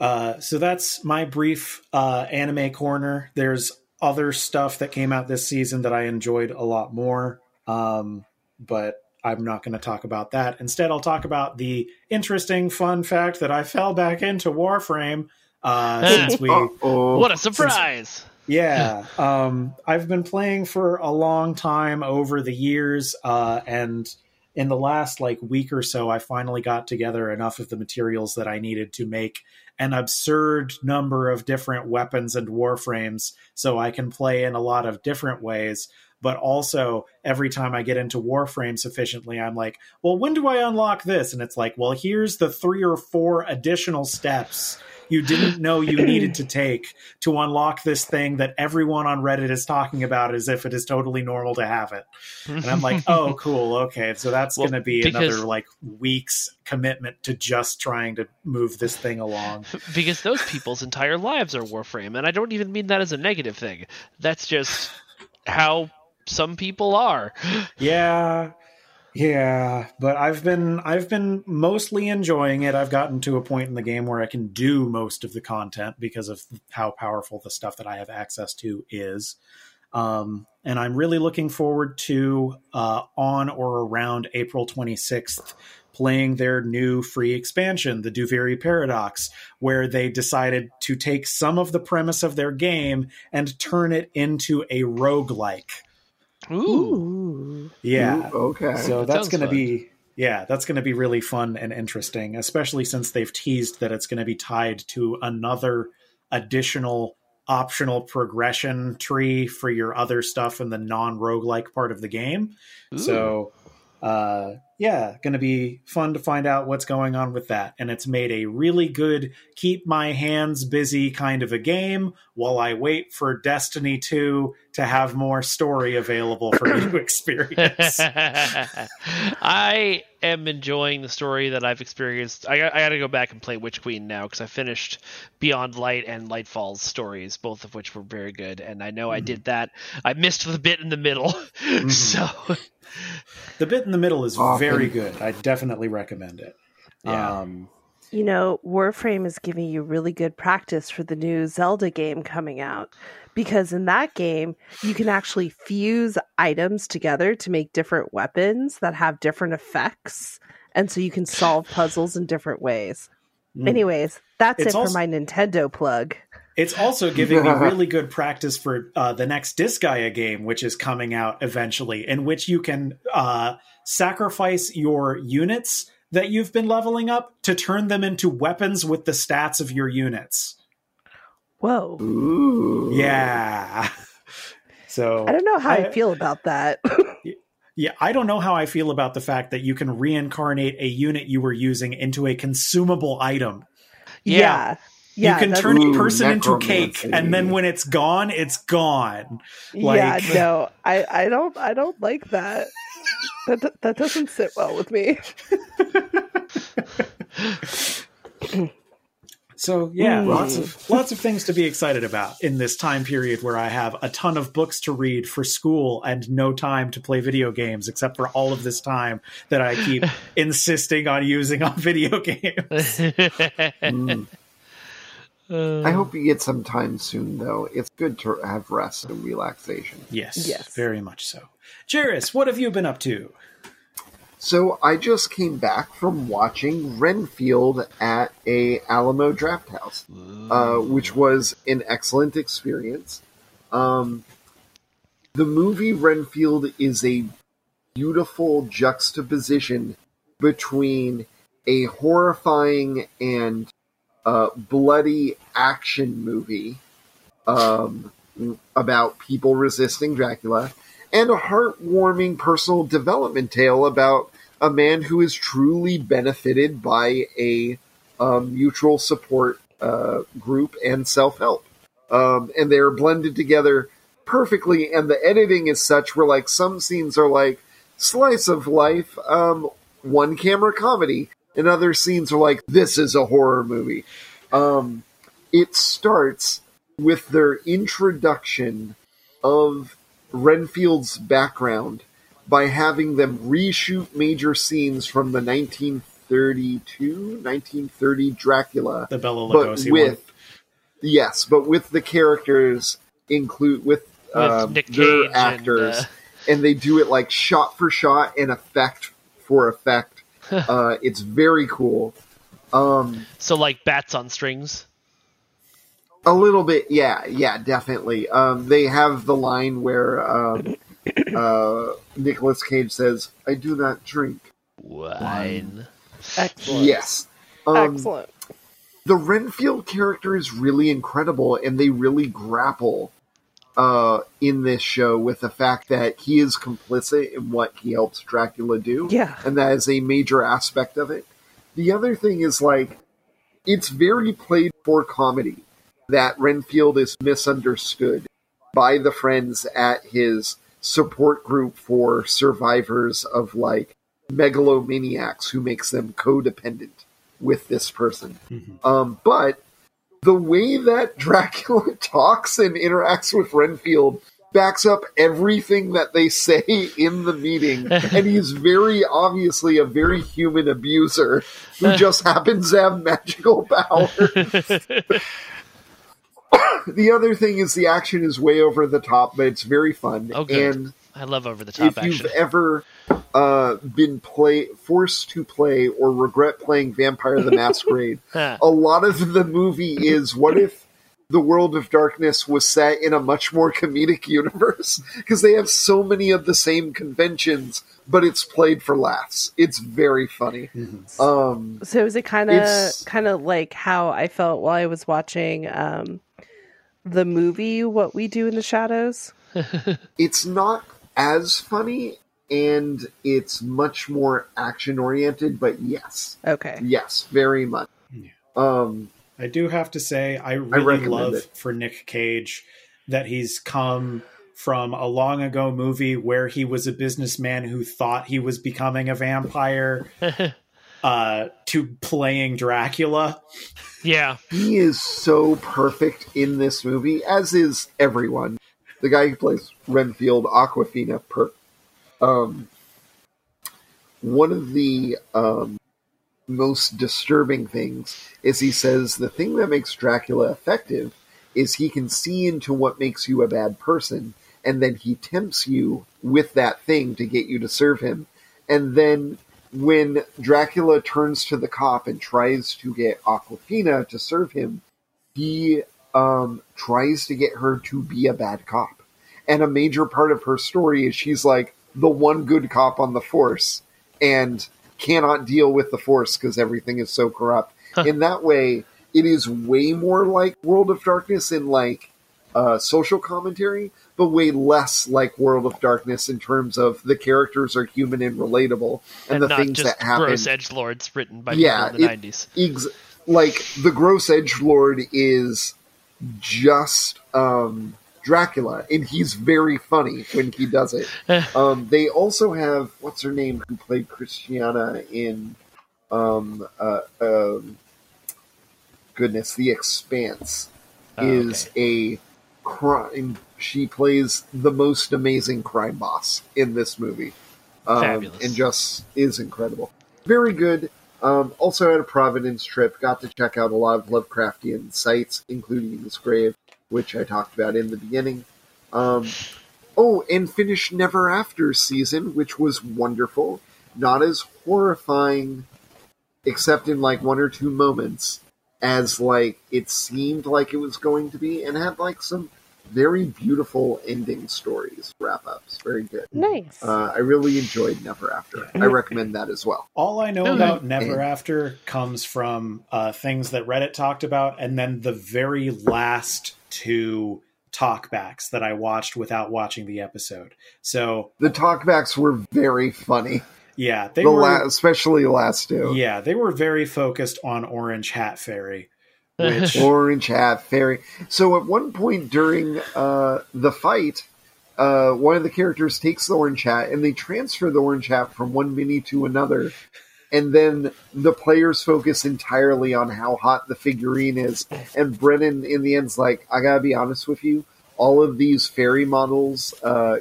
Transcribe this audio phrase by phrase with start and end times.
[0.00, 3.30] Uh, so that's my brief uh, anime corner.
[3.34, 8.24] There's other stuff that came out this season that I enjoyed a lot more, um,
[8.60, 10.60] but I'm not going to talk about that.
[10.60, 15.28] Instead, I'll talk about the interesting fun fact that I fell back into Warframe
[15.62, 18.24] uh, since we oh, what a surprise!
[18.48, 19.04] Yeah.
[19.18, 24.08] Um, I've been playing for a long time over the years, uh, and
[24.54, 28.34] in the last like week or so, I finally got together enough of the materials
[28.34, 29.42] that I needed to make
[29.78, 34.86] an absurd number of different weapons and warframes, so I can play in a lot
[34.86, 35.88] of different ways.
[36.20, 40.66] But also, every time I get into Warframe sufficiently, I'm like, well, when do I
[40.68, 41.32] unlock this?
[41.32, 45.96] And it's like, well, here's the three or four additional steps you didn't know you
[46.06, 50.48] needed to take to unlock this thing that everyone on Reddit is talking about as
[50.48, 52.04] if it is totally normal to have it.
[52.46, 53.76] And I'm like, oh, cool.
[53.76, 54.14] Okay.
[54.14, 58.28] So that's Well, going to be because- another like week's commitment to just trying to
[58.44, 59.64] move this thing along.
[59.94, 63.16] because those people's entire lives are Warframe, and I don't even mean that as a
[63.16, 63.86] negative thing.
[64.20, 64.90] That's just
[65.46, 65.90] how
[66.26, 67.32] some people are.
[67.78, 68.52] Yeah.
[69.14, 72.74] Yeah, but I've been I've been mostly enjoying it.
[72.74, 75.40] I've gotten to a point in the game where I can do most of the
[75.40, 79.36] content because of how powerful the stuff that I have access to is.
[79.92, 85.54] Um, and I'm really looking forward to uh, on or around April 26th
[85.98, 91.72] playing their new free expansion, the Duviri Paradox, where they decided to take some of
[91.72, 95.70] the premise of their game and turn it into a roguelike.
[96.52, 96.54] Ooh.
[96.54, 97.27] Ooh.
[97.82, 98.30] Yeah.
[98.34, 98.76] Ooh, okay.
[98.76, 99.54] So That that's going to fun.
[99.56, 103.92] be yeah, that's going to be really fun and interesting, especially since they've teased that
[103.92, 105.88] it's going to be tied to another
[106.32, 107.16] additional
[107.46, 112.50] optional progression tree for your other stuff in the non-roguelike part of the game.
[112.96, 113.52] So
[114.02, 117.74] uh yeah, going to be fun to find out what's going on with that.
[117.80, 122.60] And it's made a really good keep my hands busy kind of a game while
[122.60, 127.98] I wait for Destiny 2 to have more story available for me to experience.
[128.00, 132.48] I am enjoying the story that I've experienced.
[132.48, 135.02] I, got- I got to go back and play Witch Queen now because I finished
[135.40, 138.60] Beyond Light and Lightfall's stories, both of which were very good.
[138.60, 139.50] And I know I did mm-hmm.
[139.50, 139.70] that.
[140.04, 141.88] I missed the bit in the middle, mm-hmm.
[141.88, 142.28] so
[143.58, 144.68] The bit in the middle is Often.
[144.68, 145.20] very good.
[145.20, 146.56] I definitely recommend it.
[147.04, 147.40] Yeah.
[147.40, 147.68] Um,
[148.10, 152.60] You know, Warframe is giving you really good practice for the new Zelda game coming
[152.60, 152.94] out.
[153.34, 158.94] Because in that game, you can actually fuse items together to make different weapons that
[158.94, 160.40] have different effects.
[160.74, 163.08] And so you can solve puzzles in different ways.
[163.56, 163.68] mm.
[163.68, 166.16] Anyways, that's It's it also- for my Nintendo plug.
[166.58, 170.74] It's also giving me really good practice for uh, the next Disgaea game, which is
[170.76, 173.54] coming out eventually, in which you can uh,
[173.86, 179.12] sacrifice your units that you've been leveling up to turn them into weapons with the
[179.12, 180.56] stats of your units.
[181.58, 181.96] Whoa.
[182.02, 182.90] Ooh.
[182.92, 183.88] Yeah.
[184.90, 186.80] So I don't know how I, I- feel about that.
[187.76, 190.86] Yeah, I don't know how I feel about the fact that you can reincarnate a
[190.88, 193.64] unit you were using into a consumable item.
[194.24, 194.38] Yeah.
[194.38, 194.76] Yeah.
[195.18, 198.56] Yeah, you can that's- turn a person into cake, and then when it's gone, it's
[198.58, 199.40] gone.
[199.74, 202.68] yeah, no, I, I don't, I don't like that.
[203.48, 205.18] That that doesn't sit well with me.
[209.60, 210.28] So yeah, Mm.
[210.28, 213.66] lots of lots of things to be excited about in this time period where I
[213.66, 217.50] have a ton of books to read for school and no time to play video
[217.50, 220.04] games except for all of this time that I keep
[220.36, 222.54] insisting on using on video games.
[222.70, 224.26] Mm.
[225.50, 227.68] I hope you get some time soon, though.
[227.74, 229.98] It's good to have rest and relaxation.
[230.10, 230.74] Yes, Yes.
[230.74, 231.48] very much so.
[231.88, 233.32] Jarys, what have you been up to?
[234.38, 240.04] So I just came back from watching Renfield at a Alamo Drafthouse,
[240.50, 243.20] uh, which was an excellent experience.
[243.72, 244.24] Um,
[245.34, 247.24] the movie Renfield is a
[247.94, 249.96] beautiful juxtaposition
[250.40, 251.26] between
[251.66, 253.68] a horrifying and
[254.56, 256.76] bloody action movie
[257.46, 258.12] um,
[258.76, 260.72] about people resisting Dracula
[261.12, 264.30] and a heartwarming personal development tale about
[264.60, 267.78] a man who is truly benefited by a
[268.20, 271.64] um, mutual support uh, group and self help.
[272.10, 273.88] Um, and they're blended together
[274.24, 277.60] perfectly, and the editing is such where like some scenes are like
[277.96, 279.68] slice of life, um,
[280.02, 281.28] one camera comedy,
[281.58, 284.04] and other scenes are like this is a horror movie.
[284.52, 285.02] Um,
[285.52, 286.62] it starts
[286.98, 288.94] with their introduction
[289.42, 289.96] of
[290.32, 292.04] Renfield's background
[292.46, 299.92] by having them reshoot major scenes from the 1932, 1930 Dracula, The Bela but Lugosi
[299.92, 300.34] with one.
[301.02, 302.96] yes, but with the characters
[303.28, 306.04] include with, um, Nick their Cage and, actors, uh,
[306.48, 309.10] and they do it like shot for shot and effect
[309.40, 310.17] for effect.
[310.68, 312.14] uh, it's very cool.
[312.72, 314.86] Um, so like bats on strings.
[316.26, 318.28] A little bit, yeah, yeah, definitely.
[318.28, 320.76] Um, they have the line where um,
[321.34, 324.52] uh, Nicolas Cage says, "I do not drink."
[324.82, 325.86] Wine.
[326.36, 326.84] Excellent.
[326.84, 327.28] Yes,
[327.66, 328.28] um, Excellent.
[329.06, 333.12] the Renfield character is really incredible, and they really grapple
[333.78, 338.20] uh, in this show with the fact that he is complicit in what he helps
[338.20, 339.36] Dracula do, Yeah.
[339.44, 341.24] and that is a major aspect of it.
[341.76, 342.98] The other thing is like,
[343.64, 345.58] it's very played for comedy
[346.08, 348.26] that Renfield is misunderstood
[348.74, 353.92] by the friends at his support group for survivors of like
[354.32, 357.04] megalomaniacs who makes them codependent
[357.40, 358.38] with this person.
[358.82, 359.62] Um, but
[360.28, 364.20] the way that Dracula talks and interacts with Renfield
[364.52, 366.62] backs up everything that they say
[366.98, 371.42] in the meeting, and he's very obviously a very human abuser
[371.80, 374.10] who just happens to have magical power.
[376.86, 380.30] the other thing is the action is way over the top, but it's very fun.
[380.34, 380.44] Oh.
[380.50, 382.84] And I love over the top if you've ever
[383.34, 389.32] uh, been play forced to play or regret playing Vampire the Masquerade, a lot of
[389.32, 390.86] the movie is what if
[391.30, 395.02] the world of darkness was set in a much more comedic universe?
[395.16, 399.52] Because they have so many of the same conventions but it's played for laughs.
[399.56, 400.70] It's very funny.
[401.20, 405.06] Um So is it kind of kind of like how I felt while I was
[405.06, 406.20] watching um,
[407.04, 409.32] the movie What We Do in the Shadows?
[410.18, 410.84] it's not
[411.18, 412.14] as funny
[412.50, 416.78] and it's much more action oriented but yes Okay.
[416.82, 417.90] yes very much
[418.56, 421.50] um I do have to say, I really recommend love it.
[421.56, 422.64] for Nick Cage
[423.06, 424.24] that he's come
[424.56, 429.08] from a long ago movie where he was a businessman who thought he was becoming
[429.08, 430.10] a vampire
[431.04, 433.40] uh, to playing Dracula.
[434.02, 434.38] yeah.
[434.50, 438.58] he is so perfect in this movie, as is everyone.
[439.00, 441.50] The guy who plays Renfield Awkwafina, per
[442.20, 442.68] um,
[444.20, 445.78] one of the um,
[446.48, 451.14] most disturbing things is he says the thing that makes Dracula effective
[451.54, 454.34] is he can see into what makes you a bad person,
[454.64, 458.26] and then he tempts you with that thing to get you to serve him.
[458.68, 459.38] And then
[459.72, 464.82] when Dracula turns to the cop and tries to get Awkwafina to serve him,
[465.34, 465.82] he
[466.14, 469.02] um, tries to get her to be a bad cop.
[469.46, 473.14] And a major part of her story is she's like the one good cop on
[473.14, 473.82] the force
[474.20, 474.66] and
[474.98, 477.72] cannot deal with the force because everything is so corrupt.
[478.06, 482.10] In that way, it is way more like World of Darkness in like
[482.54, 487.76] uh, social commentary, but way less like World of Darkness in terms of the characters
[487.76, 490.26] are human and relatable, and, and the things that happen.
[490.26, 492.46] gross edge lords written by Yeah, people in the 90s.
[492.56, 492.86] Ex-
[493.26, 495.74] like the gross edge lord is
[496.40, 501.08] just um, Dracula, and he's very funny when he does it.
[501.56, 505.54] um, they also have what's her name who played Christiana in
[506.10, 507.78] um, uh, um,
[509.14, 510.68] goodness, The Expanse
[511.18, 512.18] Oh, is a
[512.62, 513.38] crime.
[513.58, 517.32] She plays the most amazing crime boss in this movie,
[517.88, 519.90] um, and just is incredible.
[520.26, 520.90] Very good.
[521.22, 523.00] Um, also had a Providence trip.
[523.00, 526.54] Got to check out a lot of Lovecraftian sites, including this grave,
[526.88, 528.44] which I talked about in the beginning.
[528.92, 529.28] Um,
[529.96, 533.60] oh, and finished Neverafter season, which was wonderful.
[533.96, 535.66] Not as horrifying,
[536.44, 538.40] except in like one or two moments,
[538.80, 542.50] as like it seemed like it was going to be, and had like some
[542.92, 545.78] very beautiful ending stories, wrap ups.
[545.84, 546.26] Very good.
[546.32, 546.82] Nice.
[546.82, 548.70] Uh, I really enjoyed Neverafter.
[548.74, 549.88] I recommend that as well.
[549.94, 550.54] All I know Okay.
[550.54, 556.54] about Neverafter comes from uh, things that Reddit talked about, and then the very last
[556.70, 557.42] two
[557.72, 560.54] talkbacks that I watched without watching the episode.
[560.82, 563.42] So The talkbacks were very funny,
[563.76, 565.92] yeah, they the were la- especially last two.
[565.94, 568.88] yeah they were very focused on Orange Hat Fairy,
[569.80, 571.00] Orange Hat Fairy.
[571.28, 574.26] So at one point during uh, the fight,
[574.76, 578.32] uh, one of the characters takes the orange hat and they transfer the orange hat
[578.32, 579.72] from one mini to another.
[580.30, 584.66] And then the players focus entirely on how hot the figurine is.
[584.96, 587.64] And Brennan, in the end's like, I gotta be honest with you,
[587.96, 590.18] all of these fairy models uh,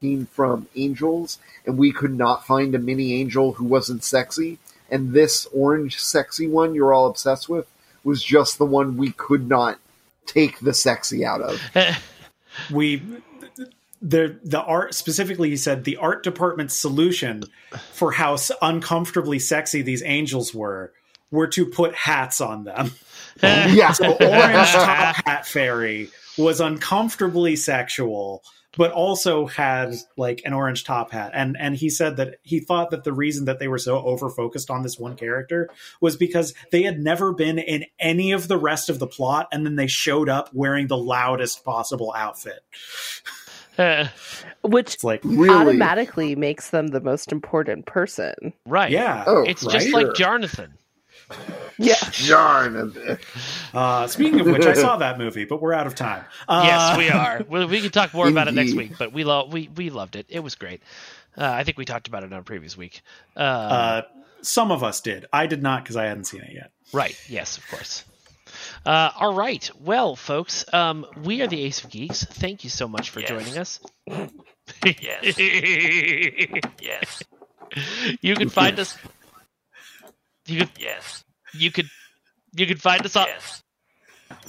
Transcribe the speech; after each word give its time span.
came 0.00 0.26
from 0.26 0.68
angels, 0.74 1.38
and 1.66 1.76
we 1.76 1.92
could 1.92 2.16
not 2.16 2.46
find 2.46 2.74
a 2.74 2.78
mini 2.78 3.14
angel 3.20 3.54
who 3.54 3.64
wasn't 3.64 4.04
sexy. 4.04 4.58
And 4.90 5.12
this 5.12 5.46
orange 5.54 5.98
sexy 5.98 6.46
one 6.46 6.74
you're 6.74 6.92
all 6.92 7.06
obsessed 7.06 7.48
with 7.48 7.66
was 8.04 8.22
just 8.22 8.58
the 8.58 8.64
one 8.64 8.96
we 8.96 9.12
could 9.12 9.48
not 9.48 9.78
take 10.26 10.60
the 10.60 10.74
sexy 10.74 11.24
out 11.24 11.40
of. 11.40 11.60
Eh. 11.74 11.94
we 12.70 13.02
the 14.02 14.38
the 14.44 14.60
art 14.60 14.94
specifically 14.94 15.50
he 15.50 15.56
said 15.56 15.84
the 15.84 15.96
art 15.98 16.24
department's 16.24 16.74
solution 16.74 17.44
for 17.92 18.12
how 18.12 18.36
uncomfortably 18.62 19.38
sexy 19.38 19.82
these 19.82 20.02
angels 20.04 20.54
were 20.54 20.92
were 21.30 21.46
to 21.46 21.66
put 21.66 21.94
hats 21.94 22.40
on 22.40 22.64
them. 22.64 22.92
Eh. 23.42 23.72
yeah. 23.74 23.92
So 23.92 24.12
orange 24.12 24.70
top 24.72 25.16
hat 25.24 25.46
fairy 25.46 26.10
was 26.36 26.60
uncomfortably 26.60 27.56
sexual 27.56 28.42
but 28.76 28.92
also 28.92 29.46
had 29.46 29.94
like 30.16 30.42
an 30.44 30.52
orange 30.52 30.84
top 30.84 31.10
hat 31.10 31.32
and 31.34 31.56
and 31.58 31.74
he 31.76 31.90
said 31.90 32.16
that 32.16 32.36
he 32.42 32.60
thought 32.60 32.90
that 32.90 33.02
the 33.04 33.12
reason 33.12 33.44
that 33.46 33.58
they 33.58 33.66
were 33.68 33.78
so 33.78 33.98
over 34.04 34.30
focused 34.30 34.70
on 34.70 34.82
this 34.82 34.98
one 34.98 35.16
character 35.16 35.68
was 36.00 36.16
because 36.16 36.54
they 36.70 36.82
had 36.82 36.98
never 37.00 37.32
been 37.32 37.58
in 37.58 37.84
any 37.98 38.30
of 38.32 38.46
the 38.48 38.56
rest 38.56 38.88
of 38.88 38.98
the 38.98 39.06
plot 39.06 39.48
and 39.52 39.66
then 39.66 39.76
they 39.76 39.86
showed 39.88 40.28
up 40.28 40.48
wearing 40.52 40.86
the 40.86 40.96
loudest 40.96 41.64
possible 41.64 42.14
outfit 42.16 42.60
eh. 43.78 44.08
Which 44.62 44.94
it's 44.94 45.04
like 45.04 45.20
Really? 45.24 45.48
automatically 45.54 46.36
makes 46.36 46.70
them 46.70 46.88
the 46.88 47.00
most 47.00 47.32
important 47.32 47.86
person. 47.86 48.52
right. 48.66 48.90
yeah 48.90 49.24
Oh, 49.26 49.42
It's 49.42 49.62
right. 49.64 49.72
just 49.80 49.92
like 49.92 50.14
Jonathan. 50.14 50.74
Yeah. 51.78 51.94
Darn 52.28 52.92
it. 52.94 53.20
Uh, 53.72 54.06
speaking 54.06 54.40
of 54.40 54.46
which, 54.48 54.66
I 54.66 54.74
saw 54.74 54.98
that 54.98 55.16
movie, 55.16 55.46
but 55.46 55.62
we're 55.62 55.72
out 55.72 55.86
of 55.86 55.94
time. 55.94 56.24
Uh, 56.46 56.62
yes, 56.66 56.98
we 56.98 57.08
are. 57.08 57.42
We, 57.48 57.64
we 57.64 57.80
can 57.80 57.90
talk 57.90 58.12
more 58.12 58.28
about 58.28 58.48
it 58.48 58.52
next 58.52 58.74
week, 58.74 58.98
but 58.98 59.14
we 59.14 59.24
lo- 59.24 59.48
we 59.50 59.70
we 59.74 59.88
loved 59.88 60.14
it. 60.16 60.26
It 60.28 60.40
was 60.40 60.56
great. 60.56 60.82
Uh, 61.38 61.46
I 61.50 61.64
think 61.64 61.78
we 61.78 61.86
talked 61.86 62.06
about 62.06 62.22
it 62.22 62.32
on 62.34 62.38
a 62.38 62.42
previous 62.42 62.76
week. 62.76 63.00
Uh, 63.34 63.40
Uh, 63.40 64.02
some 64.42 64.70
of 64.72 64.82
us 64.84 65.00
did. 65.00 65.24
I 65.32 65.46
did 65.46 65.62
not 65.62 65.82
because 65.82 65.96
I 65.96 66.04
hadn't 66.04 66.24
seen 66.24 66.42
it 66.42 66.52
yet. 66.52 66.70
Right. 66.92 67.16
Yes, 67.30 67.56
of 67.56 67.66
course. 67.68 68.04
Uh, 68.84 69.10
all 69.18 69.32
right. 69.32 69.70
Well, 69.80 70.16
folks, 70.16 70.66
um, 70.74 71.06
we 71.22 71.40
are 71.40 71.46
the 71.46 71.62
Ace 71.62 71.82
of 71.82 71.90
Geeks. 71.90 72.24
Thank 72.24 72.62
you 72.62 72.68
so 72.68 72.88
much 72.88 73.08
for 73.08 73.20
Yes. 73.20 73.28
joining 73.30 73.56
us. 73.58 73.80
Yes. 74.84 75.38
Yes. 76.80 77.22
you 78.20 78.34
can 78.34 78.48
find 78.50 78.78
us. 78.80 78.98
You 80.50 80.60
could. 80.60 80.70
Yes. 80.78 81.24
You 81.54 81.70
could. 81.70 81.88
You 82.54 82.66
could 82.66 82.82
find 82.82 83.04
us 83.06 83.14
on. 83.16 83.26
Yes. 83.26 83.62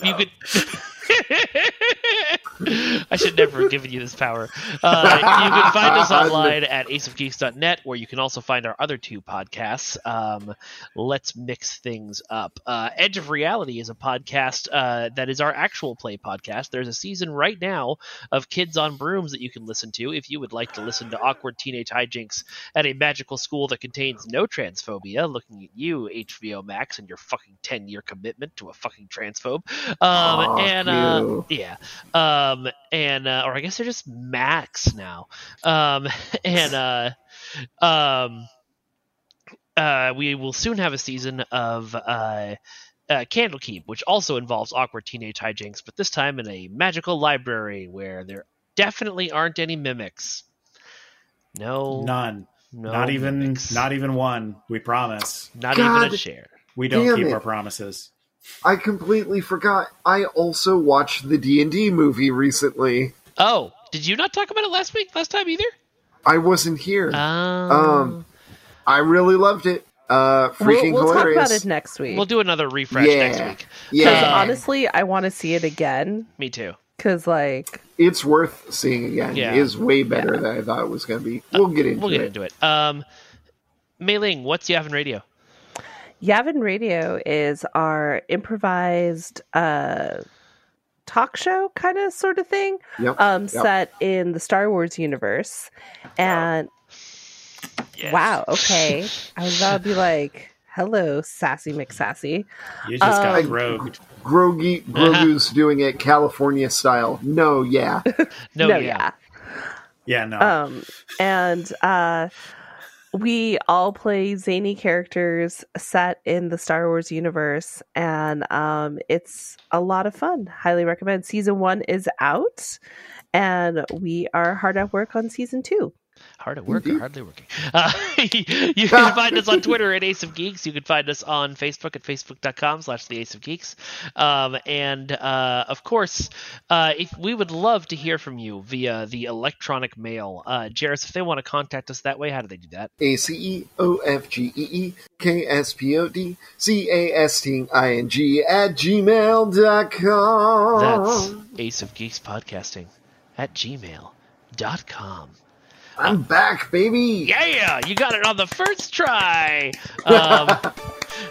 You 0.03 0.15
could. 0.15 0.31
I 3.11 3.17
should 3.17 3.37
never 3.37 3.61
have 3.61 3.71
given 3.71 3.91
you 3.91 3.99
this 3.99 4.15
power. 4.15 4.49
Uh, 4.83 5.15
you 5.15 5.21
can 5.21 5.71
find 5.71 5.97
us 5.97 6.11
online 6.31 6.63
at 6.63 6.87
aceofgeeks.net, 6.87 7.81
where 7.83 7.97
you 7.97 8.07
can 8.07 8.19
also 8.19 8.41
find 8.41 8.65
our 8.65 8.75
other 8.79 8.97
two 8.97 9.21
podcasts. 9.21 9.97
Um, 10.05 10.53
let's 10.95 11.35
mix 11.35 11.79
things 11.79 12.21
up. 12.29 12.59
Uh, 12.65 12.89
Edge 12.95 13.17
of 13.17 13.29
Reality 13.29 13.79
is 13.79 13.89
a 13.89 13.95
podcast 13.95 14.67
uh, 14.71 15.09
that 15.15 15.29
is 15.29 15.41
our 15.41 15.53
actual 15.53 15.95
play 15.95 16.17
podcast. 16.17 16.69
There's 16.69 16.87
a 16.87 16.93
season 16.93 17.31
right 17.31 17.59
now 17.59 17.97
of 18.31 18.49
Kids 18.49 18.77
on 18.77 18.97
Brooms 18.97 19.31
that 19.31 19.41
you 19.41 19.49
can 19.49 19.65
listen 19.65 19.91
to 19.93 20.13
if 20.13 20.29
you 20.29 20.39
would 20.39 20.53
like 20.53 20.73
to 20.73 20.81
listen 20.81 21.09
to 21.11 21.19
awkward 21.19 21.57
teenage 21.57 21.89
hijinks 21.89 22.43
at 22.75 22.85
a 22.85 22.93
magical 22.93 23.37
school 23.37 23.67
that 23.69 23.79
contains 23.79 24.27
no 24.27 24.45
transphobia. 24.45 25.31
Looking 25.31 25.63
at 25.63 25.69
you, 25.73 26.09
HBO 26.13 26.63
Max, 26.63 26.99
and 26.99 27.09
your 27.09 27.17
fucking 27.17 27.57
10 27.63 27.87
year 27.87 28.01
commitment 28.01 28.55
to 28.57 28.69
a 28.69 28.73
fucking 28.73 29.07
transphobe. 29.07 29.61
Um, 30.01 30.59
and 30.59 30.89
uh, 30.91 31.41
yeah, 31.49 31.77
um, 32.13 32.67
and 32.91 33.27
uh, 33.27 33.43
or 33.45 33.55
I 33.55 33.61
guess 33.61 33.77
they're 33.77 33.85
just 33.85 34.07
Max 34.07 34.93
now. 34.93 35.27
Um, 35.63 36.07
and 36.45 36.73
uh, 36.73 37.09
um, 37.81 38.47
uh, 39.77 40.13
we 40.15 40.35
will 40.35 40.53
soon 40.53 40.77
have 40.77 40.93
a 40.93 40.97
season 40.97 41.41
of 41.51 41.95
uh, 41.95 42.55
uh, 43.09 43.25
Candlekeep, 43.25 43.83
which 43.85 44.03
also 44.03 44.37
involves 44.37 44.73
awkward 44.73 45.05
teenage 45.05 45.39
hijinks, 45.39 45.83
but 45.83 45.95
this 45.95 46.09
time 46.09 46.39
in 46.39 46.47
a 46.49 46.67
magical 46.69 47.19
library 47.19 47.87
where 47.87 48.23
there 48.23 48.45
definitely 48.75 49.31
aren't 49.31 49.59
any 49.59 49.75
mimics. 49.75 50.43
No, 51.57 52.03
None. 52.03 52.47
no 52.71 52.91
not 52.91 53.09
even. 53.09 53.39
mimics. 53.39 53.73
Not 53.73 53.91
even 53.91 54.13
one. 54.13 54.55
We 54.69 54.79
promise. 54.79 55.49
not 55.55 55.77
even 55.77 55.91
a 55.91 56.09
God 56.09 56.19
share. 56.19 56.47
We 56.75 56.87
don't 56.87 57.15
keep 57.17 57.27
it. 57.27 57.33
our 57.33 57.41
promises. 57.41 58.11
I 58.63 58.75
completely 58.75 59.41
forgot. 59.41 59.87
I 60.05 60.25
also 60.25 60.77
watched 60.77 61.27
the 61.29 61.37
D 61.37 61.61
and 61.61 61.71
D 61.71 61.89
movie 61.89 62.31
recently. 62.31 63.13
Oh, 63.37 63.71
did 63.91 64.05
you 64.05 64.15
not 64.15 64.33
talk 64.33 64.51
about 64.51 64.63
it 64.63 64.71
last 64.71 64.93
week? 64.93 65.13
Last 65.15 65.31
time 65.31 65.49
either? 65.49 65.63
I 66.25 66.37
wasn't 66.37 66.79
here. 66.79 67.11
Um, 67.13 67.71
Um, 67.71 68.25
I 68.85 68.97
really 68.99 69.35
loved 69.35 69.65
it. 69.65 69.85
Uh, 70.09 70.49
We'll, 70.59 70.69
freaking 70.69 70.93
we'll 70.93 71.13
talk 71.13 71.25
about 71.31 71.51
it 71.51 71.63
next 71.65 71.97
week. 71.99 72.17
we'll 72.17 72.25
do 72.25 72.41
another 72.41 72.67
refresh 72.67 73.07
Yeah. 73.07 73.27
next 73.29 73.39
week. 73.39 73.67
Because 73.91 74.21
yeah, 74.21 74.35
honestly, 74.35 74.87
I 74.87 75.03
want 75.03 75.23
to 75.23 75.31
see 75.31 75.53
it 75.55 75.63
again. 75.63 76.27
Me 76.37 76.49
too. 76.49 76.73
Because, 76.97 77.25
like, 77.25 77.81
it's 77.97 78.23
worth 78.25 78.71
seeing 78.73 79.05
again. 79.05 79.35
Yeah. 79.35 79.53
It 79.53 79.57
is 79.59 79.77
way 79.77 80.03
better 80.03 80.37
than 80.37 80.57
I 80.57 80.61
thought 80.61 80.81
it 80.81 80.89
was 80.89 81.05
going 81.05 81.23
to 81.23 81.25
be. 81.25 81.41
We'll 81.53 81.67
get 81.69 81.85
into 81.85 81.97
it. 81.97 82.01
We'll 82.01 82.09
get 82.11 82.21
it. 82.21 82.25
into 82.27 82.41
it. 82.43 82.53
Um, 82.61 83.03
Mei 83.99 84.17
Ling, 84.19 84.43
what's 84.43 84.67
Yavin 84.69 84.91
Radio? 84.91 85.23
Yavin 86.21 86.61
Radio 86.61 87.19
is 87.25 87.65
our 87.73 88.21
improvised 88.29 89.41
uh, 89.53 90.17
talk 91.05 91.35
show 91.35 91.71
kind 91.75 91.97
of 91.97 92.13
sort 92.13 92.37
of 92.37 92.47
thing, 92.47 92.77
Yep. 92.99 93.19
um, 93.19 93.41
yep. 93.43 93.49
set 93.49 93.93
in 93.99 94.33
the 94.33 94.39
Star 94.39 94.69
Wars 94.69 94.99
universe. 94.99 95.69
And 96.17 96.69
Yes. 97.97 98.13
wow, 98.13 98.45
okay. 98.47 99.07
I 99.37 99.43
was 99.43 99.57
about 99.59 99.83
to 99.83 99.89
be 99.89 99.93
like, 99.95 100.49
Hello, 100.73 101.21
Sassy 101.21 101.73
McSassy. 101.73 102.45
You 102.87 102.97
just 102.97 103.21
got 103.21 103.43
Um, 103.43 103.49
rogued. 103.49 103.99
Grogy 104.23 104.83
Grogu's 104.91 105.49
doing 105.49 105.79
it 105.81 105.99
California 105.99 106.69
style. 106.69 107.19
No, 107.23 107.61
yeah. 107.63 108.01
No, 108.55 108.67
no, 108.67 108.77
yeah. 108.77 109.11
Yeah, 110.05 110.25
no. 110.25 110.39
Um, 110.39 110.83
and 111.19 111.71
uh, 111.81 112.29
we 113.13 113.57
all 113.67 113.91
play 113.91 114.35
zany 114.35 114.75
characters 114.75 115.65
set 115.77 116.21
in 116.25 116.49
the 116.49 116.57
Star 116.57 116.87
Wars 116.87 117.11
universe, 117.11 117.83
and 117.93 118.49
um, 118.51 118.99
it's 119.09 119.57
a 119.71 119.81
lot 119.81 120.05
of 120.05 120.15
fun. 120.15 120.47
Highly 120.47 120.85
recommend. 120.85 121.25
Season 121.25 121.59
one 121.59 121.81
is 121.83 122.07
out, 122.19 122.79
and 123.33 123.85
we 123.93 124.27
are 124.33 124.55
hard 124.55 124.77
at 124.77 124.93
work 124.93 125.15
on 125.15 125.29
season 125.29 125.61
two. 125.61 125.93
Hard 126.39 126.57
at 126.57 126.65
work 126.65 126.87
or 126.87 126.97
hardly 126.97 127.21
working? 127.21 127.45
Uh, 127.73 127.91
you 128.17 128.89
can 128.89 129.15
find 129.15 129.37
us 129.37 129.47
on 129.47 129.61
Twitter 129.61 129.93
at 129.93 130.03
Ace 130.03 130.23
of 130.23 130.33
Geeks. 130.33 130.65
You 130.65 130.73
can 130.73 130.83
find 130.83 131.09
us 131.09 131.23
on 131.23 131.55
Facebook 131.55 131.95
at 131.95 132.03
facebook.com 132.03 132.81
slash 132.81 133.05
the 133.05 133.19
Ace 133.19 133.33
of 133.33 133.41
Geeks. 133.41 133.75
Um, 134.15 134.57
and 134.65 135.11
uh, 135.11 135.65
of 135.69 135.83
course, 135.83 136.29
uh, 136.69 136.93
if 136.97 137.15
we 137.17 137.33
would 137.33 137.51
love 137.51 137.87
to 137.87 137.95
hear 137.95 138.17
from 138.17 138.39
you 138.39 138.61
via 138.63 139.05
the 139.05 139.25
electronic 139.25 139.97
mail. 139.97 140.43
Uh, 140.45 140.69
Jarys, 140.69 141.05
if 141.05 141.13
they 141.13 141.21
want 141.21 141.37
to 141.37 141.43
contact 141.43 141.89
us 141.91 142.01
that 142.01 142.19
way, 142.19 142.29
how 142.29 142.41
do 142.41 142.47
they 142.47 142.57
do 142.57 142.67
that? 142.71 142.91
A 142.99 143.15
C 143.15 143.35
E 143.35 143.67
O 143.79 143.97
F 143.97 144.29
G 144.29 144.51
E 144.55 144.67
E 144.71 144.93
K 145.19 145.45
S 145.47 145.73
P 145.73 145.97
O 145.97 146.07
D 146.07 146.37
C 146.57 146.89
A 146.91 147.13
S 147.13 147.41
T 147.41 147.67
I 147.73 147.95
N 147.95 148.09
G 148.09 148.43
at 148.43 148.71
gmail.com. 148.71 149.51
That's 150.81 151.33
Ace 151.59 151.81
of 151.81 151.93
Geeks 151.93 152.19
Podcasting 152.19 152.87
at 153.37 153.53
gmail.com. 153.53 155.29
I'm 156.01 156.23
back, 156.23 156.71
baby. 156.71 157.25
Yeah, 157.27 157.79
you 157.85 157.93
got 157.93 158.15
it 158.15 158.25
on 158.25 158.35
the 158.35 158.47
first 158.47 158.93
try. 158.93 159.71
Um, 160.03 160.49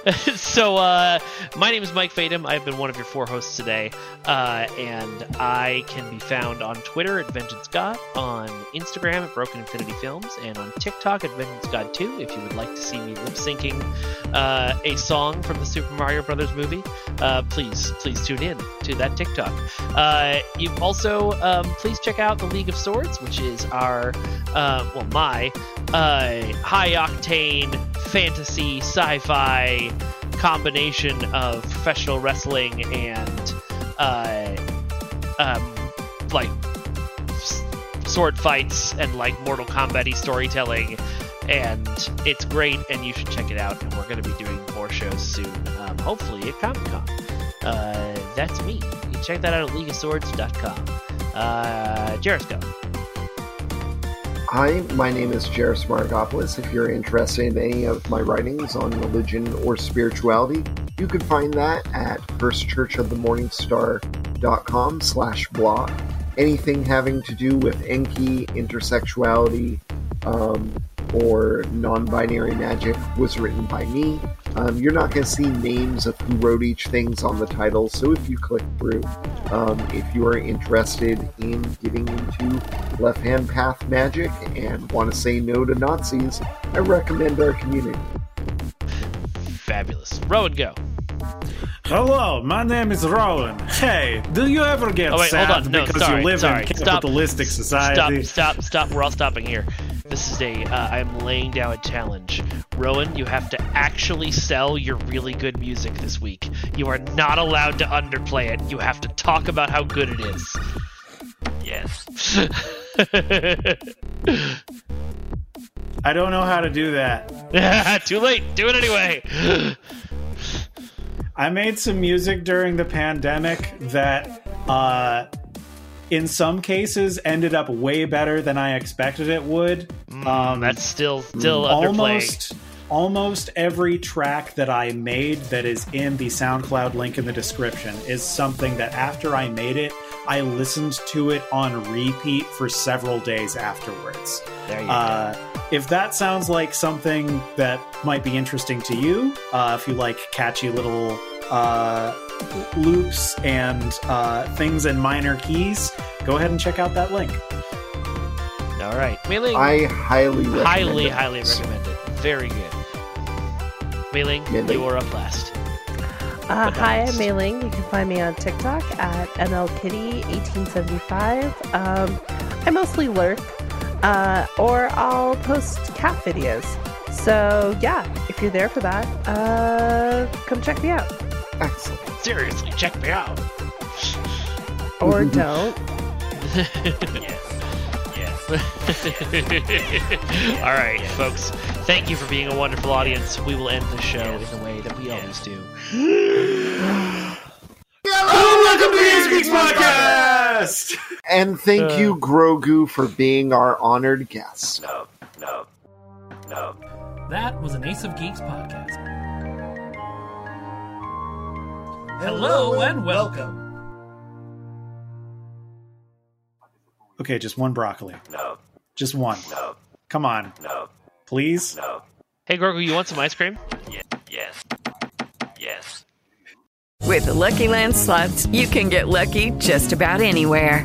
so, 0.36 0.76
uh, 0.76 1.18
my 1.56 1.70
name 1.70 1.82
is 1.82 1.92
Mike 1.92 2.12
Fadum. 2.12 2.46
I've 2.46 2.64
been 2.64 2.78
one 2.78 2.90
of 2.90 2.96
your 2.96 3.04
four 3.04 3.26
hosts 3.26 3.56
today, 3.56 3.90
uh, 4.24 4.66
and 4.78 5.26
I 5.38 5.84
can 5.88 6.08
be 6.10 6.18
found 6.18 6.62
on 6.62 6.76
Twitter 6.76 7.18
at 7.18 7.26
Vengeance 7.32 7.68
God, 7.68 7.98
on 8.14 8.48
Instagram 8.74 9.24
at 9.24 9.34
Broken 9.34 9.60
Infinity 9.60 9.92
Films, 10.00 10.30
and 10.42 10.56
on 10.58 10.72
TikTok 10.72 11.24
at 11.24 11.30
Vengeance 11.32 11.66
God 11.66 11.92
2. 11.92 12.20
If 12.20 12.30
you 12.30 12.40
would 12.42 12.54
like 12.54 12.68
to 12.68 12.76
see 12.76 12.98
me 12.98 13.14
lip 13.14 13.34
syncing 13.34 13.82
uh, 14.32 14.78
a 14.84 14.96
song 14.96 15.42
from 15.42 15.58
the 15.58 15.66
Super 15.66 15.92
Mario 15.94 16.22
Brothers 16.22 16.52
movie, 16.54 16.82
uh, 17.18 17.42
please, 17.50 17.90
please 17.98 18.24
tune 18.26 18.42
in 18.42 18.58
to 18.84 18.94
that 18.94 19.16
TikTok. 19.16 19.52
Uh, 19.96 20.38
you 20.58 20.70
also 20.80 21.32
um, 21.42 21.64
please 21.76 21.98
check 22.00 22.18
out 22.18 22.38
the 22.38 22.46
League 22.46 22.68
of 22.68 22.76
Swords, 22.76 23.20
which 23.20 23.40
is 23.40 23.64
our 23.66 24.12
uh, 24.54 24.59
well, 24.60 25.06
my 25.12 25.50
uh, 25.94 26.42
high 26.62 26.90
octane 26.90 27.74
fantasy 28.08 28.78
sci-fi 28.80 29.90
combination 30.32 31.24
of 31.34 31.62
professional 31.62 32.18
wrestling 32.18 32.84
and 32.92 33.54
uh, 33.98 34.56
um, 35.38 35.74
like 36.32 36.50
sword 38.06 38.38
fights 38.38 38.94
and 38.94 39.14
like 39.14 39.38
Mortal 39.42 39.64
Kombat 39.64 40.14
storytelling. 40.14 40.98
And 41.48 41.88
it's 42.26 42.44
great, 42.44 42.78
and 42.90 43.04
you 43.04 43.12
should 43.12 43.30
check 43.30 43.50
it 43.50 43.58
out. 43.58 43.82
And 43.82 43.92
we're 43.94 44.06
going 44.08 44.22
to 44.22 44.28
be 44.28 44.44
doing 44.44 44.60
more 44.74 44.90
shows 44.90 45.20
soon, 45.20 45.52
um, 45.78 45.98
hopefully 45.98 46.48
at 46.48 46.58
Comic 46.60 46.84
Con. 46.84 47.08
Uh, 47.62 48.32
that's 48.36 48.62
me. 48.62 48.74
You 49.10 49.22
check 49.22 49.40
that 49.40 49.52
out 49.54 49.68
at 49.68 49.74
LeagueofSwords.com. 49.74 50.84
Uh, 51.34 52.16
Jarys, 52.18 52.48
go. 52.48 52.99
Hi, 54.52 54.80
my 54.94 55.12
name 55.12 55.32
is 55.32 55.46
Jarys 55.46 55.86
Margopoulos. 55.86 56.58
If 56.58 56.72
you're 56.72 56.90
interested 56.90 57.46
in 57.46 57.56
any 57.56 57.84
of 57.84 58.10
my 58.10 58.20
writings 58.20 58.74
on 58.74 58.90
religion 58.90 59.46
or 59.62 59.76
spirituality, 59.76 60.64
you 60.98 61.06
can 61.06 61.20
find 61.20 61.54
that 61.54 61.86
at 61.94 62.18
firstchurchofthemorningstar.com 62.40 65.00
slash 65.02 65.48
blog. 65.50 65.92
Anything 66.36 66.84
having 66.84 67.22
to 67.22 67.32
do 67.36 67.58
with 67.58 67.80
Enki, 67.84 68.46
intersexuality, 68.46 69.78
um, 70.26 70.74
or 71.14 71.62
non-binary 71.70 72.56
magic 72.56 72.96
was 73.16 73.38
written 73.38 73.66
by 73.66 73.84
me. 73.84 74.18
Um, 74.56 74.76
you're 74.78 74.92
not 74.92 75.10
going 75.12 75.24
to 75.24 75.30
see 75.30 75.46
names 75.46 76.06
of 76.06 76.20
who 76.22 76.36
wrote 76.38 76.62
each 76.62 76.86
things 76.88 77.22
on 77.22 77.38
the 77.38 77.46
title, 77.46 77.88
so 77.88 78.12
if 78.12 78.28
you 78.28 78.36
click 78.36 78.62
through, 78.78 79.02
um, 79.50 79.78
if 79.92 80.04
you 80.14 80.26
are 80.26 80.36
interested 80.36 81.18
in 81.38 81.62
getting 81.82 82.06
into 82.08 82.60
left-hand 82.98 83.48
path 83.48 83.86
magic 83.88 84.30
and 84.56 84.90
want 84.92 85.10
to 85.10 85.16
say 85.16 85.40
no 85.40 85.64
to 85.64 85.74
Nazis, 85.76 86.40
I 86.72 86.78
recommend 86.78 87.40
our 87.40 87.52
community. 87.54 87.98
Fabulous. 89.56 90.18
Rowan, 90.26 90.52
go. 90.54 90.74
Hello, 91.84 92.42
my 92.42 92.62
name 92.62 92.92
is 92.92 93.06
Rowan. 93.06 93.58
Hey, 93.68 94.22
do 94.32 94.46
you 94.46 94.62
ever 94.62 94.92
get 94.92 95.12
Oh, 95.12 95.18
wait, 95.18 95.32
hold 95.32 95.48
sad 95.48 95.50
on. 95.50 95.70
No, 95.72 95.84
because 95.86 96.02
sorry, 96.02 96.20
you 96.20 96.24
live 96.26 96.40
sorry. 96.40 96.62
in 96.62 96.76
Stop. 96.76 96.86
capitalistic 97.02 97.48
society? 97.48 98.22
Stop, 98.22 98.54
stop, 98.56 98.62
stop. 98.64 98.90
We're 98.90 99.02
all 99.02 99.10
stopping 99.10 99.44
here. 99.44 99.66
This 100.10 100.32
is 100.32 100.42
a, 100.42 100.64
uh, 100.64 100.88
I'm 100.88 101.20
laying 101.20 101.52
down 101.52 101.72
a 101.72 101.76
challenge. 101.76 102.42
Rowan, 102.76 103.14
you 103.16 103.24
have 103.26 103.48
to 103.50 103.62
actually 103.74 104.32
sell 104.32 104.76
your 104.76 104.96
really 104.96 105.34
good 105.34 105.60
music 105.60 105.94
this 105.94 106.20
week. 106.20 106.48
You 106.76 106.88
are 106.88 106.98
not 106.98 107.38
allowed 107.38 107.78
to 107.78 107.84
underplay 107.84 108.50
it. 108.50 108.60
You 108.68 108.78
have 108.78 109.00
to 109.02 109.08
talk 109.08 109.46
about 109.46 109.70
how 109.70 109.84
good 109.84 110.08
it 110.08 110.18
is. 110.18 110.56
Yes. 111.64 112.04
I 116.04 116.12
don't 116.12 116.32
know 116.32 116.42
how 116.42 116.60
to 116.60 116.70
do 116.70 116.90
that. 116.92 118.02
Too 118.06 118.18
late. 118.18 118.42
Do 118.56 118.66
it 118.68 118.74
anyway. 118.74 119.76
I 121.36 121.50
made 121.50 121.78
some 121.78 122.00
music 122.00 122.42
during 122.42 122.74
the 122.76 122.84
pandemic 122.84 123.78
that, 123.78 124.44
uh, 124.68 125.26
in 126.10 126.26
some 126.26 126.60
cases, 126.60 127.18
ended 127.24 127.54
up 127.54 127.68
way 127.68 128.04
better 128.04 128.42
than 128.42 128.58
I 128.58 128.74
expected 128.76 129.28
it 129.28 129.42
would. 129.42 129.92
um, 130.26 130.60
That's 130.60 130.82
still 130.82 131.22
still 131.22 131.64
underplaying. 131.64 131.86
almost 131.86 132.52
almost 132.88 133.50
every 133.54 133.96
track 133.98 134.54
that 134.56 134.68
I 134.68 134.90
made 134.90 135.38
that 135.42 135.64
is 135.64 135.86
in 135.92 136.16
the 136.16 136.26
SoundCloud 136.26 136.94
link 136.94 137.18
in 137.18 137.24
the 137.24 137.32
description 137.32 137.94
is 138.08 138.20
something 138.20 138.76
that 138.78 138.92
after 138.94 139.36
I 139.36 139.48
made 139.48 139.76
it, 139.76 139.92
I 140.26 140.40
listened 140.40 140.98
to 141.08 141.30
it 141.30 141.42
on 141.52 141.84
repeat 141.92 142.44
for 142.46 142.68
several 142.68 143.20
days 143.20 143.54
afterwards. 143.54 144.42
There 144.66 144.82
you 144.82 144.90
Uh, 144.90 145.36
if 145.70 145.88
that 145.88 146.16
sounds 146.16 146.50
like 146.50 146.74
something 146.74 147.40
that 147.54 147.80
might 148.04 148.24
be 148.24 148.36
interesting 148.36 148.82
to 148.82 148.96
you, 148.96 149.34
uh, 149.52 149.78
if 149.80 149.86
you 149.86 149.94
like 149.94 150.18
catchy 150.32 150.68
little 150.68 151.16
uh, 151.48 152.12
loops 152.76 153.38
and 153.40 153.92
uh, 154.04 154.44
things 154.54 154.86
in 154.86 154.96
minor 154.98 155.36
keys, 155.36 155.92
go 156.24 156.36
ahead 156.36 156.50
and 156.50 156.58
check 156.60 156.78
out 156.78 156.94
that 156.94 157.12
link. 157.12 157.32
All 158.82 158.96
right. 158.96 159.18
Mei-Ling, 159.28 159.56
I 159.56 159.84
highly 159.84 160.38
recommend 160.44 160.66
highly, 160.66 161.06
it. 161.06 161.12
highly 161.12 161.42
recommend 161.42 161.86
it. 161.86 161.98
Very 162.20 162.48
good. 162.48 162.72
Mei-Ling, 164.12 164.42
Mei-Ling. 164.44 164.70
you 164.70 164.84
are 164.84 164.96
up 164.96 165.12
last. 165.12 165.52
Uh, 166.50 166.70
hi. 166.72 167.02
I'm 167.02 167.16
Mei 167.16 167.30
Ling. 167.30 167.62
You 167.62 167.70
can 167.70 167.84
find 167.84 168.08
me 168.08 168.20
on 168.20 168.34
TikTok 168.34 168.82
at 168.98 169.28
MLKitty1875. 169.34 171.44
Um, 171.72 172.20
I 172.66 172.70
mostly 172.70 173.06
lurk, 173.06 173.38
uh, 174.02 174.48
or 174.58 174.88
I'll 174.94 175.36
post 175.36 175.78
cat 175.94 176.16
videos. 176.24 176.64
So 177.12 177.78
yeah, 177.80 178.04
if 178.28 178.42
you're 178.42 178.50
there 178.50 178.68
for 178.68 178.80
that, 178.80 179.06
uh, 179.28 180.26
come 180.46 180.60
check 180.60 180.82
me 180.82 180.88
out, 180.88 181.08
Excellent. 181.60 182.09
Seriously, 182.22 182.70
check 182.76 183.00
me 183.00 183.08
out. 183.10 183.38
or 185.00 185.24
don't. 185.24 185.76
Yes. 186.54 187.46
Yes. 188.16 188.50
All 190.56 190.72
right, 190.74 191.00
folks. 191.16 191.50
Thank 191.86 192.10
you 192.10 192.16
for 192.16 192.28
being 192.28 192.48
a 192.52 192.56
wonderful 192.56 192.90
audience. 192.92 193.38
We 193.40 193.54
will 193.54 193.68
end 193.70 193.84
the 193.86 194.00
show 194.02 194.20
in 194.20 194.44
the 194.50 194.56
way 194.64 194.80
that 194.80 194.98
we 194.98 195.10
always 195.10 195.38
do. 195.40 195.52
Welcome 198.04 198.90
to 198.90 199.24
the 199.24 199.28
Geeks 199.30 199.48
Podcast! 199.48 200.96
And 201.30 201.58
thank 201.60 201.92
Uh. 201.92 201.96
you, 201.96 202.16
Grogu, 202.16 202.88
for 202.88 203.06
being 203.08 203.52
our 203.52 203.78
honored 203.80 204.28
guest. 204.28 204.82
No. 204.82 205.06
No. 205.40 205.66
No. 206.48 206.74
That 207.30 207.60
was 207.62 207.74
an 207.74 207.84
Ace 207.84 208.02
of 208.04 208.16
Geeks 208.18 208.40
podcast. 208.40 208.98
Hello 212.20 212.80
and 212.82 213.04
welcome. 213.04 213.56
Okay, 217.20 217.38
just 217.38 217.56
one 217.58 217.72
broccoli. 217.72 218.14
No. 218.30 218.58
Just 218.94 219.14
one. 219.14 219.38
No. 219.50 219.76
Come 220.08 220.24
on, 220.26 220.52
No. 220.62 220.88
please. 221.26 221.76
No. 221.76 222.02
Hey, 222.46 222.58
Grogu, 222.58 222.84
you 222.84 222.92
want 222.94 223.08
some 223.08 223.18
ice 223.18 223.34
cream? 223.34 223.58
Ye- 223.90 224.00
Yes. 224.30 224.62
Yes. 225.58 226.04
With 227.06 227.24
the 227.26 227.34
Lucky 227.34 227.68
Land 227.68 227.96
slots, 227.96 228.46
you 228.46 228.66
can 228.66 228.88
get 228.88 229.08
lucky 229.08 229.50
just 229.52 229.92
about 229.92 230.20
anywhere. 230.20 230.84